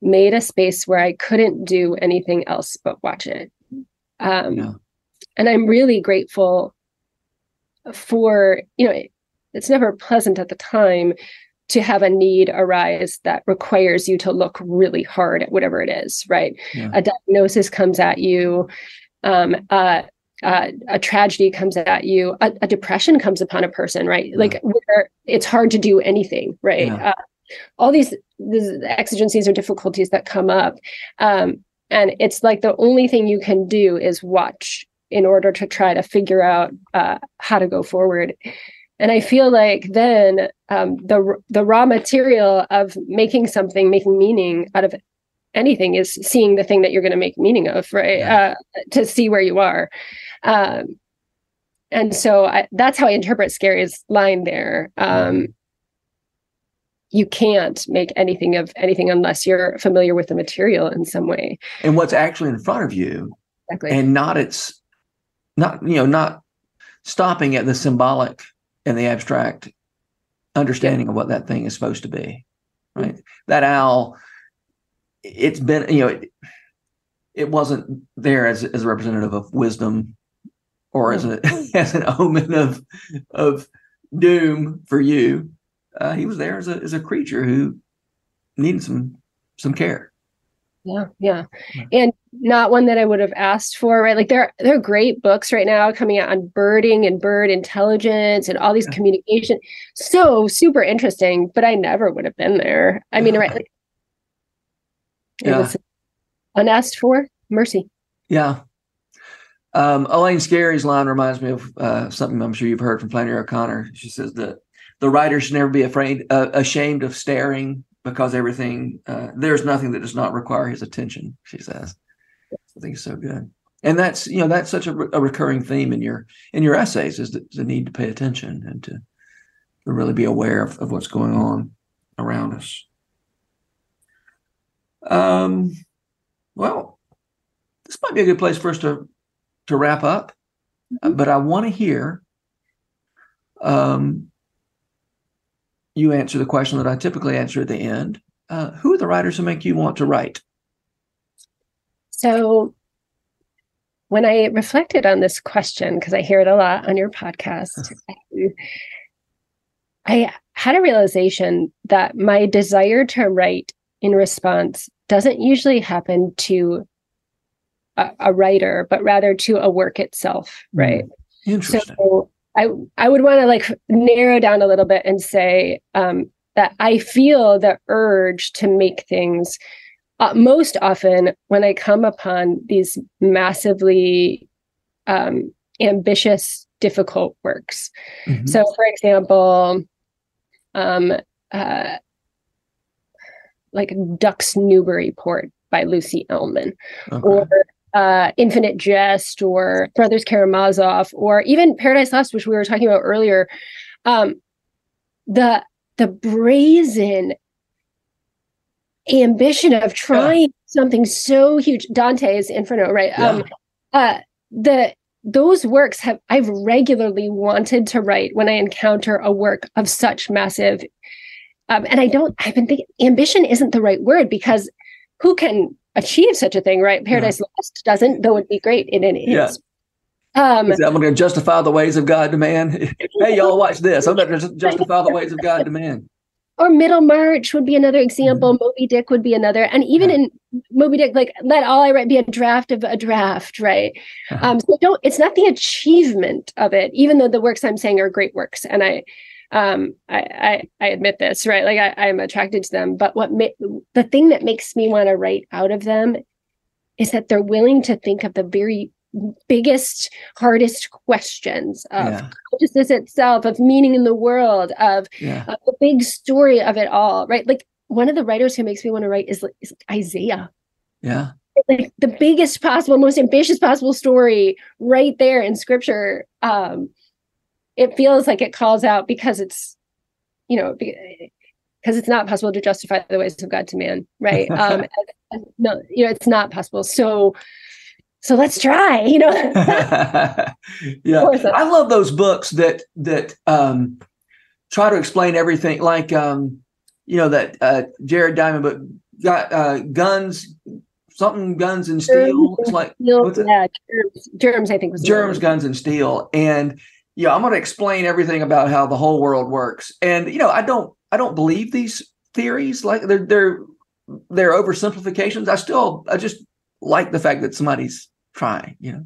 made 0.00 0.32
a 0.32 0.40
space 0.40 0.86
where 0.86 1.00
I 1.00 1.14
couldn't 1.14 1.64
do 1.64 1.96
anything 1.96 2.46
else 2.46 2.76
but 2.76 3.02
watch 3.02 3.26
it. 3.26 3.50
Um, 4.20 4.54
yeah. 4.56 4.72
And 5.36 5.48
I'm 5.48 5.66
really 5.66 6.00
grateful 6.00 6.74
for, 7.92 8.62
you 8.76 8.86
know, 8.86 8.92
it, 8.92 9.10
it's 9.52 9.68
never 9.68 9.92
pleasant 9.92 10.38
at 10.38 10.48
the 10.48 10.54
time 10.54 11.14
to 11.70 11.82
have 11.82 12.02
a 12.02 12.10
need 12.10 12.50
arise 12.52 13.18
that 13.24 13.42
requires 13.46 14.08
you 14.08 14.16
to 14.18 14.30
look 14.30 14.60
really 14.62 15.02
hard 15.02 15.42
at 15.42 15.50
whatever 15.50 15.82
it 15.82 15.88
is, 15.88 16.24
right? 16.28 16.54
Yeah. 16.72 16.90
A 16.94 17.02
diagnosis 17.02 17.68
comes 17.68 17.98
at 17.98 18.18
you, 18.18 18.68
um, 19.24 19.56
uh, 19.70 20.02
uh, 20.42 20.68
a 20.88 20.98
tragedy 20.98 21.50
comes 21.50 21.76
at 21.76 22.04
you, 22.04 22.36
a, 22.40 22.52
a, 22.62 22.66
depression 22.66 23.18
comes 23.18 23.40
upon 23.40 23.64
a 23.64 23.68
person, 23.68 24.06
right? 24.06 24.26
Yeah. 24.26 24.36
Like 24.36 24.60
where 24.62 25.10
it's 25.24 25.46
hard 25.46 25.70
to 25.72 25.78
do 25.78 26.00
anything, 26.00 26.58
right? 26.62 26.86
Yeah. 26.86 27.10
Uh, 27.10 27.22
all 27.78 27.92
these, 27.92 28.14
these 28.38 28.70
exigencies 28.82 29.46
or 29.46 29.52
difficulties 29.52 30.10
that 30.10 30.26
come 30.26 30.50
up. 30.50 30.78
Um, 31.18 31.64
and 31.90 32.14
it's 32.18 32.42
like 32.42 32.62
the 32.62 32.76
only 32.76 33.06
thing 33.06 33.26
you 33.26 33.38
can 33.38 33.68
do 33.68 33.96
is 33.96 34.22
watch 34.22 34.86
in 35.10 35.26
order 35.26 35.52
to 35.52 35.66
try 35.66 35.94
to 35.94 36.02
figure 36.02 36.42
out 36.42 36.72
uh, 36.94 37.18
how 37.38 37.58
to 37.58 37.68
go 37.68 37.82
forward. 37.82 38.34
And 38.98 39.12
I 39.12 39.20
feel 39.20 39.50
like 39.50 39.88
then 39.90 40.48
um, 40.68 40.96
the 40.98 41.34
the 41.50 41.64
raw 41.64 41.84
material 41.84 42.66
of 42.70 42.96
making 43.08 43.48
something, 43.48 43.90
making 43.90 44.16
meaning 44.16 44.68
out 44.74 44.84
of 44.84 44.94
anything 45.54 45.94
is 45.94 46.14
seeing 46.22 46.54
the 46.54 46.64
thing 46.64 46.82
that 46.82 46.92
you're 46.92 47.02
going 47.02 47.12
to 47.12 47.18
make 47.18 47.36
meaning 47.36 47.68
of, 47.68 47.92
right? 47.92 48.18
Yeah. 48.18 48.54
Uh, 48.76 48.80
to 48.92 49.04
see 49.04 49.28
where 49.28 49.40
you 49.40 49.58
are. 49.58 49.90
Um, 50.44 50.98
and 51.92 52.14
so 52.14 52.46
I, 52.46 52.68
that's 52.72 52.98
how 52.98 53.06
I 53.06 53.10
interpret 53.10 53.52
Scarry's 53.52 54.02
line 54.08 54.44
there. 54.44 54.90
Um, 54.96 55.54
you 57.10 57.26
can't 57.26 57.86
make 57.88 58.10
anything 58.16 58.56
of 58.56 58.72
anything 58.76 59.10
unless 59.10 59.46
you're 59.46 59.78
familiar 59.78 60.14
with 60.14 60.28
the 60.28 60.34
material 60.34 60.88
in 60.88 61.04
some 61.04 61.26
way. 61.26 61.58
And 61.82 61.94
what's 61.94 62.14
actually 62.14 62.48
in 62.48 62.58
front 62.58 62.84
of 62.84 62.94
you, 62.94 63.36
exactly. 63.68 63.90
and 63.90 64.14
not 64.14 64.38
its, 64.38 64.80
not 65.58 65.86
you 65.86 65.96
know, 65.96 66.06
not 66.06 66.40
stopping 67.04 67.54
at 67.54 67.66
the 67.66 67.74
symbolic 67.74 68.42
and 68.86 68.96
the 68.96 69.06
abstract 69.06 69.68
understanding 70.54 71.08
of 71.08 71.14
what 71.14 71.28
that 71.28 71.46
thing 71.46 71.66
is 71.66 71.74
supposed 71.74 72.02
to 72.02 72.08
be. 72.08 72.46
Right, 72.96 73.12
mm-hmm. 73.12 73.20
that 73.48 73.62
owl. 73.62 74.16
It's 75.22 75.60
been 75.60 75.94
you 75.94 76.00
know, 76.00 76.08
it, 76.08 76.32
it 77.34 77.50
wasn't 77.50 78.02
there 78.16 78.46
as 78.46 78.64
as 78.64 78.84
a 78.84 78.88
representative 78.88 79.34
of 79.34 79.52
wisdom 79.52 80.16
or 80.92 81.12
as 81.12 81.24
a 81.24 81.40
as 81.74 81.94
an 81.94 82.04
omen 82.18 82.54
of 82.54 82.84
of 83.30 83.68
doom 84.16 84.82
for 84.86 85.00
you. 85.00 85.50
Uh, 86.00 86.14
he 86.14 86.26
was 86.26 86.38
there 86.38 86.58
as 86.58 86.68
a 86.68 86.76
as 86.76 86.92
a 86.92 87.00
creature 87.00 87.44
who 87.44 87.78
needed 88.56 88.82
some 88.82 89.16
some 89.58 89.74
care. 89.74 90.12
Yeah, 90.84 91.06
yeah, 91.20 91.44
and 91.92 92.12
not 92.32 92.70
one 92.70 92.86
that 92.86 92.98
I 92.98 93.04
would 93.04 93.20
have 93.20 93.32
asked 93.36 93.76
for, 93.76 94.02
right? 94.02 94.16
Like 94.16 94.28
there, 94.28 94.52
there 94.58 94.74
are 94.74 94.80
great 94.80 95.22
books 95.22 95.52
right 95.52 95.66
now 95.66 95.92
coming 95.92 96.18
out 96.18 96.30
on 96.30 96.48
birding 96.48 97.06
and 97.06 97.20
bird 97.20 97.50
intelligence 97.50 98.48
and 98.48 98.58
all 98.58 98.72
these 98.72 98.86
yeah. 98.86 98.94
communication. 98.94 99.60
So 99.94 100.48
super 100.48 100.82
interesting, 100.82 101.52
but 101.54 101.64
I 101.64 101.74
never 101.74 102.10
would 102.10 102.24
have 102.24 102.36
been 102.36 102.56
there. 102.56 103.04
I 103.12 103.20
mean, 103.20 103.36
right? 103.36 103.52
Like, 103.52 103.70
yeah. 105.44 105.70
unasked 106.56 106.98
for 106.98 107.28
mercy. 107.50 107.88
Yeah, 108.28 108.60
um, 109.74 110.06
Elaine 110.10 110.40
Scarry's 110.40 110.84
line 110.84 111.06
reminds 111.06 111.40
me 111.40 111.50
of 111.50 111.72
uh, 111.78 112.10
something 112.10 112.40
I'm 112.42 112.52
sure 112.52 112.68
you've 112.68 112.80
heard 112.80 113.00
from 113.00 113.10
Flannery 113.10 113.38
O'Connor. 113.38 113.90
She 113.94 114.10
says 114.10 114.34
that 114.34 114.58
the 115.00 115.10
writer 115.10 115.40
should 115.40 115.54
never 115.54 115.70
be 115.70 115.82
afraid, 115.82 116.26
uh, 116.30 116.50
ashamed 116.52 117.02
of 117.02 117.16
staring 117.16 117.84
because 118.04 118.34
everything, 118.34 119.00
uh, 119.06 119.28
there's 119.36 119.64
nothing 119.64 119.92
that 119.92 120.02
does 120.02 120.14
not 120.14 120.32
require 120.32 120.68
his 120.68 120.82
attention. 120.82 121.36
She 121.44 121.58
says, 121.58 121.96
I 122.52 122.80
think 122.80 122.94
it's 122.94 123.04
so 123.04 123.16
good, 123.16 123.50
and 123.82 123.98
that's 123.98 124.26
you 124.26 124.38
know 124.38 124.48
that's 124.48 124.70
such 124.70 124.86
a, 124.86 124.94
re- 124.94 125.08
a 125.12 125.20
recurring 125.20 125.62
theme 125.62 125.92
in 125.92 126.02
your 126.02 126.26
in 126.52 126.62
your 126.62 126.74
essays 126.74 127.18
is 127.18 127.30
the, 127.30 127.46
the 127.52 127.64
need 127.64 127.86
to 127.86 127.92
pay 127.92 128.10
attention 128.10 128.64
and 128.66 128.82
to, 128.84 128.92
to 128.92 129.92
really 129.92 130.12
be 130.12 130.24
aware 130.24 130.62
of, 130.62 130.78
of 130.78 130.92
what's 130.92 131.06
going 131.06 131.34
on 131.34 131.72
around 132.18 132.54
us. 132.54 132.86
Um, 135.06 135.72
well, 136.54 136.98
this 137.86 137.98
might 138.02 138.14
be 138.14 138.20
a 138.20 138.26
good 138.26 138.38
place 138.38 138.58
for 138.58 138.70
us 138.70 138.78
to 138.78 139.08
to 139.72 139.76
wrap 139.76 140.04
up, 140.04 140.32
mm-hmm. 140.94 141.14
but 141.14 141.28
I 141.28 141.36
want 141.36 141.66
to 141.66 141.70
hear 141.70 142.22
um, 143.60 144.30
you 145.94 146.12
answer 146.12 146.38
the 146.38 146.46
question 146.46 146.78
that 146.78 146.86
I 146.86 146.96
typically 146.96 147.36
answer 147.36 147.60
at 147.60 147.68
the 147.68 147.76
end. 147.76 148.20
Uh, 148.48 148.70
who 148.72 148.92
are 148.94 148.98
the 148.98 149.06
writers 149.06 149.36
who 149.36 149.42
make 149.42 149.64
you 149.64 149.74
want 149.74 149.96
to 149.96 150.06
write? 150.06 150.40
So, 152.10 152.74
when 154.08 154.26
I 154.26 154.46
reflected 154.46 155.06
on 155.06 155.20
this 155.20 155.40
question, 155.40 155.98
because 155.98 156.12
I 156.12 156.20
hear 156.20 156.40
it 156.40 156.46
a 156.46 156.54
lot 156.54 156.86
on 156.88 156.98
your 156.98 157.10
podcast, 157.10 157.94
I 160.06 160.32
had 160.52 160.76
a 160.76 160.82
realization 160.82 161.72
that 161.86 162.16
my 162.16 162.44
desire 162.46 163.06
to 163.06 163.28
write 163.28 163.72
in 164.02 164.12
response 164.12 164.90
doesn't 165.08 165.40
usually 165.40 165.80
happen 165.80 166.34
to 166.36 166.86
a, 167.96 168.10
a 168.20 168.32
writer, 168.32 168.86
but 168.90 169.02
rather 169.02 169.34
to 169.34 169.56
a 169.56 169.70
work 169.70 169.98
itself, 169.98 170.64
hmm. 170.72 170.78
right? 170.78 171.04
Interesting. 171.46 171.96
So 171.96 172.30
I 172.56 172.68
I 172.98 173.08
would 173.08 173.22
want 173.22 173.40
to 173.40 173.46
like 173.46 173.66
narrow 173.88 174.38
down 174.38 174.62
a 174.62 174.66
little 174.66 174.84
bit 174.84 175.02
and 175.04 175.20
say 175.20 175.80
um, 175.94 176.30
that 176.56 176.74
I 176.78 176.98
feel 176.98 177.58
the 177.58 177.78
urge 177.88 178.52
to 178.52 178.68
make 178.68 179.04
things 179.08 179.58
uh, 180.20 180.34
most 180.34 180.76
often 180.82 181.32
when 181.48 181.64
I 181.64 181.72
come 181.72 182.04
upon 182.04 182.60
these 182.66 182.98
massively 183.20 184.48
um, 185.06 185.52
ambitious, 185.80 186.66
difficult 186.80 187.36
works. 187.42 187.90
Mm-hmm. 188.26 188.46
So, 188.46 188.64
for 188.76 188.84
example, 188.86 189.82
um, 190.74 191.12
uh, 191.50 191.96
like 193.72 193.92
Ducks 194.16 194.56
Newburyport 194.56 195.50
by 195.70 195.84
Lucy 195.84 196.26
Ellmann, 196.30 196.76
okay. 197.10 197.22
or 197.22 197.48
uh, 197.94 198.32
Infinite 198.36 198.76
Jest 198.76 199.42
or 199.42 199.90
Brothers 199.94 200.24
Karamazov 200.24 201.10
or 201.14 201.42
even 201.42 201.76
Paradise 201.76 202.12
Lost, 202.12 202.34
which 202.34 202.46
we 202.46 202.54
were 202.54 202.64
talking 202.64 202.88
about 202.88 203.00
earlier, 203.00 203.48
um, 204.04 204.40
the 205.26 205.64
the 205.98 206.08
brazen 206.08 207.34
ambition 209.12 209.72
of 209.72 209.94
trying 209.94 210.42
yeah. 210.42 210.46
something 210.66 211.04
so 211.04 211.58
huge. 211.58 211.86
Dante's 211.92 212.50
Inferno, 212.50 212.90
right? 212.90 213.12
Yeah. 213.16 213.28
Um, 213.28 213.44
uh, 213.92 214.18
the 214.50 214.94
those 215.24 215.64
works 215.64 216.00
have 216.00 216.18
I've 216.30 216.48
regularly 216.48 217.30
wanted 217.30 217.86
to 217.88 218.00
write 218.00 218.34
when 218.34 218.48
I 218.48 218.52
encounter 218.52 219.16
a 219.16 219.30
work 219.30 219.68
of 219.76 219.88
such 219.88 220.30
massive. 220.30 220.82
Um, 221.68 221.86
and 221.88 222.00
I 222.00 222.06
don't. 222.06 222.34
I've 222.44 222.54
been 222.54 222.66
thinking 222.66 222.86
ambition 223.00 223.44
isn't 223.44 223.70
the 223.70 223.82
right 223.82 224.02
word 224.02 224.28
because 224.28 224.70
who 225.20 225.34
can 225.34 225.76
achieve 225.94 226.36
such 226.36 226.54
a 226.54 226.60
thing, 226.60 226.80
right? 226.80 227.04
Paradise 227.04 227.40
yeah. 227.40 227.46
Lost 227.58 227.82
doesn't, 227.84 228.22
though 228.22 228.36
it'd 228.36 228.48
be 228.48 228.60
great 228.60 228.88
in 228.88 229.04
any 229.04 229.30
Yeah. 229.30 229.50
Um, 230.34 230.72
I'm 230.72 230.94
going 230.94 231.02
to 231.02 231.12
justify 231.12 231.60
the 231.60 231.70
ways 231.70 231.96
of 231.96 232.06
God 232.06 232.30
to 232.30 232.38
man. 232.38 232.70
hey, 233.20 233.36
y'all, 233.36 233.58
watch 233.58 233.80
this. 233.80 234.06
I'm 234.06 234.16
going 234.16 234.38
to 234.38 234.54
justify 234.54 235.02
the 235.02 235.12
ways 235.12 235.30
of 235.30 235.38
God 235.42 235.64
to 235.64 235.70
man. 235.70 236.08
Or 236.58 236.70
Middlemarch 236.70 237.52
would 237.54 237.66
be 237.66 237.74
another 237.74 237.98
example. 237.98 238.54
Mm-hmm. 238.54 238.64
Moby 238.64 238.86
Dick 238.86 239.10
would 239.10 239.22
be 239.22 239.34
another. 239.34 239.64
And 239.64 239.84
even 239.84 240.10
in 240.10 240.30
Moby 240.70 240.96
Dick, 240.96 241.14
like 241.14 241.34
let 241.42 241.64
all 241.64 241.82
I 241.82 241.90
write 241.90 242.08
be 242.08 242.18
a 242.18 242.22
draft 242.22 242.70
of 242.70 242.84
a 242.84 242.96
draft, 242.96 243.58
right? 243.58 243.92
Uh-huh. 244.30 244.46
Um, 244.46 244.60
so 244.60 244.78
don't. 244.80 245.00
It's 245.02 245.18
not 245.18 245.34
the 245.34 245.46
achievement 245.46 246.52
of 246.56 246.72
it, 246.72 246.90
even 246.94 247.18
though 247.18 247.28
the 247.28 247.40
works 247.40 247.64
I'm 247.64 247.76
saying 247.76 248.00
are 248.00 248.10
great 248.10 248.34
works, 248.34 248.64
and 248.64 248.82
I 248.82 249.02
um, 249.52 249.94
I, 250.08 250.18
I, 250.18 250.68
I 250.80 250.88
admit 250.88 251.18
this, 251.18 251.46
right? 251.46 251.64
Like 251.64 251.78
I, 251.78 252.08
I'm 252.08 252.20
attracted 252.20 252.64
to 252.64 252.72
them, 252.72 252.96
but 252.96 253.14
what 253.14 253.32
ma- 253.32 253.48
the 253.94 254.02
thing 254.02 254.30
that 254.30 254.42
makes 254.42 254.74
me 254.74 254.88
want 254.88 255.08
to 255.08 255.16
write 255.16 255.46
out 255.52 255.70
of 255.70 255.84
them 255.84 256.16
is 256.98 257.10
that 257.10 257.28
they're 257.28 257.42
willing 257.42 257.82
to 257.82 257.96
think 257.96 258.24
of 258.24 258.34
the 258.34 258.42
very 258.42 258.90
biggest, 259.46 260.10
hardest 260.38 260.90
questions 260.90 261.84
of 261.90 262.06
yeah. 262.06 262.30
consciousness 262.50 262.90
itself, 262.90 263.44
of 263.44 263.60
meaning 263.60 263.94
in 263.94 264.04
the 264.04 264.14
world, 264.14 264.72
of, 264.78 265.06
yeah. 265.20 265.44
of, 265.48 265.56
the 265.66 265.74
big 265.80 266.02
story 266.02 266.60
of 266.60 266.78
it 266.78 266.88
all, 266.88 267.26
right? 267.26 267.46
Like 267.46 267.66
one 267.88 268.08
of 268.08 268.14
the 268.14 268.24
writers 268.24 268.56
who 268.56 268.64
makes 268.64 268.82
me 268.84 268.90
want 268.90 269.02
to 269.02 269.08
write 269.08 269.28
is, 269.28 269.44
is 269.60 269.74
Isaiah. 269.90 270.50
Yeah. 271.02 271.32
Like 271.68 271.92
the 271.98 272.16
biggest 272.18 272.62
possible, 272.62 272.96
most 272.96 273.18
ambitious 273.18 273.58
possible 273.58 273.92
story 273.92 274.56
right 274.78 275.14
there 275.18 275.42
in 275.42 275.56
scripture. 275.56 276.24
Um, 276.40 276.88
it 277.76 277.96
feels 277.96 278.26
like 278.26 278.40
it 278.40 278.52
calls 278.52 278.84
out 278.84 279.06
because 279.08 279.40
it's 279.40 279.76
you 280.48 280.56
know 280.56 280.74
because 280.74 281.96
it's 281.96 282.08
not 282.08 282.26
possible 282.26 282.52
to 282.52 282.60
justify 282.60 283.00
the 283.08 283.18
ways 283.18 283.40
of 283.42 283.50
god 283.50 283.66
to 283.68 283.76
man 283.76 284.06
right? 284.20 284.50
Um 284.58 284.84
no 285.58 285.80
you 285.90 286.04
know 286.04 286.10
it's 286.10 286.26
not 286.26 286.50
possible. 286.50 286.84
So 286.84 287.34
so 288.20 288.34
let's 288.34 288.60
try 288.60 289.02
you 289.02 289.18
know? 289.18 289.30
Yeah. 291.04 291.24
I 291.54 291.68
love 291.68 291.88
those 291.88 292.10
books 292.10 292.50
that 292.50 292.82
that 292.96 293.34
um 293.46 293.98
try 294.70 294.90
to 294.90 294.96
explain 294.96 295.34
everything 295.34 295.80
like 295.80 296.12
um 296.12 296.60
you 297.06 297.16
know 297.16 297.28
that 297.28 297.56
uh 297.60 297.84
jared 298.04 298.36
diamond 298.36 298.62
book 298.62 298.80
got 299.22 299.52
uh 299.52 299.78
guns 299.78 300.54
something 301.14 301.56
guns 301.56 301.88
and 301.88 302.02
steel. 302.02 302.56
It's 302.60 302.72
like 302.72 302.94
steel, 302.94 303.32
yeah, 303.46 303.66
germs, 303.90 304.28
germs 304.38 304.70
i 304.70 304.78
think 304.78 304.92
was 304.92 305.02
germs 305.02 305.38
guns 305.38 305.64
and 305.64 305.76
steel. 305.76 306.30
And 306.32 306.80
yeah, 307.14 307.34
I'm 307.34 307.42
going 307.42 307.52
to 307.52 307.58
explain 307.58 308.04
everything 308.04 308.42
about 308.42 308.70
how 308.70 308.86
the 308.86 308.96
whole 308.96 309.20
world 309.20 309.50
works. 309.50 309.92
And 310.00 310.32
you 310.32 310.38
know, 310.38 310.50
I 310.50 310.62
don't 310.62 310.94
I 311.10 311.16
don't 311.16 311.34
believe 311.34 311.72
these 311.72 312.02
theories. 312.34 312.84
Like 312.84 313.02
they're 313.02 313.26
they're 313.26 313.60
they're 314.30 314.52
oversimplifications. 314.52 315.48
I 315.48 315.56
still 315.56 316.04
I 316.08 316.16
just 316.16 316.44
like 316.80 317.12
the 317.12 317.20
fact 317.20 317.42
that 317.42 317.54
somebody's 317.54 318.08
trying. 318.34 318.76
You 318.80 318.92
know, 318.92 319.04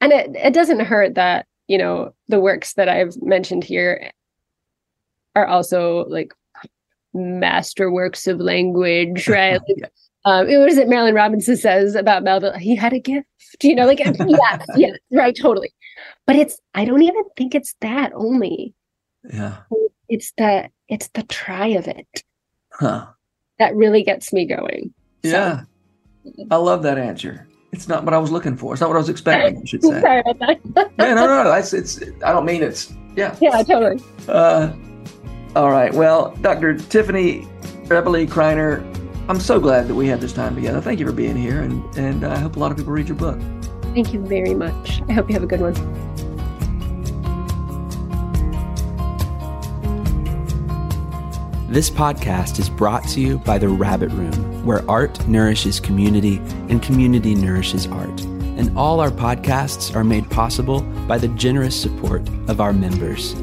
and 0.00 0.12
it 0.12 0.30
it 0.36 0.54
doesn't 0.54 0.80
hurt 0.80 1.14
that 1.14 1.46
you 1.66 1.78
know 1.78 2.14
the 2.28 2.40
works 2.40 2.74
that 2.74 2.88
I've 2.88 3.14
mentioned 3.22 3.64
here 3.64 4.10
are 5.34 5.46
also 5.46 6.04
like 6.08 6.34
masterworks 7.14 8.30
of 8.30 8.38
language, 8.38 9.28
right? 9.28 9.60
Yeah. 9.66 9.86
um, 10.26 10.46
what 10.46 10.68
is 10.68 10.76
it 10.76 10.88
Marilynne 10.88 11.14
Robinson 11.14 11.56
says 11.56 11.94
about 11.94 12.22
Melville? 12.22 12.58
He 12.58 12.76
had 12.76 12.92
a 12.92 13.00
gift, 13.00 13.26
you 13.62 13.74
know, 13.74 13.86
like 13.86 14.00
yeah, 14.04 14.58
yeah, 14.76 14.92
right, 15.10 15.36
totally. 15.40 15.72
But 16.26 16.36
it's 16.36 16.60
I 16.74 16.84
don't 16.84 17.02
even 17.02 17.24
think 17.36 17.54
it's 17.54 17.74
that 17.80 18.12
only. 18.14 18.74
Yeah. 19.32 19.58
It's 20.08 20.32
the 20.36 20.68
it's 20.88 21.08
the 21.08 21.22
try 21.24 21.68
of 21.68 21.86
it. 21.86 22.24
Huh. 22.72 23.06
That 23.58 23.74
really 23.74 24.02
gets 24.02 24.32
me 24.32 24.46
going. 24.46 24.94
Yeah. 25.22 25.62
So. 26.24 26.46
I 26.50 26.56
love 26.56 26.82
that 26.82 26.98
answer. 26.98 27.46
It's 27.72 27.88
not 27.88 28.04
what 28.04 28.14
I 28.14 28.18
was 28.18 28.30
looking 28.30 28.56
for. 28.56 28.74
It's 28.74 28.80
not 28.80 28.88
what 28.88 28.96
I 28.96 29.00
was 29.00 29.08
expecting. 29.08 29.62
I 29.62 29.64
should 29.64 29.82
say. 29.84 30.00
Sorry 30.00 30.22
about 30.26 30.74
that. 30.74 30.90
yeah, 30.98 31.14
no, 31.14 31.26
no, 31.26 31.44
no. 31.44 31.52
It's, 31.52 31.72
it's. 31.72 32.02
I 32.24 32.32
don't 32.32 32.44
mean 32.44 32.62
it's. 32.62 32.92
Yeah. 33.16 33.36
Yeah, 33.40 33.62
totally. 33.62 34.02
Uh, 34.28 34.72
all 35.54 35.70
right. 35.70 35.92
Well, 35.92 36.34
Dr. 36.40 36.76
Tiffany 36.76 37.46
Eberle 37.84 38.26
Kriner, 38.28 38.84
I'm 39.28 39.40
so 39.40 39.60
glad 39.60 39.88
that 39.88 39.94
we 39.94 40.06
had 40.08 40.20
this 40.20 40.32
time 40.32 40.54
together. 40.54 40.80
Thank 40.80 41.00
you 41.00 41.06
for 41.06 41.12
being 41.12 41.36
here, 41.36 41.62
and 41.62 41.82
and 41.96 42.24
I 42.24 42.38
hope 42.38 42.56
a 42.56 42.58
lot 42.58 42.70
of 42.70 42.76
people 42.76 42.92
read 42.92 43.08
your 43.08 43.16
book. 43.16 43.38
Thank 43.94 44.12
you 44.12 44.20
very 44.20 44.54
much. 44.54 45.02
I 45.08 45.12
hope 45.12 45.28
you 45.28 45.34
have 45.34 45.42
a 45.42 45.46
good 45.46 45.60
one. 45.60 45.74
This 51.70 51.88
podcast 51.88 52.58
is 52.58 52.68
brought 52.68 53.06
to 53.10 53.20
you 53.20 53.38
by 53.38 53.56
The 53.56 53.68
Rabbit 53.68 54.10
Room, 54.10 54.64
where 54.64 54.88
art 54.90 55.26
nourishes 55.28 55.78
community 55.78 56.38
and 56.68 56.82
community 56.82 57.34
nourishes 57.34 57.86
art. 57.86 58.20
And 58.22 58.76
all 58.76 58.98
our 58.98 59.10
podcasts 59.10 59.94
are 59.94 60.02
made 60.02 60.28
possible 60.30 60.80
by 61.06 61.18
the 61.18 61.28
generous 61.28 61.80
support 61.80 62.28
of 62.48 62.60
our 62.60 62.72
members. 62.72 63.34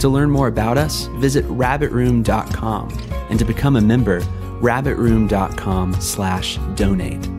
To 0.00 0.08
learn 0.08 0.30
more 0.30 0.48
about 0.48 0.76
us, 0.78 1.06
visit 1.18 1.44
rabbitroom.com. 1.46 2.88
And 3.30 3.38
to 3.38 3.44
become 3.44 3.76
a 3.76 3.80
member, 3.80 4.20
rabbitroom.com 4.60 6.00
slash 6.00 6.58
donate. 6.74 7.35